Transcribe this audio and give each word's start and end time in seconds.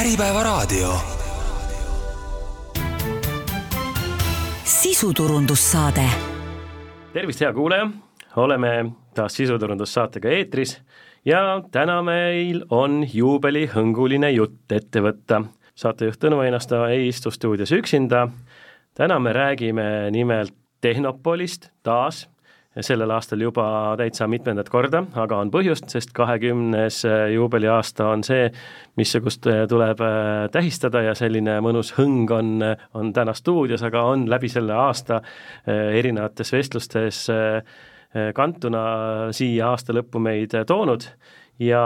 Äripäevaraadio. 0.00 0.94
sisuturundussaade. 4.64 6.02
tervist, 7.12 7.40
hea 7.40 7.52
kuulaja, 7.52 7.90
oleme 8.36 8.86
taas 9.14 9.34
sisuturundussaatega 9.34 10.28
eetris 10.28 10.82
ja 11.24 11.62
täna 11.70 12.02
meil 12.02 12.64
on 12.70 13.06
juubelihõnguline 13.14 14.30
jutt 14.30 14.72
ette 14.72 15.00
võtta. 15.00 15.42
saatejuht 15.74 16.20
Tõnu 16.24 16.40
Einasto 16.44 16.84
ei 16.86 17.08
istu 17.08 17.30
stuudios 17.30 17.72
üksinda, 17.72 18.28
täna 18.94 19.18
me 19.18 19.32
räägime 19.32 20.10
nimelt 20.10 20.54
Tehnopolist 20.80 21.68
taas 21.82 22.28
sellel 22.80 23.10
aastal 23.14 23.40
juba 23.40 23.66
täitsa 23.98 24.26
mitmendat 24.28 24.68
korda, 24.72 25.02
aga 25.16 25.38
on 25.40 25.50
põhjust, 25.52 25.88
sest 25.92 26.12
kahekümnes 26.16 27.02
juubeliaasta 27.32 28.08
on 28.12 28.24
see, 28.26 28.50
missugust 29.00 29.46
tuleb 29.68 30.00
äh, 30.04 30.46
tähistada 30.52 31.02
ja 31.06 31.14
selline 31.16 31.58
mõnus 31.64 31.94
hõng 31.96 32.30
on, 32.36 32.52
on 32.96 33.12
täna 33.16 33.34
stuudios, 33.36 33.84
aga 33.86 34.04
on 34.12 34.26
läbi 34.30 34.50
selle 34.52 34.76
aasta 34.76 35.20
äh, 35.20 35.96
erinevates 36.00 36.52
vestlustes 36.52 37.26
äh, 37.32 37.62
kantuna 38.34 38.82
siia 39.36 39.72
aasta 39.74 39.92
lõppu 39.92 40.20
meid 40.22 40.54
toonud. 40.66 41.04
Ja 41.60 41.82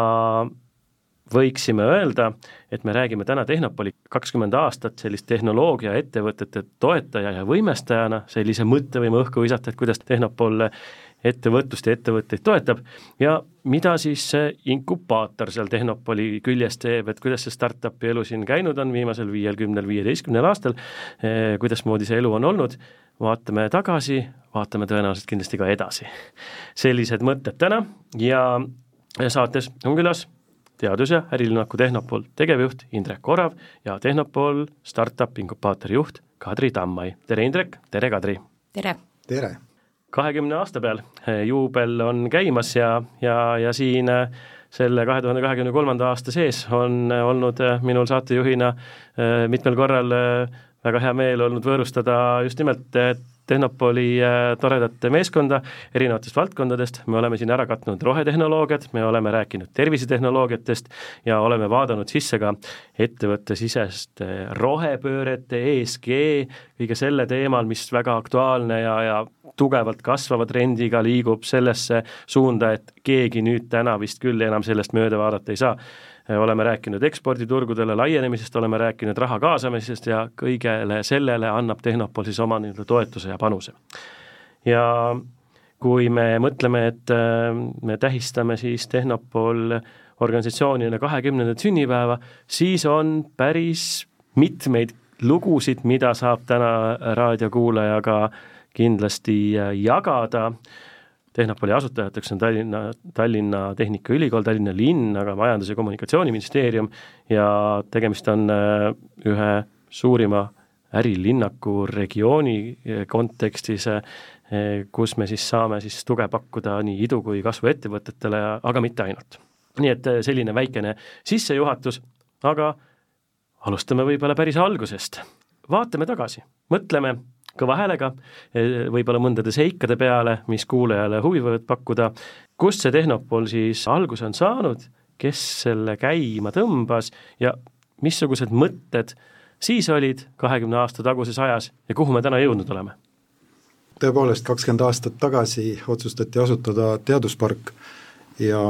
võiksime 1.34 1.84
öelda, 1.86 2.32
et 2.72 2.84
me 2.84 2.92
räägime 2.92 3.24
täna 3.24 3.44
Tehnopoli 3.46 3.92
kakskümmend 4.10 4.54
aastat 4.54 4.98
sellist 4.98 5.26
tehnoloogiaettevõtete 5.30 6.64
toetaja 6.80 7.32
ja 7.38 7.44
võimestajana, 7.46 8.24
sellise 8.30 8.66
mõtte 8.68 9.02
võime 9.02 9.22
õhku 9.22 9.44
visata, 9.44 9.70
et 9.70 9.78
kuidas 9.78 10.02
Tehnopol 10.02 10.68
ettevõtlust 11.24 11.86
ja 11.86 11.94
ettevõtteid 11.96 12.42
toetab 12.44 12.80
ja 13.20 13.34
mida 13.68 13.92
siis 14.00 14.24
see 14.32 14.54
inkubaator 14.72 15.52
seal 15.52 15.68
Tehnopoli 15.70 16.40
küljes 16.44 16.80
teeb, 16.80 17.10
et 17.12 17.20
kuidas 17.20 17.44
see 17.44 17.54
startup'i 17.54 18.10
elu 18.14 18.24
siin 18.24 18.46
käinud 18.48 18.78
on 18.80 18.92
viimasel 18.92 19.28
viiel, 19.32 19.58
kümnel, 19.58 19.88
viieteistkümnel 19.88 20.48
aastal, 20.48 20.76
eh, 21.22 21.58
kuidasmoodi 21.60 22.08
see 22.08 22.20
elu 22.22 22.32
on 22.40 22.48
olnud, 22.52 22.76
vaatame 23.20 23.68
tagasi, 23.72 24.22
vaatame 24.54 24.88
tõenäoliselt 24.88 25.28
kindlasti 25.28 25.60
ka 25.60 25.68
edasi. 25.68 26.08
sellised 26.74 27.20
mõtted 27.20 27.58
täna 27.60 27.84
ja 28.16 28.60
saates 29.28 29.70
on 29.84 29.96
külas 29.96 30.26
teadus- 30.80 31.10
ja 31.10 31.22
ärilinnaku 31.32 31.76
Tehnopol 31.76 32.22
tegevjuht 32.36 32.86
Indrek 32.92 33.28
Orav 33.28 33.52
ja 33.84 33.98
Tehnopol 34.00 34.66
startup 34.82 35.38
inkubaatori 35.38 35.94
juht 35.94 36.22
Kadri 36.38 36.70
Tammai. 36.70 37.14
tere, 37.26 37.44
Indrek, 37.44 37.76
tere, 37.90 38.10
Kadri! 38.10 38.38
tere! 38.72 38.96
tere! 39.28 39.56
kahekümne 40.10 40.56
aasta 40.58 40.80
peal 40.80 41.02
eh, 41.26 41.44
juubel 41.46 42.00
on 42.00 42.24
käimas 42.30 42.74
ja, 42.76 43.02
ja, 43.22 43.58
ja 43.58 43.72
siin 43.72 44.08
eh, 44.08 44.28
selle 44.70 45.04
kahe 45.06 45.22
tuhande 45.22 45.42
kahekümne 45.42 45.72
kolmanda 45.72 46.08
aasta 46.08 46.32
sees 46.34 46.64
on 46.72 47.12
eh, 47.12 47.22
olnud 47.26 47.60
minul 47.82 48.08
saatejuhina 48.10 48.72
mitmel 49.50 49.76
korral 49.76 50.12
väga 50.84 51.00
hea 51.02 51.12
meel 51.14 51.42
olnud 51.44 51.66
võõrustada 51.66 52.14
just 52.46 52.58
nimelt 52.58 52.96
Tehnopoli 53.50 54.06
äh, 54.22 54.38
toredat 54.60 55.06
meeskonda 55.10 55.60
erinevatest 55.94 56.36
valdkondadest, 56.38 57.02
me 57.10 57.18
oleme 57.18 57.38
siin 57.40 57.50
ära 57.50 57.66
katnud 57.66 58.02
rohetehnoloogiat, 58.06 58.88
me 58.94 59.04
oleme 59.04 59.32
rääkinud 59.34 59.72
tervisetehnoloogiatest 59.74 60.90
ja 61.26 61.40
oleme 61.42 61.70
vaadanud 61.70 62.10
sisse 62.10 62.38
ka 62.38 62.54
ettevõttesiseste 63.00 64.30
rohepöörete, 64.58 65.60
ESG, 65.74 66.08
kõige 66.80 66.98
selle 66.98 67.26
teemal, 67.30 67.66
mis 67.68 67.82
väga 67.92 68.16
aktuaalne 68.22 68.80
ja, 68.84 68.96
ja 69.06 69.18
tugevalt 69.60 70.00
kasvava 70.02 70.46
trendiga 70.48 71.02
liigub 71.04 71.44
sellesse 71.44 72.02
suunda, 72.26 72.72
et 72.72 72.94
keegi 73.04 73.44
nüüd 73.44 73.68
täna 73.72 73.98
vist 74.00 74.22
küll 74.22 74.40
enam 74.46 74.64
sellest 74.66 74.96
mööda 74.96 75.20
vaadata 75.20 75.52
ei 75.52 75.60
saa 75.60 75.76
oleme 76.38 76.62
rääkinud 76.64 77.02
eksporditurgudele 77.02 77.96
laienemisest, 77.96 78.56
oleme 78.56 78.78
rääkinud 78.78 79.18
raha 79.18 79.40
kaasamisest 79.42 80.06
ja 80.06 80.20
kõigele 80.42 81.00
sellele 81.02 81.48
annab 81.50 81.80
Tehnopol 81.82 82.28
siis 82.28 82.38
oma 82.40 82.60
nii-öelda 82.62 82.84
toetuse 82.86 83.32
ja 83.32 83.38
panuse. 83.38 83.72
ja 84.64 84.84
kui 85.80 86.08
me 86.12 86.36
mõtleme, 86.38 86.84
et 86.92 87.10
äh, 87.14 87.56
me 87.82 87.96
tähistame 87.96 88.56
siis 88.60 88.86
Tehnopol 88.88 89.78
organisatsioonina 90.20 90.98
kahekümnendat 90.98 91.58
sünnipäeva, 91.58 92.18
siis 92.46 92.84
on 92.86 93.24
päris 93.36 94.06
mitmeid 94.36 94.92
lugusid, 95.22 95.80
mida 95.84 96.12
saab 96.14 96.44
täna 96.46 96.96
raadiokuulajaga 97.16 98.18
kindlasti 98.76 99.58
äh, 99.58 99.74
jagada 99.78 100.52
Tehnopoli 101.32 101.72
asutajateks 101.72 102.32
on 102.34 102.38
Tallinna, 102.38 102.78
Tallinna 103.14 103.60
Tehnikaülikool, 103.78 104.42
Tallinna 104.42 104.72
linn, 104.74 105.14
aga 105.16 105.36
Majandus- 105.38 105.70
ja 105.70 105.76
Kommunikatsiooniministeerium 105.78 106.88
ja 107.30 107.46
tegemist 107.90 108.28
on 108.28 108.50
äh, 108.50 108.88
ühe 109.30 109.52
suurima 109.90 110.48
ärilinnaku 110.98 111.86
regiooni 111.86 112.56
äh, 112.70 113.06
kontekstis, 113.06 113.88
kus 114.90 115.12
me 115.14 115.28
siis 115.30 115.44
saame 115.46 115.76
siis 115.78 116.00
tuge 116.02 116.24
pakkuda 116.26 116.80
nii 116.82 117.04
idu- 117.06 117.20
kui 117.22 117.38
kasvuettevõtetele, 117.46 118.40
aga 118.66 118.80
mitte 118.82 119.04
ainult. 119.04 119.38
nii 119.78 119.90
et 119.92 120.08
selline 120.26 120.50
väikene 120.50 120.96
sissejuhatus, 121.22 122.00
aga 122.42 122.72
alustame 123.70 124.02
võib-olla 124.08 124.34
päris 124.34 124.58
algusest. 124.58 125.20
vaatame 125.70 126.06
tagasi, 126.10 126.42
mõtleme 126.74 127.14
kõva 127.58 127.76
häälega, 127.80 128.12
eh, 128.54 128.86
võib-olla 128.92 129.20
mõndade 129.22 129.52
seikade 129.54 129.96
peale, 129.96 130.40
mis 130.48 130.66
kuulajale 130.66 131.20
huvi 131.24 131.42
võivad 131.44 131.66
pakkuda, 131.66 132.10
kust 132.56 132.84
see 132.84 132.92
Tehnopol 132.92 133.46
siis 133.50 133.86
alguse 133.88 134.26
on 134.26 134.34
saanud, 134.34 134.86
kes 135.20 135.42
selle 135.66 135.96
käima 136.00 136.52
tõmbas? 136.54 137.10
Ja 137.40 137.54
missugused 138.02 138.50
mõtted 138.50 139.14
siis 139.60 139.88
olid 139.88 140.24
kahekümne 140.40 140.76
aasta 140.80 141.02
taguses 141.02 141.38
ajas 141.38 141.70
ja 141.88 141.94
kuhu 141.94 142.12
me 142.12 142.22
täna 142.22 142.40
jõudnud 142.40 142.70
oleme? 142.70 142.96
tõepoolest, 144.00 144.46
kakskümmend 144.48 144.80
aastat 144.80 145.18
tagasi 145.20 145.74
otsustati 145.92 146.40
asutada 146.40 146.94
teaduspark 147.04 147.74
ja 148.40 148.60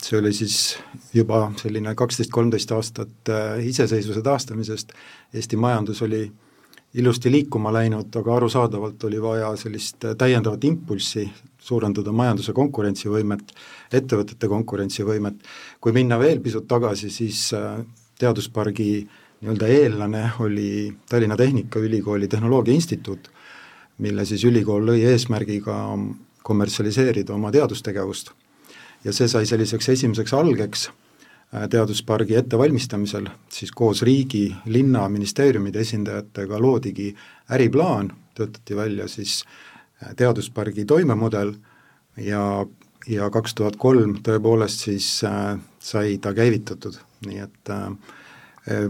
see 0.00 0.16
oli 0.16 0.32
siis 0.32 0.78
juba 1.12 1.50
selline 1.60 1.92
kaksteist, 1.94 2.32
kolmteist 2.32 2.72
aastat 2.72 3.32
eh, 3.32 3.66
iseseisvuse 3.68 4.22
taastamisest, 4.24 4.94
Eesti 5.34 5.60
majandus 5.60 6.00
oli 6.02 6.22
ilusti 6.98 7.30
liikuma 7.30 7.72
läinud, 7.72 8.10
aga 8.20 8.34
arusaadavalt 8.36 9.04
oli 9.04 9.22
vaja 9.22 9.52
sellist 9.56 10.04
täiendavat 10.18 10.64
impulssi, 10.64 11.28
suurendada 11.68 12.12
majanduse 12.12 12.52
konkurentsivõimet, 12.56 13.52
ettevõtete 13.92 14.48
konkurentsivõimet, 14.48 15.42
kui 15.80 15.94
minna 15.94 16.18
veel 16.18 16.40
pisut 16.42 16.66
tagasi, 16.68 17.10
siis 17.12 17.48
äh, 17.56 17.80
teaduspargi 18.18 18.90
nii-öelda 19.40 19.66
eellane 19.70 20.22
oli 20.42 20.68
Tallinna 21.08 21.36
Tehnikaülikooli 21.36 22.28
Tehnoloogia 22.28 22.74
Instituut, 22.74 23.30
mille 23.98 24.24
siis 24.26 24.44
ülikool 24.44 24.86
lõi 24.90 25.04
eesmärgiga 25.12 25.76
kommertsialiseerida 26.42 27.34
oma 27.34 27.52
teadustegevust. 27.54 28.30
ja 29.04 29.12
see 29.12 29.28
sai 29.28 29.46
selliseks 29.46 29.88
esimeseks 29.88 30.32
algeks 30.34 30.88
teaduspargi 31.48 32.36
ettevalmistamisel, 32.36 33.28
siis 33.48 33.72
koos 33.72 34.02
riigi, 34.04 34.50
linna, 34.68 35.06
ministeeriumide 35.08 35.80
esindajatega 35.80 36.60
loodigi 36.60 37.14
äriplaan, 37.50 38.12
töötati 38.36 38.76
välja 38.76 39.08
siis 39.08 39.44
äh, 40.02 40.14
teaduspargi 40.16 40.84
toimemudel 40.84 41.54
ja, 42.16 42.66
ja 43.08 43.30
kaks 43.30 43.54
tuhat 43.54 43.76
kolm 43.76 44.18
tõepoolest 44.24 44.84
siis 44.88 45.08
äh, 45.24 45.56
sai 45.80 46.18
ta 46.22 46.34
käivitatud, 46.36 46.98
nii 47.26 47.40
et 47.46 47.72
äh, 47.72 47.88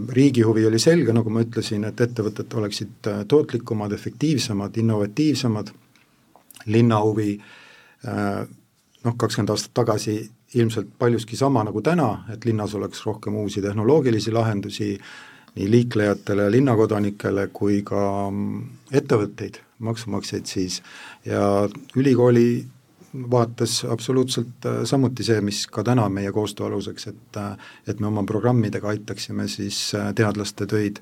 riigi 0.09 0.43
huvi 0.43 0.65
oli 0.67 0.79
selge, 0.79 1.13
nagu 1.15 1.31
ma 1.31 1.45
ütlesin, 1.45 1.85
et 1.87 2.01
ettevõtted 2.01 2.53
oleksid 2.59 3.07
tootlikumad, 3.31 3.93
efektiivsemad, 3.95 4.75
innovatiivsemad, 4.77 5.71
linna 6.67 6.99
huvi 7.05 7.37
äh, 7.39 8.43
noh, 9.05 9.15
kakskümmend 9.15 9.55
aastat 9.55 9.73
tagasi 9.79 10.19
ilmselt 10.53 10.87
paljuski 10.99 11.37
sama 11.37 11.63
nagu 11.63 11.81
täna, 11.81 12.25
et 12.33 12.45
linnas 12.45 12.73
oleks 12.75 13.05
rohkem 13.05 13.35
uusi 13.35 13.61
tehnoloogilisi 13.61 14.31
lahendusi 14.31 14.97
nii 15.55 15.69
liiklejatele, 15.71 16.49
linnakodanikele 16.51 17.47
kui 17.53 17.81
ka 17.85 18.01
mm, 18.29 18.65
ettevõtteid, 18.93 19.61
maksumaksjaid 19.85 20.49
siis, 20.49 20.81
ja 21.25 21.41
ülikooli 21.97 22.65
vaates 23.31 23.85
absoluutselt 23.89 24.65
äh, 24.65 24.83
samuti 24.85 25.25
see, 25.25 25.41
mis 25.41 25.63
ka 25.67 25.83
täna 25.83 26.05
meie 26.13 26.31
koostöö 26.31 26.67
aluseks, 26.69 27.07
et 27.07 27.37
äh, 27.41 27.71
et 27.87 27.99
me 27.99 28.07
oma 28.07 28.23
programmidega 28.23 28.93
aitaksime 28.93 29.47
siis 29.47 29.95
äh, 29.97 30.13
teadlaste 30.15 30.67
töid 30.69 31.01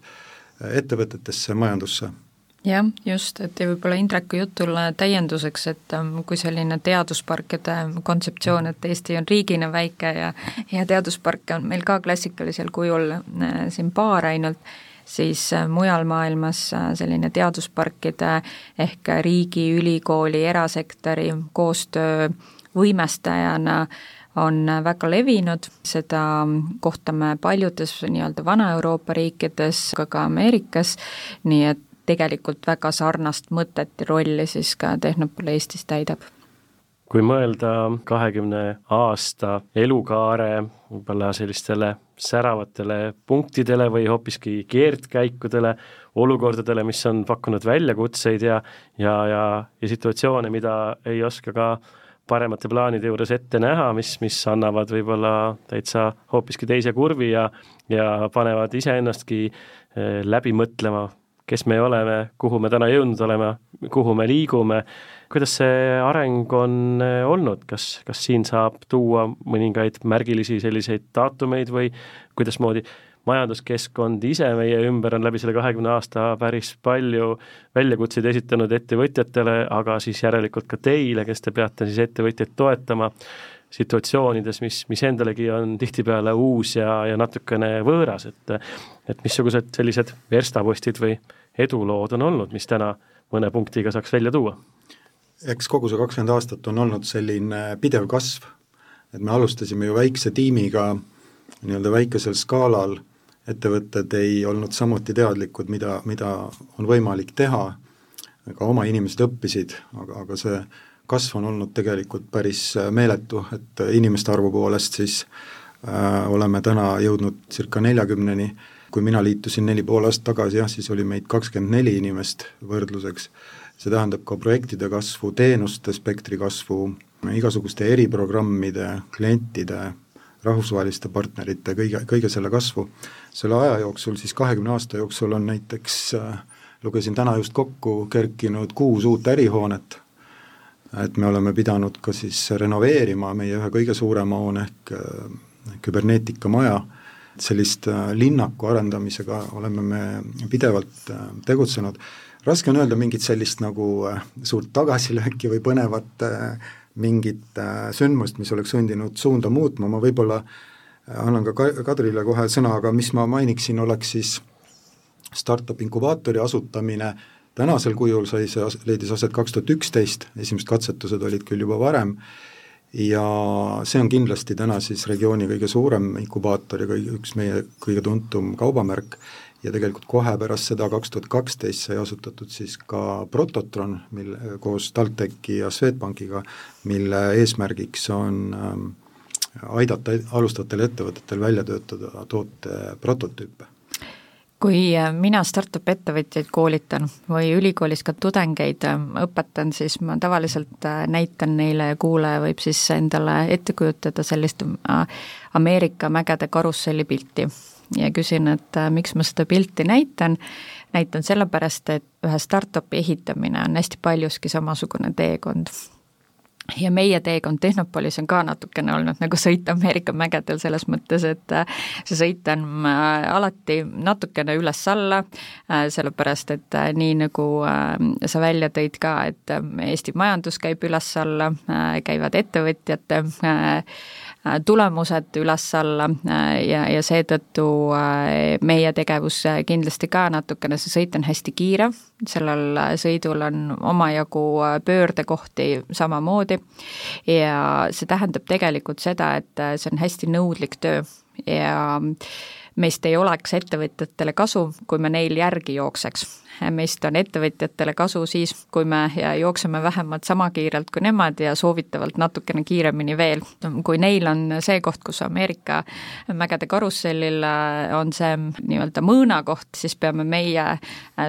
ettevõtetesse, 0.57 1.53
majandusse 1.53 2.09
jah, 2.67 2.85
just, 3.05 3.39
et 3.43 3.59
ja 3.59 3.67
võib-olla 3.69 3.97
Indreku 3.99 4.41
jutule 4.41 4.87
täienduseks, 4.97 5.67
et 5.71 5.95
ähm, 5.95 6.11
kui 6.27 6.39
selline 6.39 6.79
teadusparkide 6.83 7.77
kontseptsioon, 8.07 8.71
et 8.71 8.85
Eesti 8.85 9.17
on 9.19 9.27
riigina 9.29 9.71
väike 9.71 10.11
ja 10.17 10.33
ja 10.71 10.85
teadusparke 10.85 11.55
on 11.55 11.67
meil 11.69 11.85
ka 11.87 11.99
klassikalisel 12.03 12.71
kujul 12.75 13.11
äh, 13.15 13.55
siin 13.73 13.91
paar 13.91 14.25
ainult, 14.25 14.59
siis 15.05 15.47
äh, 15.53 15.67
mujal 15.71 16.05
maailmas 16.05 16.67
äh, 16.73 16.91
selline 16.99 17.29
teadusparkide 17.33 18.41
ehk 18.79 19.15
riigi, 19.21 19.71
ülikooli, 19.79 20.43
erasektori 20.45 21.31
koostöö 21.53 22.29
võimestajana 22.77 23.85
on 24.37 24.67
väga 24.83 25.09
levinud, 25.09 25.65
seda 25.81 26.21
kohtame 26.79 27.31
paljudes 27.41 27.95
nii-öelda 28.05 28.45
Vana-Euroopa 28.45 29.15
riikides, 29.17 29.79
aga 29.95 30.05
ka 30.05 30.25
Ameerikas, 30.29 30.93
nii 31.49 31.63
et 31.71 31.86
tegelikult 32.07 32.68
väga 32.68 32.92
sarnast 32.95 33.51
mõtet 33.51 33.94
ja 34.00 34.09
rolli 34.09 34.48
siis 34.50 34.75
ka 34.80 34.95
Tehnopol 35.01 35.54
Eestis 35.54 35.86
täidab. 35.86 36.25
Kui 37.07 37.21
mõelda 37.24 37.69
kahekümne 38.04 38.81
aasta 38.92 39.62
elukaare 39.75 40.65
võib-olla 40.89 41.30
sellistele 41.36 41.94
säravatele 42.19 43.13
punktidele 43.30 43.88
või 43.94 44.07
hoopiski 44.09 44.65
keerdkäikudele, 44.68 45.75
olukordadele, 46.19 46.83
mis 46.83 47.06
on 47.07 47.21
pakkunud 47.25 47.63
väljakutseid 47.65 48.44
ja 48.44 48.59
ja, 48.98 49.15
ja, 49.27 49.44
ja 49.81 49.88
situatsioone, 49.88 50.50
mida 50.50 50.98
ei 51.06 51.24
oska 51.24 51.54
ka 51.54 51.69
paremate 52.27 52.68
plaanide 52.68 53.07
juures 53.07 53.31
ette 53.31 53.59
näha, 53.59 53.92
mis, 53.95 54.18
mis 54.19 54.39
annavad 54.51 54.92
võib-olla 54.92 55.31
täitsa 55.69 56.09
hoopiski 56.33 56.68
teise 56.68 56.94
kurvi 56.94 57.31
ja 57.31 57.50
ja 57.89 58.27
panevad 58.33 58.74
iseennastki 58.75 59.45
eh, 59.48 60.19
läbi 60.27 60.51
mõtlema, 60.51 61.07
kes 61.47 61.65
me 61.65 61.79
oleme, 61.81 62.17
kuhu 62.38 62.59
me 62.59 62.69
täna 62.69 62.89
jõudnud 62.91 63.21
oleme, 63.23 63.53
kuhu 63.94 64.15
me 64.17 64.27
liigume. 64.27 64.83
kuidas 65.31 65.57
see 65.59 65.97
areng 66.03 66.53
on 66.53 67.01
eh, 67.03 67.23
olnud, 67.27 67.65
kas, 67.67 68.01
kas 68.07 68.23
siin 68.25 68.45
saab 68.47 68.79
tuua 68.89 69.27
mõningaid 69.27 69.99
märgilisi 70.03 70.59
selliseid 70.63 71.09
daatumeid 71.15 71.71
või 71.71 71.91
kuidasmoodi 72.35 72.83
majanduskeskkond 73.27 74.23
ise 74.23 74.47
meie 74.55 74.77
ümber 74.88 75.17
on 75.17 75.25
läbi 75.27 75.39
selle 75.41 75.55
kahekümne 75.57 75.91
aasta 75.95 76.29
päris 76.39 76.73
palju 76.83 77.33
väljakutseid 77.75 78.29
esitanud 78.31 78.71
ettevõtjatele, 78.71 79.57
aga 79.73 79.99
siis 80.03 80.21
järelikult 80.23 80.67
ka 80.71 80.79
teile, 80.79 81.25
kes 81.27 81.44
te 81.44 81.51
peate 81.55 81.89
siis 81.89 81.99
ettevõtjaid 82.07 82.55
toetama 82.55 83.11
situatsioonides, 83.77 84.61
mis, 84.63 84.83
mis 84.88 85.03
endalegi 85.03 85.49
on 85.51 85.75
tihtipeale 85.79 86.31
uus 86.31 86.77
ja, 86.77 87.01
ja 87.09 87.17
natukene 87.19 87.81
võõras, 87.88 88.29
et 88.29 88.55
et 89.07 89.23
missugused 89.23 89.69
sellised 89.75 90.11
verstapostid 90.31 90.97
või 90.99 91.13
edulood 91.57 92.13
on 92.18 92.21
olnud, 92.21 92.54
mis 92.54 92.68
täna 92.68 92.94
mõne 93.33 93.51
punktiga 93.51 93.92
saaks 93.92 94.13
välja 94.13 94.31
tuua. 94.31 94.56
Eks 95.48 95.68
kogu 95.69 95.89
see 95.89 96.00
kakskümmend 96.00 96.33
aastat 96.33 96.68
on 96.68 96.80
olnud 96.81 97.06
selline 97.06 97.77
pidev 97.81 98.07
kasv, 98.09 98.48
et 99.13 99.21
me 99.21 99.31
alustasime 99.31 99.86
ju 99.86 99.98
väikse 99.98 100.31
tiimiga 100.31 100.95
nii-öelda 101.62 101.92
väikesel 101.94 102.36
skaalal, 102.38 102.98
ettevõtted 103.48 104.13
ei 104.19 104.42
olnud 104.45 104.74
samuti 104.75 105.13
teadlikud, 105.15 105.69
mida, 105.71 106.01
mida 106.06 106.31
on 106.77 106.89
võimalik 106.89 107.31
teha, 107.38 107.63
ka 108.48 108.65
oma 108.65 108.86
inimesed 108.88 109.21
õppisid, 109.24 109.75
aga, 110.01 110.24
aga 110.24 110.38
see 110.39 110.57
kasv 111.07 111.38
on 111.39 111.48
olnud 111.51 111.71
tegelikult 111.75 112.27
päris 112.31 112.74
meeletu, 112.92 113.45
et 113.56 113.86
inimeste 113.95 114.31
arvu 114.33 114.51
poolest 114.51 115.00
siis 115.00 115.21
äh, 115.88 116.25
oleme 116.31 116.62
täna 116.62 116.98
jõudnud 117.04 117.45
circa 117.54 117.81
neljakümneni, 117.83 118.50
kui 118.97 119.03
mina 119.05 119.19
liitusin 119.21 119.65
neli 119.69 119.83
pool 119.85 120.07
aastat 120.09 120.23
tagasi, 120.31 120.57
jah, 120.57 120.69
siis 120.73 120.88
oli 120.89 121.03
meid 121.05 121.27
kakskümmend 121.29 121.75
neli 121.75 121.91
inimest 121.99 122.47
võrdluseks. 122.65 123.27
See 123.77 123.91
tähendab 123.94 124.23
ka 124.25 124.39
projektide 124.41 124.89
kasvu, 124.89 125.29
teenuste 125.38 125.94
spektri 125.94 126.39
kasvu, 126.41 126.79
igasuguste 127.29 127.85
eriprogrammide, 127.94 128.88
klientide, 129.13 129.91
rahvusvaheliste 130.47 131.13
partnerite, 131.13 131.77
kõige, 131.77 132.01
kõige 132.09 132.33
selle 132.33 132.49
kasvu. 132.49 132.88
selle 133.29 133.61
aja 133.61 133.77
jooksul, 133.85 134.17
siis 134.17 134.33
kahekümne 134.33 134.73
aasta 134.73 134.97
jooksul 134.97 135.38
on 135.38 135.45
näiteks 135.45 136.15
äh, 136.17 136.41
lugesin 136.83 137.13
täna 137.15 137.38
just 137.38 137.53
kokku, 137.53 138.07
kerkinud 138.09 138.73
kuus 138.73 139.05
uut 139.05 139.27
ärihoonet, 139.27 140.01
et 141.03 141.17
me 141.17 141.29
oleme 141.29 141.53
pidanud 141.53 142.01
ka 142.01 142.13
siis 142.13 142.49
renoveerima 142.49 143.35
meie 143.38 143.61
ühe 143.61 143.69
kõige 143.69 143.94
suurema 143.94 144.41
hoone 144.41 144.65
ehk 144.65 144.97
äh, 144.97 145.41
küberneetikamaja, 145.85 146.81
sellist 147.43 147.87
äh, 147.91 148.11
linnaku 148.17 148.71
arendamisega 148.71 149.43
oleme 149.57 149.81
me 149.81 150.01
pidevalt 150.49 151.11
tegutsenud. 151.45 151.99
Raske 152.47 152.71
on 152.71 152.77
öelda 152.79 152.95
mingit 152.95 153.25
sellist 153.25 153.59
nagu 153.59 153.85
äh, 154.07 154.21
suurt 154.47 154.69
tagasilööki 154.75 155.49
või 155.51 155.59
põnevat 155.65 156.23
äh, 156.23 156.69
mingit 157.03 157.59
äh, 157.59 157.89
sündmust, 157.95 158.37
mis 158.39 158.53
oleks 158.55 158.71
sundinud 158.71 159.19
suunda 159.19 159.51
muutma, 159.51 159.89
ma 159.91 159.99
võib-olla 160.03 160.41
annan 161.07 161.45
ka 161.47 161.53
Kadrile 161.87 162.23
kohe 162.27 162.47
sõna, 162.51 162.73
aga 162.79 162.91
mis 162.95 163.13
ma 163.15 163.23
mainiksin, 163.31 163.79
oleks 163.79 164.09
siis 164.15 164.31
startup 165.35 165.79
inkubaatori 165.83 166.39
asutamine, 166.43 167.13
tänasel 167.55 167.95
kujul 167.99 168.27
sai 168.27 168.47
see, 168.51 168.63
leidis 168.87 169.11
aset 169.15 169.31
kaks 169.35 169.55
tuhat 169.55 169.71
üksteist, 169.75 170.27
esimesed 170.39 170.67
katsetused 170.67 171.23
olid 171.23 171.43
küll 171.47 171.63
juba 171.63 171.79
varem, 171.79 172.17
ja 172.93 173.23
see 173.83 174.01
on 174.01 174.09
kindlasti 174.09 174.55
täna 174.55 174.79
siis 174.83 175.07
regiooni 175.09 175.47
kõige 175.49 175.67
suurem 175.71 176.13
inkubaator 176.21 176.83
ja 176.83 176.89
kõige, 176.89 177.17
üks 177.19 177.35
meie 177.39 177.65
kõige 177.83 178.03
tuntum 178.05 178.55
kaubamärk. 178.59 179.19
Ja 179.65 179.71
tegelikult 179.73 180.05
kohe 180.05 180.35
pärast 180.37 180.69
seda, 180.69 180.85
kaks 180.89 181.09
tuhat 181.11 181.25
kaksteist 181.33 181.87
sai 181.87 181.97
asutatud 181.97 182.51
siis 182.53 182.75
ka 182.77 183.25
Prototron, 183.31 183.95
mille, 184.13 184.59
koos 184.61 184.91
TalTechi 184.93 185.57
ja 185.63 185.71
Swedbankiga, 185.73 186.43
mille 186.85 187.23
eesmärgiks 187.41 188.05
on 188.13 188.37
ähm, 188.53 188.85
aidata 189.81 190.13
alustavatel 190.37 190.85
ettevõtetel 190.85 191.41
välja 191.41 191.65
töötada 191.65 192.27
toote 192.29 192.77
prototüüpe 193.01 193.71
kui 194.59 194.98
äh, 194.98 195.12
mina 195.13 195.44
startup 195.45 195.89
ettevõtjaid 195.89 196.50
koolitan 196.51 197.07
või 197.30 197.51
ülikoolis 197.57 198.04
ka 198.06 198.13
tudengeid 198.18 198.86
äh, 198.89 198.98
õpetan, 199.24 199.74
siis 199.74 200.00
ma 200.01 200.18
tavaliselt 200.21 200.86
äh, 200.86 201.04
näitan 201.07 201.57
neile 201.57 201.92
ja 201.92 202.00
kuulaja 202.00 202.42
võib 202.42 202.62
siis 202.63 202.81
endale 202.95 203.44
ette 203.54 203.74
kujutada 203.77 204.25
sellist 204.25 204.63
Ameerika 205.54 206.09
mägede 206.09 206.48
karusselli 206.48 207.06
pilti 207.06 207.48
ja 207.98 208.09
küsin, 208.12 208.50
et 208.51 208.80
miks 208.92 209.15
ma 209.15 209.24
seda 209.24 209.45
pilti 209.45 209.86
näitan, 209.88 210.38
näitan 210.94 211.24
sellepärast, 211.24 211.89
et 211.89 212.27
ühe 212.27 212.39
startup'i 212.39 213.00
ehitamine 213.00 213.62
on 213.63 213.77
hästi 213.80 214.01
paljuski 214.01 214.50
samasugune 214.50 215.13
teekond. 215.15 215.71
Ja 216.75 216.91
meie 216.91 217.19
teekond 217.23 217.61
Tehnopolis 217.61 218.19
on 218.19 218.27
ka 218.27 218.41
natukene 218.43 218.93
olnud 218.93 219.21
nagu 219.23 219.39
sõit 219.39 219.69
Ameerika 219.69 220.13
mägedel 220.13 220.59
selles 220.59 220.87
mõttes, 220.91 221.23
et 221.27 221.55
äh, 221.55 221.79
see 222.05 222.17
sõit 222.19 222.51
on 222.51 222.65
äh, 222.85 223.27
alati 223.33 223.81
natukene 223.85 224.57
üles-alla, 224.59 225.23
sellepärast 225.67 226.51
et 226.55 226.75
nii, 226.97 227.15
nagu 227.25 227.45
sa 228.25 228.39
välja 228.41 228.69
tõid 228.73 228.97
ka, 229.01 229.13
et 229.31 229.51
Eesti 229.87 230.13
majandus 230.17 230.59
käib 230.61 230.83
üles-alla, 230.87 231.51
käivad 232.05 232.35
ettevõtjate 232.39 233.23
Äh, 233.43 233.83
tulemused 234.65 235.37
üles-alla 235.41 236.07
äh, 236.29 236.63
ja, 236.67 236.83
ja 236.91 237.01
seetõttu 237.03 237.65
äh, 237.97 238.57
meie 238.61 238.93
tegevus 238.95 239.41
kindlasti 239.67 240.09
ka 240.11 240.27
natukene, 240.33 240.79
see 240.79 240.94
sõit 240.94 241.17
on 241.19 241.25
hästi 241.27 241.53
kiire, 241.57 241.89
sellel 242.27 242.79
sõidul 242.99 243.44
on 243.47 243.61
omajagu 243.77 244.45
pöördekohti 244.85 245.69
samamoodi. 245.91 246.59
Ja 247.27 247.59
see 247.91 248.09
tähendab 248.09 248.47
tegelikult 248.47 249.03
seda, 249.03 249.35
et 249.41 249.63
see 249.77 249.91
on 249.91 250.01
hästi 250.01 250.31
nõudlik 250.31 250.79
töö. 250.81 251.03
Ja 251.45 251.99
meist 252.77 253.06
ei 253.06 253.17
oleks 253.17 253.53
ettevõtjatele 253.57 254.33
kasu, 254.37 254.69
kui 254.87 255.01
me 255.01 255.11
neil 255.13 255.37
järgi 255.37 255.77
jookseks 255.77 256.25
meist 256.71 257.06
on 257.06 257.16
ettevõtjatele 257.16 257.94
kasu 257.97 258.26
siis, 258.30 258.54
kui 258.71 258.85
me 258.85 259.06
jookseme 259.40 259.81
vähemalt 259.83 260.23
sama 260.23 260.49
kiirelt 260.49 260.92
kui 260.94 261.04
nemad 261.06 261.40
ja 261.40 261.56
soovitavalt 261.56 262.18
natukene 262.18 262.64
kiiremini 262.64 263.18
veel. 263.18 263.42
kui 263.83 263.97
neil 263.97 264.28
on 264.28 264.57
see 264.59 264.81
koht, 264.81 265.04
kus 265.06 265.21
Ameerika 265.21 265.83
mägede 266.33 266.68
karussellil 266.68 267.44
on 267.99 268.14
see 268.14 268.33
nii-öelda 268.37 269.02
mõõnakoht, 269.06 269.69
siis 269.76 269.95
peame 269.95 270.23
meie 270.23 270.66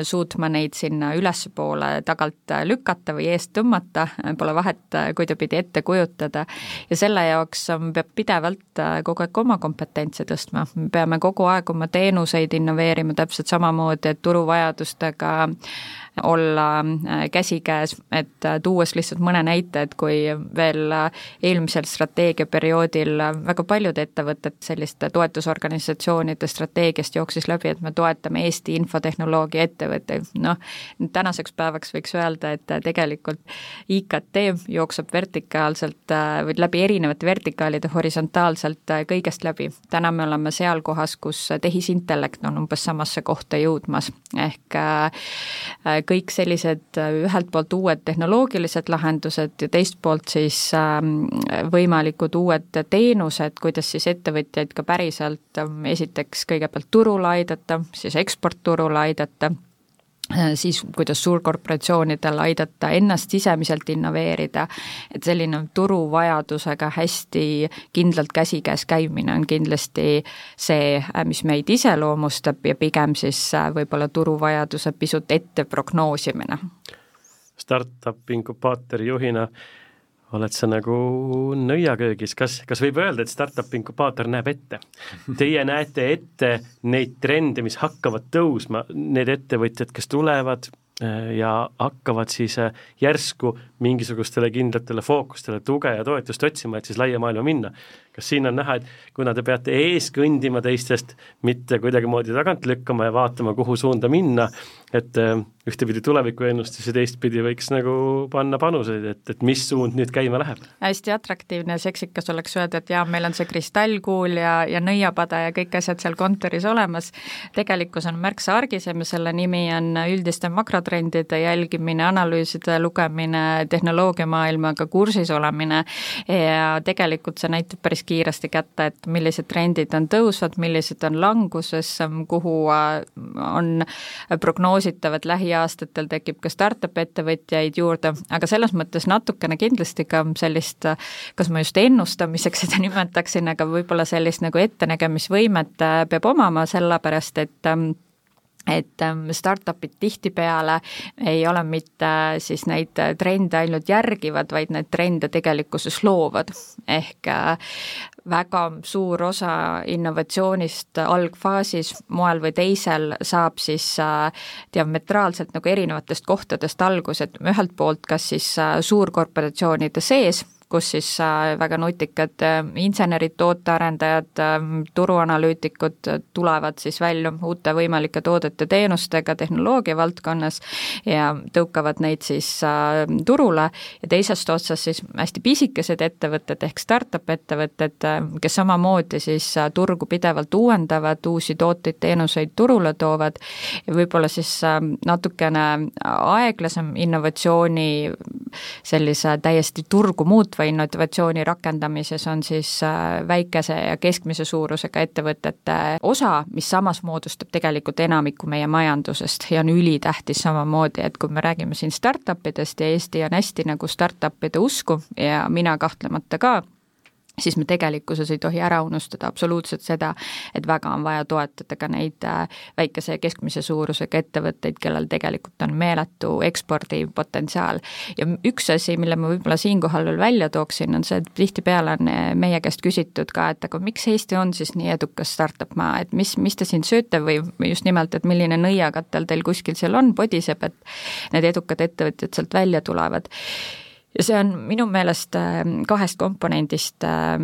suutma 0.02 0.48
neid 0.48 0.74
sinna 0.78 1.12
ülespoole 1.18 2.02
tagant 2.06 2.54
lükata 2.64 3.14
või 3.16 3.28
eest 3.32 3.52
tõmmata, 3.56 4.08
pole 4.38 4.54
vahet, 4.54 4.98
kuidapidi 5.16 5.56
ette 5.56 5.82
kujutada. 5.82 6.46
ja 6.90 6.96
selle 6.96 7.26
jaoks 7.26 7.66
peab 7.94 8.12
pidevalt 8.14 8.82
kogu 9.04 9.22
aeg 9.22 9.38
oma 9.38 9.58
kompetentse 9.58 10.24
tõstma, 10.24 10.66
me 10.74 10.88
peame 10.92 11.18
kogu 11.18 11.44
aeg 11.50 11.70
oma 11.70 11.88
teenuseid 11.88 12.54
innoveerima 12.54 13.14
täpselt 13.14 13.46
samamoodi, 13.46 14.08
et 14.08 14.22
turuvajadustega 14.22 15.17
sellega 15.18 15.54
olla 16.22 16.80
äh, 16.80 17.30
käsikäes, 17.30 17.96
et 18.12 18.44
äh, 18.44 18.60
tuues 18.62 18.94
lihtsalt 18.94 19.20
mõne 19.20 19.42
näite, 19.42 19.82
et 19.82 19.94
kui 19.98 20.16
veel 20.56 20.92
äh, 20.92 21.24
eelmisel 21.42 21.86
strateegiaperioodil 21.88 23.18
väga 23.46 23.64
paljud 23.64 23.98
ettevõtted 23.98 24.58
selliste 24.64 25.10
toetusorganisatsioonide 25.14 26.46
strateegiast 26.46 27.16
jooksis 27.16 27.48
läbi, 27.48 27.72
et 27.72 27.80
me 27.80 27.92
toetame 27.92 28.44
Eesti 28.48 28.76
infotehnoloogia 28.78 29.66
ettevõtteid, 29.68 30.30
noh, 30.38 30.58
tänaseks 31.12 31.52
päevaks 31.56 31.94
võiks 31.94 32.14
öelda, 32.18 32.52
et 32.56 32.76
tegelikult 32.84 33.40
IKT 33.88 34.42
jookseb 34.68 35.12
vertikaalselt 35.12 36.14
või 36.44 36.56
läbi 36.58 36.82
erinevate 36.84 37.26
vertikaalide 37.26 37.90
horisontaalselt 37.94 38.94
kõigest 39.08 39.44
läbi. 39.44 39.70
täna 39.90 40.12
me 40.12 40.24
oleme 40.24 40.50
seal 40.50 40.82
kohas, 40.82 41.16
kus 41.16 41.48
tehisintellekt 41.60 42.44
on 42.44 42.58
umbes 42.64 42.84
samasse 42.84 43.22
kohta 43.22 43.56
jõudmas, 43.56 44.12
ehk 44.36 44.78
kõik 46.08 46.32
sellised 46.32 46.98
ühelt 46.98 47.50
poolt 47.52 47.72
uued 47.76 48.02
tehnoloogilised 48.08 48.88
lahendused 48.92 49.62
ja 49.62 49.68
teist 49.72 49.98
poolt 50.02 50.28
siis 50.32 50.58
ähm, 50.76 51.26
võimalikud 51.72 52.36
uued 52.38 52.82
teenused, 52.90 53.60
kuidas 53.62 53.92
siis 53.94 54.08
ettevõtjaid 54.14 54.74
ka 54.76 54.84
päriselt 54.88 55.62
esiteks 55.92 56.46
kõigepealt 56.48 56.90
turule 56.90 57.28
aidata, 57.38 57.82
siis 57.96 58.16
eksportturule 58.16 59.08
aidata. 59.08 59.52
Äh, 59.52 59.67
siis 60.54 60.86
kuidas 60.96 61.22
suurkorporatsioonidel 61.22 62.38
aidata 62.38 62.90
ennast 62.90 63.30
sisemiselt 63.30 63.88
innoveerida, 63.88 64.66
et 65.14 65.22
selline 65.22 65.62
turuvajadusega 65.74 66.90
hästi 66.96 67.68
kindlalt 67.92 68.32
käsikäes 68.34 68.86
käimine 68.86 69.34
on 69.34 69.46
kindlasti 69.46 70.22
see, 70.56 70.96
äh, 70.96 71.24
mis 71.24 71.44
meid 71.44 71.70
iseloomustab 71.70 72.66
ja 72.66 72.74
pigem 72.74 73.14
siis 73.14 73.40
äh, 73.54 73.70
võib-olla 73.74 74.08
turuvajaduse 74.08 74.92
pisut 74.92 75.30
ette 75.32 75.64
prognoosimine. 75.64 76.58
Startup 77.58 78.30
inkubaatori 78.30 79.06
juhina 79.06 79.48
oled 80.36 80.52
sa 80.52 80.68
nagu 80.68 80.96
nõiaköögis, 81.56 82.34
kas, 82.38 82.58
kas 82.68 82.82
võib 82.84 83.00
öelda, 83.00 83.24
et 83.24 83.32
startup 83.32 83.72
inkubaator 83.78 84.28
näeb 84.30 84.50
ette? 84.52 84.80
Teie 85.38 85.64
näete 85.68 86.10
ette 86.12 86.50
neid 86.88 87.16
trende, 87.22 87.64
mis 87.64 87.78
hakkavad 87.80 88.28
tõusma, 88.34 88.84
need 88.92 89.30
ettevõtjad, 89.32 89.92
kes 89.94 90.10
tulevad 90.12 90.68
äh, 90.68 91.32
ja 91.38 91.52
hakkavad 91.80 92.32
siis 92.34 92.58
äh, 92.60 92.76
järsku 93.00 93.54
mingisugustele 93.84 94.50
kindlatele 94.52 95.04
fookustele 95.04 95.62
tuge 95.64 95.94
ja 95.96 96.04
toetust 96.04 96.44
otsima, 96.44 96.78
et 96.78 96.90
siis 96.90 97.00
laia 97.00 97.20
maailma 97.22 97.46
minna. 97.46 97.72
kas 98.18 98.28
siin 98.28 98.50
on 98.50 98.56
näha, 98.58 98.80
et 98.80 99.14
kuna 99.14 99.30
te 99.34 99.44
peate 99.46 99.72
ees 99.72 100.10
kõndima 100.10 100.60
teistest, 100.60 101.14
mitte 101.46 101.78
kuidagimoodi 101.78 102.34
tagant 102.34 102.66
lükkama 102.66 103.06
ja 103.06 103.12
vaatama, 103.14 103.54
kuhu 103.54 103.76
suunda 103.78 104.10
minna, 104.10 104.48
et 104.94 105.18
äh, 105.20 105.44
ühtepidi 105.68 106.00
tulevikuennustus 106.04 106.86
ja 106.88 106.94
teistpidi 106.96 107.42
võiks 107.44 107.68
nagu 107.72 107.92
panna 108.32 108.58
panuseid, 108.60 109.04
et, 109.12 109.22
et 109.34 109.42
mis 109.44 109.60
suund 109.68 109.96
nüüd 109.98 110.12
käima 110.14 110.40
läheb? 110.40 110.62
hästi 110.80 111.12
atraktiivne 111.12 111.76
ja 111.76 111.82
seksikas 111.82 112.30
oleks 112.32 112.56
öelda, 112.56 112.80
et 112.80 112.92
jaa, 112.92 113.04
meil 113.08 113.28
on 113.28 113.36
see 113.36 113.48
kristallkuul 113.48 114.38
ja, 114.40 114.54
ja 114.68 114.80
nõiapada 114.84 115.42
ja 115.46 115.54
kõik 115.56 115.76
asjad 115.78 116.00
seal 116.00 116.16
kontoris 116.18 116.64
olemas, 116.68 117.10
tegelikkus 117.56 118.08
on 118.08 118.20
märksa 118.22 118.56
argisem 118.56 119.04
ja 119.04 119.08
selle 119.10 119.32
nimi 119.36 119.66
on 119.74 119.92
üldiste 120.06 120.48
makrotrendide 120.52 121.42
jälgimine, 121.42 122.06
analüüside 122.08 122.78
lugemine, 122.80 123.44
tehnoloogiamaailmaga 123.70 124.88
kursis 124.88 125.30
olemine 125.34 125.82
ja 126.28 126.78
tegelikult 126.84 127.42
see 127.42 127.52
näitab 127.52 127.82
päris 127.84 128.04
kiiresti 128.08 128.48
kätte, 128.52 128.88
et 128.92 129.10
millised 129.10 129.50
trendid 129.50 129.92
on 129.96 130.08
tõusvad, 130.08 130.56
millised 130.60 131.04
on 131.04 131.20
languses, 131.20 131.92
kuhu 132.30 132.56
on 132.72 133.84
prognoositav, 134.78 135.14
et 135.14 135.24
lähiaastatel 135.24 136.08
tekib 136.08 136.38
ka 136.40 136.48
startup 136.48 136.98
ettevõtjaid 136.98 137.78
juurde, 137.78 138.14
aga 138.30 138.46
selles 138.46 138.72
mõttes 138.72 139.06
natukene 139.06 139.56
kindlasti 139.58 140.04
ka 140.04 140.24
sellist, 140.38 140.86
kas 141.36 141.50
ma 141.50 141.62
just 141.62 141.76
ennustamiseks 141.76 142.66
seda 142.66 142.80
nimetaksin, 142.84 143.48
aga 143.48 143.66
võib-olla 143.66 144.04
sellist 144.04 144.42
nagu 144.42 144.58
ettenägemisvõimet 144.58 145.82
äh, 145.82 146.04
peab 146.08 146.24
omama, 146.24 146.66
sellepärast 146.66 147.38
et 147.38 147.66
ähm, 147.66 147.92
et 148.68 149.02
ähm, 149.02 149.26
startup'id 149.32 149.96
tihtipeale 150.00 150.80
ei 151.26 151.46
ole 151.46 151.62
mitte 151.64 152.10
siis 152.38 152.66
neid 152.66 152.98
trende 153.18 153.62
ainult 153.62 153.88
järgivad, 153.88 154.52
vaid 154.52 154.72
neid 154.74 154.90
trende 154.90 155.28
tegelikkuses 155.28 156.02
loovad. 156.04 156.52
ehk 156.88 157.28
äh, 157.28 157.58
väga 158.30 158.62
suur 158.84 159.22
osa 159.22 159.82
innovatsioonist 159.86 160.98
algfaasis 160.98 161.94
moel 162.08 162.42
või 162.42 162.52
teisel 162.52 163.14
saab 163.22 163.58
siis 163.62 163.86
äh, 164.02 164.32
diametraalselt 164.74 165.54
nagu 165.54 165.68
erinevatest 165.68 166.26
kohtadest 166.26 166.82
alguse, 166.82 167.24
et 167.24 167.40
ühelt 167.40 167.74
poolt 167.76 168.06
kas 168.08 168.28
siis 168.34 168.50
äh, 168.58 168.78
suurkorporatsioonide 168.80 170.00
sees, 170.04 170.44
kus 170.68 170.90
siis 170.90 171.20
äh, 171.20 171.58
väga 171.58 171.78
nutikad 171.78 172.42
äh, 172.42 172.64
insenerid, 172.76 173.32
tootearendajad, 173.36 174.38
äh, 174.38 174.58
turuanalüütikud 174.94 176.10
tulevad 176.34 176.78
siis 176.78 177.00
välja 177.00 177.32
uute 177.42 177.72
võimalike 177.74 178.20
toodete, 178.22 178.66
teenustega 178.66 179.34
tehnoloogia 179.36 179.96
valdkonnas 179.96 180.60
ja 181.06 181.30
tõukavad 181.52 182.02
neid 182.04 182.22
siis 182.22 182.48
turule. 183.26 183.70
Ja 184.02 184.08
teisest 184.08 184.50
otsast 184.50 184.84
siis 184.84 185.02
hästi 185.16 185.40
pisikesed 185.40 186.02
ettevõtted 186.04 186.62
ehk 186.66 186.78
startup 186.78 187.30
ettevõtted, 187.30 188.04
kes 188.42 188.58
samamoodi 188.60 189.20
siis 189.20 189.48
turgu 189.74 190.06
pidevalt 190.06 190.54
uuendavad, 190.54 191.26
uusi 191.26 191.54
tooteid, 191.54 191.96
teenuseid 192.00 192.52
turule 192.56 192.92
toovad. 192.94 193.40
Ja 193.86 193.94
võib-olla 193.94 194.28
siis 194.28 194.52
natukene 195.06 195.64
aeglasem 196.04 196.92
innovatsiooni 196.96 197.88
sellise 198.82 199.38
täiesti 199.42 199.84
turgu 199.88 200.24
muutva 200.24 200.57
kasvava 200.58 200.68
innovatsiooni 200.68 201.44
rakendamises 201.44 202.26
on 202.26 202.42
siis 202.42 202.82
äh, 202.82 203.28
väikese 203.28 203.74
ja 203.74 203.96
keskmise 203.96 204.44
suurusega 204.44 205.00
ettevõtete 205.00 205.98
osa, 206.02 206.44
mis 206.52 206.70
samas 206.70 207.02
moodustab 207.02 207.48
tegelikult 207.52 208.00
enamiku 208.00 208.46
meie 208.46 208.66
majandusest 208.66 209.50
ja 209.50 209.60
on 209.60 209.68
ülitähtis 209.68 210.42
samamoodi, 210.42 211.02
et 211.02 211.18
kui 211.18 211.30
me 211.30 211.40
räägime 211.40 211.74
siin 211.74 211.90
startup 211.90 212.46
idest 212.46 212.80
ja 212.80 212.86
Eesti 212.86 213.24
on 213.24 213.34
hästi 213.34 213.64
nagu 213.66 213.86
startup'ide 213.86 214.58
usku 214.58 215.00
ja 215.16 215.46
mina 215.48 215.78
kahtlemata 215.78 216.38
ka, 216.38 216.62
siis 217.38 217.56
me 217.56 217.64
tegelikkuses 217.68 218.30
ei 218.30 218.38
tohi 218.38 218.60
ära 218.60 218.80
unustada 218.82 219.28
absoluutselt 219.28 219.82
seda, 219.82 220.14
et 220.54 220.66
väga 220.66 220.92
on 220.94 221.04
vaja 221.06 221.24
toetada 221.28 221.76
ka 221.76 221.88
neid 221.92 222.24
äh, 222.24 222.48
väikese 222.76 223.16
ja 223.16 223.22
keskmise 223.22 223.62
suurusega 223.62 224.22
ettevõtteid, 224.22 224.78
kellel 224.80 225.08
tegelikult 225.10 225.62
on 225.66 225.74
meeletu 225.78 226.32
ekspordipotentsiaal. 226.46 227.80
ja 228.18 228.28
üks 228.46 228.70
asi, 228.74 228.96
mille 228.96 229.16
ma 229.16 229.32
võib-olla 229.32 229.56
siinkohal 229.56 230.04
veel 230.08 230.18
välja 230.18 230.50
tooksin, 230.50 230.94
on 230.94 231.04
see, 231.04 231.20
et 231.22 231.32
tihtipeale 231.34 231.96
on 231.98 232.12
äh, 232.12 232.34
meie 232.34 232.60
käest 232.64 232.82
küsitud 232.84 233.32
ka, 233.34 233.50
et 233.54 233.64
aga 233.64 233.80
miks 233.82 234.06
Eesti 234.08 234.36
on 234.36 234.54
siis 234.56 234.74
nii 234.78 234.94
edukas 234.96 235.34
startup 235.34 235.74
maa, 235.76 235.98
et 236.04 236.12
mis, 236.12 236.36
mis 236.38 236.56
te 236.56 236.68
siin 236.68 236.84
sööte 236.86 237.20
või 237.24 237.40
just 237.68 237.84
nimelt, 237.88 238.14
et 238.14 238.28
milline 238.28 238.56
nõiakatel 238.60 239.28
teil 239.28 239.44
kuskil 239.46 239.76
seal 239.78 239.98
on, 239.98 240.14
podiseb, 240.18 240.62
et 240.64 241.34
need 241.34 241.50
edukad 241.52 241.82
ettevõtjad 241.84 242.34
sealt 242.34 242.54
välja 242.54 242.80
tulevad 242.84 243.28
ja 244.16 244.24
see 244.24 244.38
on 244.38 244.54
minu 244.68 244.86
meelest 244.86 245.36
äh, 245.36 245.64
kahest 245.88 246.18
komponendist 246.18 247.04
Äh, 247.04 247.38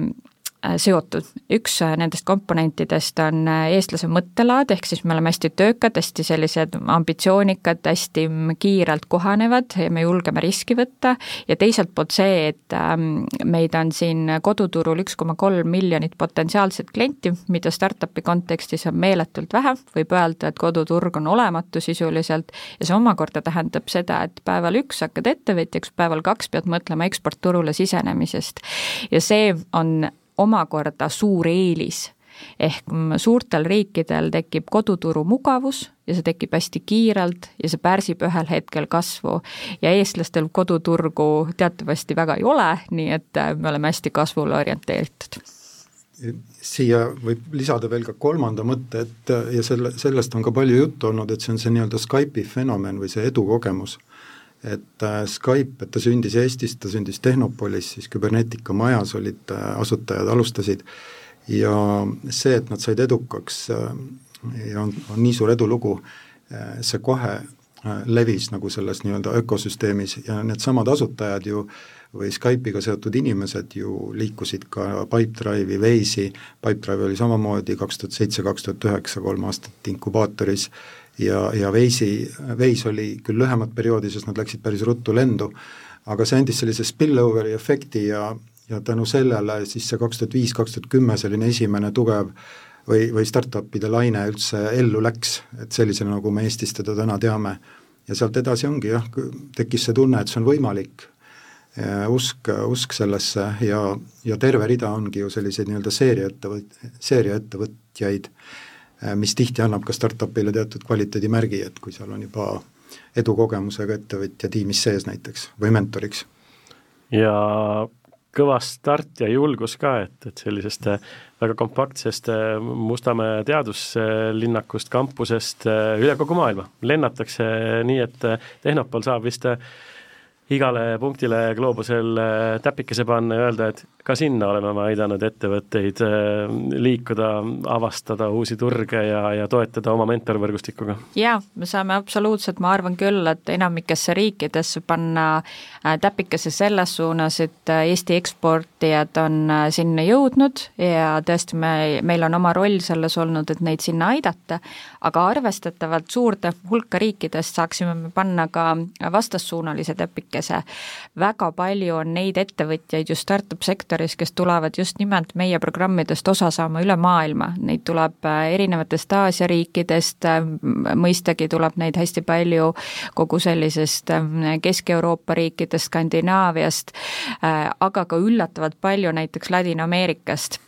seotud. 0.81 1.27
üks 1.53 1.77
äh, 1.85 1.95
nendest 2.01 2.25
komponentidest 2.29 3.19
on 3.23 3.45
äh, 3.51 3.75
eestlase 3.77 4.09
mõttelaad, 4.11 4.73
ehk 4.75 4.87
siis 4.89 5.05
me 5.05 5.15
oleme 5.15 5.31
hästi 5.33 5.51
töökad, 5.57 5.99
hästi 5.99 6.25
sellised 6.25 6.79
ambitsioonikad, 6.81 7.83
hästi 7.85 8.27
kiirelt 8.63 9.07
kohanevad 9.13 9.77
ja 9.79 9.91
me 9.93 10.05
julgeme 10.07 10.43
riski 10.45 10.77
võtta 10.79 11.15
ja 11.49 11.57
teiselt 11.61 11.93
poolt 11.95 12.17
see, 12.17 12.49
et 12.53 12.77
ähm, 12.77 13.27
meid 13.45 13.77
on 13.79 13.93
siin 13.93 14.39
koduturul 14.43 15.05
üks 15.05 15.19
koma 15.21 15.37
kolm 15.39 15.69
miljonit 15.75 16.17
potentsiaalset 16.19 16.91
klienti, 16.95 17.35
mida 17.53 17.73
startup'i 17.75 18.25
kontekstis 18.25 18.87
on 18.91 18.99
meeletult 19.05 19.53
vähe, 19.53 19.77
võib 19.97 20.17
öelda, 20.17 20.49
et 20.51 20.61
koduturg 20.61 21.21
on 21.21 21.31
olematu 21.37 21.83
sisuliselt 21.85 22.53
ja 22.81 22.89
see 22.89 22.97
omakorda 22.97 23.45
tähendab 23.45 23.93
seda, 23.93 24.23
et 24.25 24.41
päeval 24.45 24.81
üks 24.81 25.05
hakkad 25.05 25.29
ettevõtjaks, 25.37 25.93
päeval 25.97 26.25
kaks 26.25 26.49
pead 26.49 26.69
mõtlema 26.71 27.09
eksportturule 27.11 27.77
sisenemisest. 27.77 28.65
ja 29.11 29.21
see 29.21 29.53
on 29.73 30.07
omakorda 30.39 31.09
suur 31.09 31.47
eelis. 31.47 32.11
ehk 32.59 32.91
suurtel 33.17 33.65
riikidel 33.65 34.31
tekib 34.35 34.65
koduturu 34.71 35.23
mugavus 35.25 35.85
ja 36.07 36.17
see 36.17 36.25
tekib 36.27 36.57
hästi 36.57 36.81
kiirelt 36.83 37.47
ja 37.63 37.69
see 37.71 37.79
pärsib 37.79 38.23
ühel 38.27 38.51
hetkel 38.51 38.87
kasvu. 38.91 39.41
ja 39.83 39.91
eestlastel 39.91 40.49
koduturgu 40.53 41.49
teatavasti 41.57 42.17
väga 42.17 42.35
ei 42.35 42.45
ole, 42.45 42.79
nii 42.91 43.11
et 43.11 43.37
äh, 43.37 43.55
me 43.57 43.69
oleme 43.69 43.93
hästi 43.93 44.11
kasvule 44.11 44.57
orienteeritud 44.57 45.43
siia 46.63 47.09
võib 47.25 47.53
lisada 47.53 47.91
veel 47.91 48.05
ka 48.07 48.15
kolmanda 48.19 48.65
mõtte, 48.67 49.05
et 49.05 49.33
ja 49.53 49.63
selle, 49.67 49.91
sellest 49.99 50.35
on 50.35 50.45
ka 50.47 50.53
palju 50.55 50.77
juttu 50.77 51.11
olnud, 51.11 51.31
et 51.31 51.43
see 51.43 51.53
on 51.53 51.59
see 51.61 51.73
nii-öelda 51.75 51.99
Skype'i 52.01 52.45
fenomen 52.49 53.01
või 53.03 53.11
see 53.13 53.27
edukogemus 53.29 53.99
et 54.65 55.03
äh, 55.03 55.25
Skype, 55.29 55.85
et 55.85 55.91
ta 55.93 56.01
sündis 56.01 56.37
Eestis, 56.41 56.77
ta 56.81 56.89
sündis 56.89 57.21
Tehnopolis, 57.25 57.95
siis 57.97 58.09
Cybernetica 58.13 58.73
majas 58.77 59.15
olid 59.19 59.53
äh, 59.53 59.65
asutajad, 59.81 60.29
alustasid, 60.33 60.85
ja 61.49 61.75
see, 62.31 62.55
et 62.57 62.71
nad 62.73 62.81
said 62.81 63.03
edukaks 63.05 63.67
äh, 63.75 63.91
ja 64.71 64.81
on, 64.83 64.95
on 65.13 65.21
nii 65.21 65.35
suur 65.37 65.53
edulugu, 65.55 65.99
see 66.85 67.01
kohe 67.03 67.39
levis 68.05 68.51
nagu 68.53 68.69
selles 68.71 69.01
nii-öelda 69.03 69.33
ökosüsteemis 69.41 70.19
ja 70.27 70.37
needsamad 70.45 70.89
asutajad 70.93 71.47
ju 71.49 71.63
või 72.15 72.29
Skype'iga 72.33 72.83
seotud 72.85 73.17
inimesed 73.19 73.75
ju 73.81 74.13
liikusid 74.15 74.69
ka 74.73 75.07
Pipedrive'i, 75.11 75.81
Waze'i, 75.81 76.29
Pipedrive 76.61 77.09
oli 77.09 77.17
samamoodi 77.19 77.77
kaks 77.81 77.99
tuhat 77.99 78.17
seitse, 78.17 78.45
kaks 78.47 78.69
tuhat 78.69 78.87
üheksa, 78.91 79.25
kolm 79.25 79.49
aastat 79.49 79.91
inkubaatoris 79.91 80.69
ja, 81.19 81.51
ja 81.55 81.71
Waze'i, 81.73 82.25
Waze 82.59 82.89
oli 82.91 83.09
küll 83.25 83.39
lühemat 83.39 83.75
perioodi, 83.75 84.11
sest 84.11 84.29
nad 84.29 84.39
läksid 84.39 84.63
päris 84.65 84.83
ruttu 84.87 85.15
lendu, 85.15 85.51
aga 86.11 86.27
see 86.27 86.41
andis 86.41 86.61
sellise 86.63 86.85
spillover'i 86.85 87.55
efekti 87.57 88.07
ja, 88.09 88.29
ja 88.69 88.81
tänu 88.81 89.07
sellele 89.09 89.63
siis 89.69 89.89
see 89.89 90.01
kaks 90.01 90.21
tuhat 90.21 90.37
viis, 90.37 90.55
kaks 90.57 90.77
tuhat 90.77 90.91
kümme 90.93 91.17
selline 91.21 91.49
esimene 91.53 91.93
tugev 91.95 92.33
või, 92.89 93.09
või 93.15 93.25
startup'ide 93.29 93.89
laine 93.91 94.27
üldse 94.31 94.67
ellu 94.75 95.01
läks, 95.05 95.39
et 95.63 95.73
sellisena, 95.73 96.17
nagu 96.19 96.35
me 96.35 96.45
Eestis 96.45 96.75
teda 96.77 96.97
täna 96.97 97.19
teame. 97.19 97.59
ja 98.09 98.15
sealt 98.15 98.37
edasi 98.37 98.67
ongi 98.67 98.91
jah, 98.91 99.05
tekkis 99.57 99.87
see 99.87 99.95
tunne, 99.97 100.21
et 100.21 100.29
see 100.29 100.41
on 100.41 100.45
võimalik, 100.45 101.07
usk, 102.13 102.51
usk 102.69 102.93
sellesse 102.93 103.47
ja, 103.65 103.81
ja 104.25 104.37
terve 104.39 104.67
rida 104.67 104.91
ongi 104.95 105.25
ju 105.25 105.31
selliseid 105.31 105.69
nii-öelda 105.69 105.91
seeriaettevõt-, 105.91 106.77
seeriaettevõtjaid, 107.01 108.29
mis 109.15 109.35
tihti 109.35 109.63
annab 109.63 109.85
ka 109.85 109.93
startup'ile 109.93 110.53
teatud 110.53 110.85
kvaliteedimärgi, 110.87 111.61
et 111.67 111.81
kui 111.83 111.93
seal 111.93 112.13
on 112.15 112.23
juba 112.25 112.47
edukogemusega 113.17 113.99
ettevõtja 113.99 114.49
tiimis 114.51 114.83
sees 114.87 115.07
näiteks 115.09 115.51
või 115.61 115.75
mentoriks. 115.75 116.25
ja 117.13 117.35
kõva 118.35 118.59
start 118.63 119.23
ja 119.23 119.29
julgus 119.31 119.77
ka, 119.81 119.97
et, 120.07 120.29
et 120.29 120.43
sellisest 120.43 120.89
äh, 120.91 121.09
väga 121.43 121.57
kompaktsest 121.59 122.31
äh, 122.33 122.57
Mustamäe 122.61 123.43
teaduslinnakust, 123.47 124.91
kampusest 124.93 125.69
äh, 125.71 125.95
üle 126.03 126.17
kogu 126.21 126.37
maailma 126.39 126.67
lennatakse 126.83 127.47
nii, 127.87 128.01
et 128.05 128.29
Tehnopol 128.65 129.05
saab 129.07 129.27
vist 129.27 129.47
igale 130.51 130.99
punktile 131.01 131.55
gloobusel 131.57 132.19
täpikese 132.63 133.07
panna 133.09 133.39
ja 133.39 133.47
öelda, 133.49 133.69
et 133.73 133.87
ka 134.05 134.15
sinna 134.15 134.51
oleme 134.53 134.73
me 134.77 134.83
aidanud 134.91 135.23
ettevõtteid 135.25 136.01
äh, 136.05 136.51
liikuda, 136.85 137.29
avastada 137.73 138.29
uusi 138.29 138.57
turge 138.61 139.01
ja, 139.09 139.23
ja 139.39 139.47
toetada 139.49 139.95
oma 139.95 140.05
mentorvõrgustikuga. 140.11 140.99
jaa, 141.17 141.39
me 141.57 141.69
saame 141.69 141.97
absoluutselt, 141.97 142.61
ma 142.61 142.75
arvan 142.77 142.99
küll, 143.01 143.25
et 143.33 143.49
enamikesse 143.55 144.15
riikidesse 144.15 144.83
panna 144.85 145.27
äh, 145.39 145.97
täpikese 146.01 146.53
selles 146.53 146.97
suunas, 146.99 147.41
et 147.41 147.73
äh, 147.73 147.87
Eesti 147.95 148.19
eksportijad 148.21 149.17
on 149.25 149.49
sinna 149.73 150.05
jõudnud 150.05 150.67
ja 150.77 151.17
tõesti, 151.25 151.57
me, 151.57 151.75
meil 152.05 152.29
on 152.29 152.37
oma 152.37 152.53
roll 152.57 152.83
selles 152.85 153.17
olnud, 153.21 153.49
et 153.51 153.65
neid 153.65 153.81
sinna 153.85 154.13
aidata, 154.13 154.61
aga 155.05 155.27
arvestatavalt 155.27 156.11
suurde 156.11 156.53
hulka 156.71 156.99
riikidest 156.99 157.59
saaksime 157.59 157.95
me 157.95 158.11
panna 158.15 158.49
ka 158.49 158.77
vastassuunalise 159.13 159.95
täpikese. 159.95 160.63
väga 161.21 161.53
palju 161.53 161.97
on 161.97 162.15
neid 162.15 162.37
ettevõtjaid 162.41 163.09
just 163.09 163.23
startup 163.23 163.63
sektoris, 163.63 164.17
kes 164.17 164.33
tulevad 164.33 164.79
just 164.79 164.99
nimelt 164.99 165.35
meie 165.35 165.59
programmidest 165.59 166.29
osa 166.29 166.51
saama 166.51 166.83
üle 166.85 166.97
maailma, 166.97 167.53
neid 167.59 167.85
tuleb 167.85 168.25
äh, 168.25 168.55
erinevatest 168.57 169.13
Aasia 169.13 169.47
riikidest, 169.51 170.25
äh, 170.25 170.41
mõistagi 170.97 171.49
tuleb 171.49 171.77
neid 171.77 171.97
hästi 172.01 172.23
palju 172.23 172.73
kogu 173.15 173.39
sellisest 173.39 174.11
äh, 174.11 174.59
Kesk-Euroopa 174.63 175.35
riikidest, 175.35 175.85
Skandinaaviast, 175.85 176.91
aga 177.81 178.05
ka 178.09 178.17
üllatavalt 178.17 178.77
palju 178.81 179.13
näiteks 179.13 179.51
Ladina-Ameerikast 179.53 180.64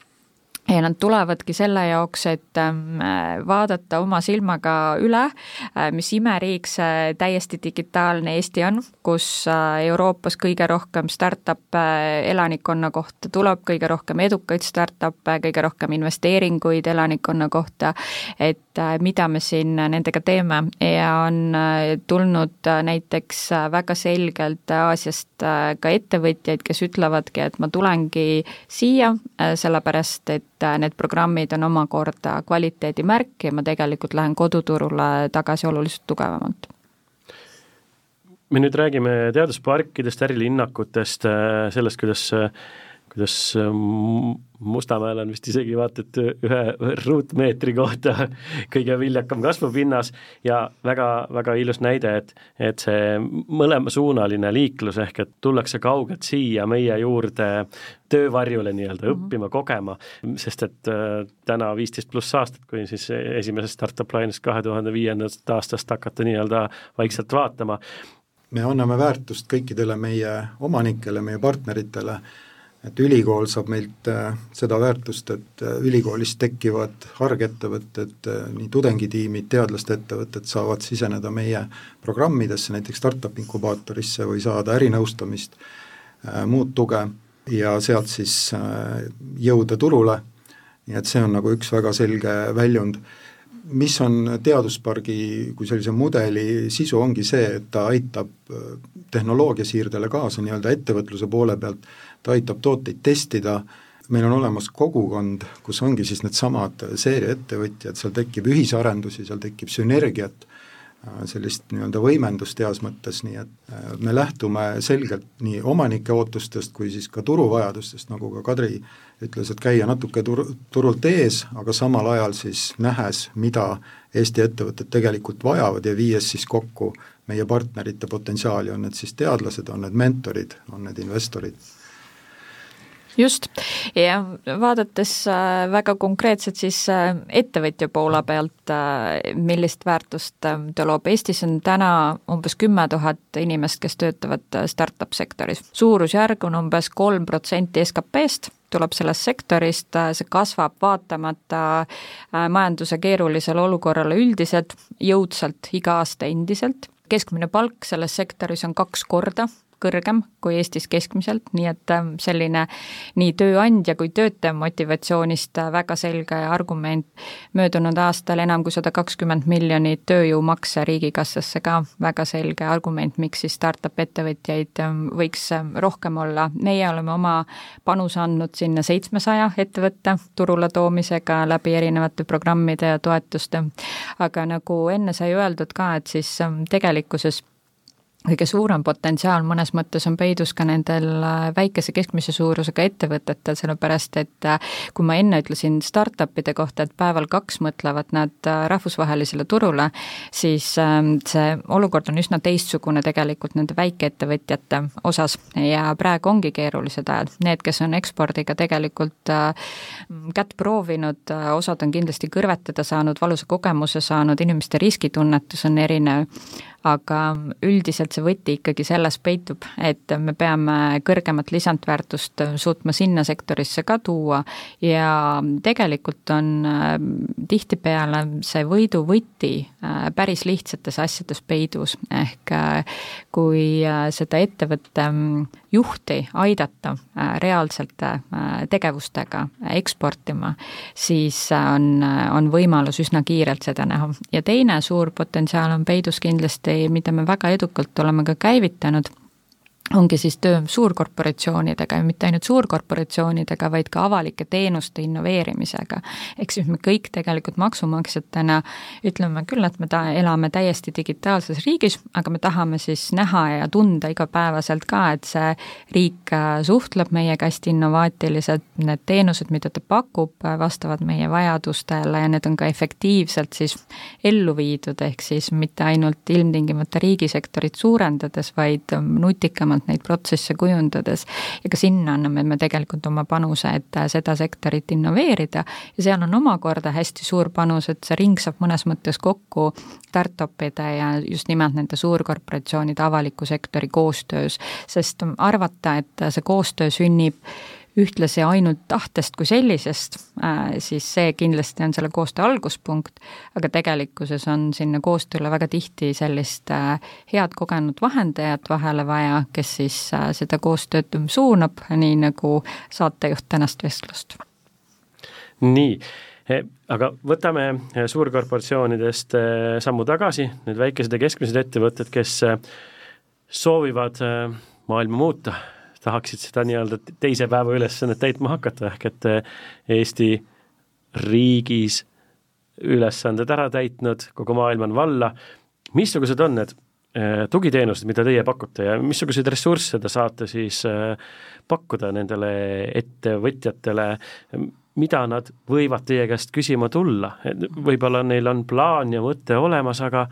ja 0.68 0.82
nad 0.82 0.96
tulevadki 1.00 1.54
selle 1.56 1.86
jaoks, 1.88 2.26
et 2.26 2.58
ähm, 2.60 2.98
vaadata 3.46 4.00
oma 4.02 4.20
silmaga 4.24 4.96
üle, 5.02 5.26
äh, 5.28 5.90
mis 5.94 6.10
imeriik 6.16 6.66
see 6.70 7.14
täiesti 7.18 7.60
digitaalne 7.62 8.36
Eesti 8.36 8.64
on, 8.66 8.80
kus 9.06 9.28
äh, 9.50 9.86
Euroopas 9.90 10.38
kõige 10.42 10.66
rohkem 10.70 11.10
startup'e 11.12 11.86
elanikkonna 12.32 12.90
kohta 12.90 13.30
tuleb, 13.32 13.62
kõige 13.68 13.90
rohkem 13.90 14.24
edukaid 14.26 14.66
startup'e, 14.66 15.38
kõige 15.46 15.64
rohkem 15.68 15.98
investeeringuid 16.00 16.86
elanikkonna 16.90 17.48
kohta, 17.52 17.94
et 18.40 18.65
äh, 18.82 18.96
mida 19.02 19.28
me 19.28 19.40
siin 19.40 19.76
nendega 19.76 20.20
teeme. 20.20 20.62
Ja 20.80 21.12
on 21.26 21.54
tulnud 22.06 22.70
näiteks 22.82 23.48
väga 23.72 23.94
selgelt 23.98 24.70
Aasiast 24.70 25.28
ka 25.80 25.90
ettevõtjaid, 25.92 26.62
kes 26.66 26.82
ütlevadki, 26.86 27.46
et 27.46 27.58
ma 27.62 27.68
tulengi 27.72 28.44
siia 28.68 29.14
sellepärast, 29.36 30.30
et 30.34 30.46
et 30.56 30.64
äh, 30.64 30.78
need 30.80 30.96
programmid 30.96 31.52
on 31.52 31.66
omakorda 31.68 32.40
kvaliteedimärk 32.46 33.44
ja 33.44 33.52
ma 33.52 33.62
tegelikult 33.62 34.14
lähen 34.14 34.34
koduturule 34.34 35.28
tagasi 35.32 35.66
oluliselt 35.66 36.06
tugevamalt. 36.06 36.68
Me 38.50 38.62
nüüd 38.62 38.74
räägime 38.78 39.32
teadusparkidest, 39.34 40.22
ärilinnakutest, 40.22 41.26
äh, 41.26 41.68
sellest, 41.74 42.00
kuidas 42.00 42.28
kuidas 43.16 43.56
Mustamäel 44.58 45.18
on 45.18 45.28
vist 45.28 45.48
isegi 45.48 45.74
vaata 45.76 46.00
et 46.00 46.18
ühe 46.18 46.60
ruutmeetri 47.04 47.74
kohta 47.76 48.14
kõige 48.74 48.96
viljakam 48.98 49.42
kasvupinnas 49.44 50.12
ja 50.44 50.62
väga, 50.84 51.26
väga 51.32 51.56
ilus 51.60 51.82
näide, 51.84 52.14
et, 52.22 52.32
et 52.58 52.80
see 52.80 53.18
mõlemasuunaline 53.20 54.52
liiklus 54.56 54.96
ehk 55.04 55.20
et 55.26 55.34
tullakse 55.44 55.80
kaugelt 55.82 56.24
siia 56.24 56.64
meie 56.66 56.96
juurde 57.02 57.66
töövarjule 58.08 58.72
nii-öelda 58.72 59.06
-hmm. 59.06 59.26
õppima, 59.26 59.50
kogema, 59.52 59.98
sest 60.40 60.62
et 60.62 60.88
äh, 60.88 61.26
täna 61.44 61.74
viisteist 61.76 62.10
pluss 62.10 62.34
aastat, 62.34 62.64
kui 62.70 62.86
siis 62.86 63.10
esimesest 63.10 63.74
startup 63.74 64.12
line'ist 64.12 64.40
kahe 64.40 64.62
tuhande 64.62 64.92
viiendast 64.92 65.50
aastast 65.50 65.90
hakata 65.90 66.24
nii-öelda 66.24 66.68
vaikselt 66.98 67.32
vaatama, 67.32 67.78
me 68.50 68.62
anname 68.62 68.98
väärtust 68.98 69.52
kõikidele 69.52 69.96
meie 69.96 70.32
omanikele, 70.60 71.20
meie 71.20 71.38
partneritele 71.38 72.20
et 72.86 73.00
ülikool 73.02 73.48
saab 73.50 73.70
meilt 73.72 74.08
äh, 74.10 74.36
seda 74.54 74.78
väärtust, 74.80 75.30
et 75.34 75.64
äh, 75.64 75.78
ülikoolis 75.88 76.36
tekkivad 76.40 77.08
hargettevõtted, 77.18 78.14
äh, 78.30 78.46
nii 78.54 78.68
tudengitiimid, 78.72 79.48
teadlaste 79.50 79.96
ettevõtted 79.98 80.46
saavad 80.48 80.86
siseneda 80.86 81.32
meie 81.34 81.66
programmidesse, 82.04 82.74
näiteks 82.76 83.02
startup 83.02 83.38
inkubaatorisse 83.42 84.28
või 84.28 84.42
saada 84.44 84.76
ärinõustamist, 84.78 85.58
muud 86.50 86.72
tuge 86.74 87.04
ja 87.52 87.76
sealt 87.84 88.08
siis 88.10 88.32
jõuda 89.38 89.76
turule, 89.78 90.16
nii 90.88 90.96
et 90.98 91.06
see 91.06 91.20
on 91.22 91.36
nagu 91.36 91.52
üks 91.54 91.68
väga 91.70 91.92
selge 91.94 92.32
väljund. 92.56 92.96
Mis 93.76 93.94
on 94.02 94.38
teaduspargi 94.42 95.52
kui 95.58 95.68
sellise 95.68 95.94
mudeli 95.94 96.70
sisu, 96.72 96.98
ongi 96.98 97.22
see, 97.26 97.44
et 97.60 97.68
ta 97.70 97.84
aitab 97.92 98.32
tehnoloogiasiirdele 99.14 100.10
kaasa 100.10 100.42
nii-öelda 100.42 100.72
ettevõtluse 100.74 101.28
poole 101.30 101.58
pealt, 101.60 101.86
ta 102.26 102.34
aitab 102.34 102.58
tooteid 102.62 102.98
testida, 103.06 103.60
meil 104.10 104.26
on 104.26 104.38
olemas 104.40 104.68
kogukond, 104.74 105.46
kus 105.62 105.82
ongi 105.86 106.04
siis 106.06 106.24
needsamad 106.26 106.88
seeriaettevõtjad, 106.98 107.98
seal 107.98 108.14
tekib 108.14 108.50
ühisarendusi, 108.50 109.26
seal 109.26 109.42
tekib 109.42 109.70
sünergiat, 109.70 110.46
sellist 111.30 111.68
nii-öelda 111.70 112.00
võimendust 112.02 112.58
heas 112.58 112.80
mõttes, 112.82 113.20
nii 113.22 113.36
et 113.38 113.70
äh, 113.70 113.82
me 114.02 114.14
lähtume 114.14 114.64
selgelt 114.82 115.26
nii 115.44 115.60
omanike 115.62 116.10
ootustest 116.10 116.72
kui 116.74 116.88
siis 116.90 117.06
ka 117.12 117.22
turuvajadustest, 117.22 118.10
nagu 118.10 118.32
ka 118.32 118.42
Kadri 118.48 118.80
ütles, 119.22 119.52
et 119.52 119.62
käia 119.62 119.86
natuke 119.86 120.24
tur-, 120.26 120.48
turult 120.74 121.06
ees, 121.06 121.44
aga 121.54 121.74
samal 121.76 122.10
ajal 122.16 122.34
siis 122.34 122.72
nähes, 122.82 123.28
mida 123.34 123.76
Eesti 124.16 124.42
ettevõtted 124.48 124.90
tegelikult 124.90 125.44
vajavad 125.46 125.86
ja 125.86 125.94
viies 125.94 126.32
siis 126.32 126.46
kokku 126.48 126.90
meie 127.30 127.46
partnerite 127.46 128.10
potentsiaali, 128.10 128.74
on 128.74 128.86
need 128.88 128.98
siis 128.98 129.14
teadlased, 129.14 129.68
on 129.70 129.86
need 129.86 129.94
mentorid, 129.94 130.58
on 130.72 130.88
need 130.88 130.98
investorid 131.04 131.54
just, 133.16 133.46
ja 133.94 134.24
vaadates 134.60 135.28
äh, 135.28 135.70
väga 135.70 135.94
konkreetselt 135.94 136.56
siis 136.56 136.88
äh, 136.88 137.16
ettevõtja 137.28 137.88
poole 137.92 138.22
pealt, 138.26 138.70
äh, 138.70 139.34
millist 139.34 139.86
väärtust 139.86 140.36
ta 140.40 140.86
loob, 140.88 141.06
Eestis 141.06 141.42
on 141.46 141.60
täna 141.64 141.90
umbes 142.32 142.56
kümme 142.56 142.88
tuhat 142.88 143.40
inimest, 143.40 143.80
kes 143.80 143.96
töötavad 143.96 144.60
startup 144.66 145.12
sektoris. 145.12 145.64
suurusjärg 145.72 146.44
on 146.44 146.54
umbes 146.54 146.90
kolm 146.90 147.26
protsenti 147.26 147.84
SKP-st, 147.84 148.50
tuleb 148.70 148.92
sellest 148.92 149.22
sektorist, 149.28 149.94
see 150.12 150.26
kasvab 150.30 150.74
vaatamata 150.82 151.86
majanduse 152.32 152.98
keerulisele 152.98 153.60
olukorrale 153.62 154.18
üldiselt, 154.18 154.74
jõudsalt 155.00 155.70
iga 155.72 156.00
aasta 156.02 156.26
endiselt. 156.26 156.90
Keskmine 157.08 157.46
palk 157.46 157.86
selles 157.86 158.16
sektoris 158.18 158.64
on 158.66 158.74
kaks 158.74 159.04
korda 159.06 159.46
kõrgem 159.82 160.22
kui 160.40 160.56
Eestis 160.56 160.86
keskmiselt, 160.88 161.42
nii 161.56 161.66
et 161.70 161.92
ähm, 161.92 162.14
selline 162.22 162.66
nii 163.18 163.32
tööandja 163.38 163.96
kui 163.98 164.08
töötaja 164.14 164.54
motivatsioonist 164.56 165.58
äh, 165.58 165.70
väga 165.72 165.96
selge 165.96 166.34
argument. 166.34 167.06
möödunud 167.52 167.98
aastal 167.98 168.38
enam 168.38 168.64
kui 168.64 168.72
sada 168.72 168.90
kakskümmend 168.90 169.46
miljonit 169.46 170.04
tööjõumakse 170.06 170.84
Riigikassasse 170.84 171.60
ka 171.60 171.82
väga 172.00 172.24
selge 172.24 172.64
argument, 172.64 173.18
miks 173.18 173.40
siis 173.40 173.54
startup 173.54 173.98
ettevõtjaid 173.98 174.80
ähm, 174.80 175.08
võiks 175.16 175.50
ähm, 175.52 175.74
rohkem 175.76 176.16
olla. 176.16 176.50
meie 176.62 176.88
oleme 176.88 177.12
oma 177.12 177.34
panuse 177.84 178.20
andnud 178.20 178.54
sinna 178.54 178.82
seitsmesaja 178.82 179.50
ettevõtte 179.56 180.16
turule 180.36 180.68
toomisega 180.68 181.44
läbi 181.48 181.74
erinevate 181.74 182.24
programmide 182.24 182.94
ja 182.94 182.98
toetuste, 182.98 183.64
aga 184.18 184.46
nagu 184.46 184.88
enne 184.88 185.12
sai 185.12 185.34
öeldud 185.34 185.72
ka, 185.74 185.94
et 185.96 186.06
siis 186.06 186.38
tegelikkuses 186.70 187.42
kõige 188.26 188.46
suurem 188.48 188.82
potentsiaal 188.84 189.44
mõnes 189.46 189.72
mõttes 189.76 190.06
on 190.08 190.16
peidus 190.18 190.52
ka 190.56 190.66
nendel 190.66 191.06
äh, 191.22 191.48
väikese 191.56 191.92
keskmise 191.96 192.34
suurusega 192.34 192.86
ettevõtetel, 192.86 193.56
sellepärast 193.58 194.18
et 194.20 194.48
äh, 194.48 194.58
kui 194.94 195.06
ma 195.06 195.16
enne 195.20 195.40
ütlesin 195.42 195.78
startup'ide 195.84 196.54
kohta, 196.56 196.86
et 196.86 196.94
päeval 196.96 197.28
kaks 197.30 197.60
mõtlevad 197.64 198.12
nad 198.16 198.50
äh, 198.50 198.66
rahvusvahelisele 198.72 199.46
turule, 199.48 199.90
siis 200.34 200.72
ähm, 200.82 201.16
see 201.28 201.56
olukord 201.68 202.10
on 202.10 202.20
üsna 202.22 202.40
teistsugune 202.42 203.02
tegelikult 203.06 203.56
nende 203.58 203.76
väikeettevõtjate 203.78 204.82
osas 205.04 205.38
ja 205.60 205.88
praegu 205.98 206.32
ongi 206.32 206.52
keerulised 206.56 207.08
ajad. 207.08 207.32
Need, 207.44 207.62
kes 207.64 207.82
on 207.84 207.94
ekspordiga 207.96 208.56
tegelikult 208.58 209.30
kätt 210.34 210.54
proovinud, 210.56 211.32
osad 211.54 211.82
on 211.84 211.92
kindlasti 211.94 212.28
kõrvetada 212.32 212.84
saanud, 212.86 213.18
valusa 213.20 213.46
kogemuse 213.48 214.00
saanud, 214.04 214.40
inimeste 214.40 214.78
riskitunnetus 214.82 215.66
on 215.68 215.78
erinev, 215.82 216.26
aga 216.86 217.20
üldiselt 217.66 218.14
see 218.14 218.24
võti 218.24 218.56
ikkagi 218.58 218.84
selles 218.86 219.18
peitub, 219.22 219.64
et 219.78 220.14
me 220.22 220.34
peame 220.38 221.00
kõrgemat 221.06 221.50
lisandväärtust 221.54 222.44
suutma 222.60 222.94
sinna 222.96 223.24
sektorisse 223.26 223.82
ka 223.86 223.98
tuua 223.98 224.42
ja 224.84 225.42
tegelikult 225.62 226.34
on 226.36 226.52
äh, 226.68 226.94
tihtipeale 227.48 228.24
see 228.46 228.66
võidu 228.68 229.02
võti 229.08 229.54
päris 230.14 230.44
lihtsates 230.44 230.98
asjades 230.98 231.42
peidus, 231.42 231.96
ehk 232.10 232.52
äh, 232.52 232.98
kui 233.32 233.82
seda 234.10 234.40
ettevõtte 234.42 235.08
mm, 235.10 235.46
juhti 235.72 236.20
aidata 236.34 236.94
reaalsete 237.42 238.12
tegevustega 238.70 239.42
eksportima, 239.76 240.54
siis 240.94 241.38
on, 241.56 242.00
on 242.32 242.50
võimalus 242.52 243.00
üsna 243.04 243.22
kiirelt 243.26 243.66
seda 243.66 243.86
näha. 243.86 244.08
ja 244.32 244.42
teine 244.42 244.80
suur 244.80 245.10
potentsiaal 245.10 245.74
on 245.74 245.84
peidus 245.84 246.20
kindlasti 246.20 246.88
mida 246.88 247.12
me 247.12 247.26
väga 247.26 247.50
edukalt 247.56 247.98
oleme 247.98 248.24
ka 248.24 248.34
käivitanud 248.34 249.12
ongi 249.94 250.18
siis 250.18 250.38
töö 250.38 250.62
suurkorporatsioonidega 250.66 251.96
ja 251.96 252.02
mitte 252.02 252.26
ainult 252.26 252.42
suurkorporatsioonidega, 252.42 253.70
vaid 253.70 253.88
ka 253.90 254.04
avalike 254.04 254.44
teenuste 254.44 255.02
innoveerimisega. 255.02 256.00
ehk 256.38 256.50
siis 256.50 256.66
me 256.66 256.78
kõik 256.86 257.10
tegelikult 257.12 257.56
maksumaksjatena 257.56 258.62
ütleme 259.04 259.44
küll, 259.46 259.64
et 259.64 259.78
me 259.78 259.86
ta-, 259.86 260.12
elame 260.12 260.50
täiesti 260.50 260.92
digitaalses 260.96 261.64
riigis, 261.66 261.98
aga 262.14 262.30
me 262.30 262.38
tahame 262.38 262.78
siis 262.78 263.12
näha 263.12 263.48
ja 263.50 263.68
tunda 263.68 264.08
igapäevaselt 264.08 264.84
ka, 264.84 265.12
et 265.12 265.24
see 265.24 265.54
riik 265.94 266.32
äh, 266.32 266.62
suhtleb 266.66 267.12
meiega 267.14 267.46
hästi 267.46 267.70
innovaatiliselt, 267.70 268.64
need 268.82 269.04
teenused, 269.06 269.50
mida 269.50 269.70
ta 269.70 269.80
pakub, 269.80 270.34
äh, 270.44 270.58
vastavad 270.58 271.04
meie 271.06 271.30
vajadustele 271.30 272.24
ja 272.24 272.28
need 272.28 272.46
on 272.46 272.56
ka 272.56 272.66
efektiivselt 272.66 273.52
siis 273.52 273.76
ellu 274.24 274.56
viidud, 274.56 275.00
ehk 275.00 275.22
siis 275.22 275.52
mitte 275.52 275.84
ainult 275.84 276.30
ilmtingimata 276.30 276.98
riigisektorit 277.02 277.74
suurendades, 277.74 278.52
vaid 278.56 278.96
nutikamalt 279.02 279.75
täpsemalt 279.76 279.88
neid 279.88 280.02
protsesse 280.04 280.54
kujundades. 280.54 281.26
Ja 281.64 281.70
ka 281.70 281.76
sinna 281.76 282.14
anname 282.14 282.42
me 282.44 282.56
tegelikult 282.56 283.06
oma 283.06 283.24
panuse, 283.24 283.68
et 283.68 283.96
äh, 283.96 284.08
seda 284.08 284.36
sektorit 284.36 284.90
innoveerida. 284.92 285.64
Ja 285.96 286.02
seal 286.02 286.22
on 286.22 286.34
omakorda 286.34 286.92
hästi 286.92 287.24
suur 287.24 287.50
panus, 287.50 287.88
et 287.88 288.04
see 288.04 288.16
ring 288.16 288.38
saab 288.38 288.60
mõnes 288.60 288.86
mõttes 288.86 289.18
kokku 289.18 289.72
startup'ide 290.08 290.96
ja 290.96 291.12
just 291.20 291.48
nimelt 291.48 291.74
nende 291.74 291.96
suurkorporatsioonide 291.96 293.02
avaliku 293.02 293.46
sektori 293.46 293.88
koostöös, 293.88 294.58
sest 294.86 295.22
arvata, 295.38 295.96
et 295.96 296.30
see 296.30 296.42
koostöö 296.42 296.90
sünnib 296.90 297.36
ühtlasi 297.96 298.42
ainult 298.44 298.82
tahtest 298.88 299.36
kui 299.36 299.46
sellisest, 299.48 300.18
äh, 300.44 300.76
siis 300.84 301.06
see 301.16 301.32
kindlasti 301.36 301.84
on 301.86 301.94
selle 301.96 302.10
koostöö 302.12 302.44
alguspunkt, 302.44 303.20
aga 303.56 303.70
tegelikkuses 303.72 304.44
on 304.52 304.68
sinna 304.76 305.00
koostööle 305.04 305.50
väga 305.52 305.68
tihti 305.72 306.12
sellist 306.16 306.70
äh, 306.74 307.00
head 307.32 307.56
kogenud 307.56 308.00
vahendajat 308.02 308.68
vahele 308.70 309.06
vaja, 309.08 309.42
kes 309.52 309.76
siis 309.80 309.98
äh, 310.14 310.28
seda 310.36 310.58
koostööd 310.62 311.16
suunab, 311.32 311.86
nii 311.90 312.18
nagu 312.26 312.58
saatejuht 312.92 313.48
tänast 313.48 313.84
vestlust. 313.84 314.36
nii, 315.64 315.94
aga 316.92 317.08
võtame 317.26 317.62
suurkorporatsioonidest 318.12 319.32
sammu 319.80 320.04
tagasi, 320.04 320.50
need 320.66 320.76
väikesed 320.78 321.16
ja 321.16 321.22
keskmised 321.22 321.56
ettevõtted, 321.62 322.12
kes 322.12 322.42
soovivad 323.48 324.20
maailma 324.86 325.16
muuta 325.16 325.56
tahaksid 326.06 326.42
seda 326.48 326.64
nii-öelda 326.66 327.00
teise 327.22 327.48
päeva 327.50 327.74
ülesannet 327.76 328.20
täitma 328.22 328.54
hakata, 328.54 328.90
ehk 328.92 329.08
et 329.10 329.28
eh, 329.30 329.52
Eesti 329.98 330.30
riigis 331.26 332.02
ülesanded 332.84 333.50
ära 333.50 333.68
täitnud, 333.72 334.28
kogu 334.36 334.56
maailm 334.56 334.86
on 334.88 334.96
valla, 334.96 335.30
missugused 335.96 336.40
on 336.44 336.58
need 336.60 336.74
eh, 337.16 337.44
tugiteenused, 337.50 338.08
mida 338.08 338.24
teie 338.26 338.44
pakute 338.46 338.90
ja 338.90 338.96
missuguseid 339.02 339.48
ressursse 339.52 340.00
te 340.02 340.12
saate 340.12 340.48
siis 340.50 340.82
eh, 340.88 341.14
pakkuda 341.66 342.12
nendele 342.14 342.50
ettevõtjatele, 343.00 344.10
mida 345.02 345.22
nad 345.28 345.48
võivad 345.68 346.04
teie 346.08 346.28
käest 346.30 346.52
küsima 346.54 346.88
tulla, 346.92 347.34
võib-olla 347.76 348.22
neil 348.24 348.52
on 348.52 348.62
plaan 348.68 349.16
ja 349.16 349.24
mõte 349.24 349.58
olemas, 349.58 350.00
aga 350.04 350.28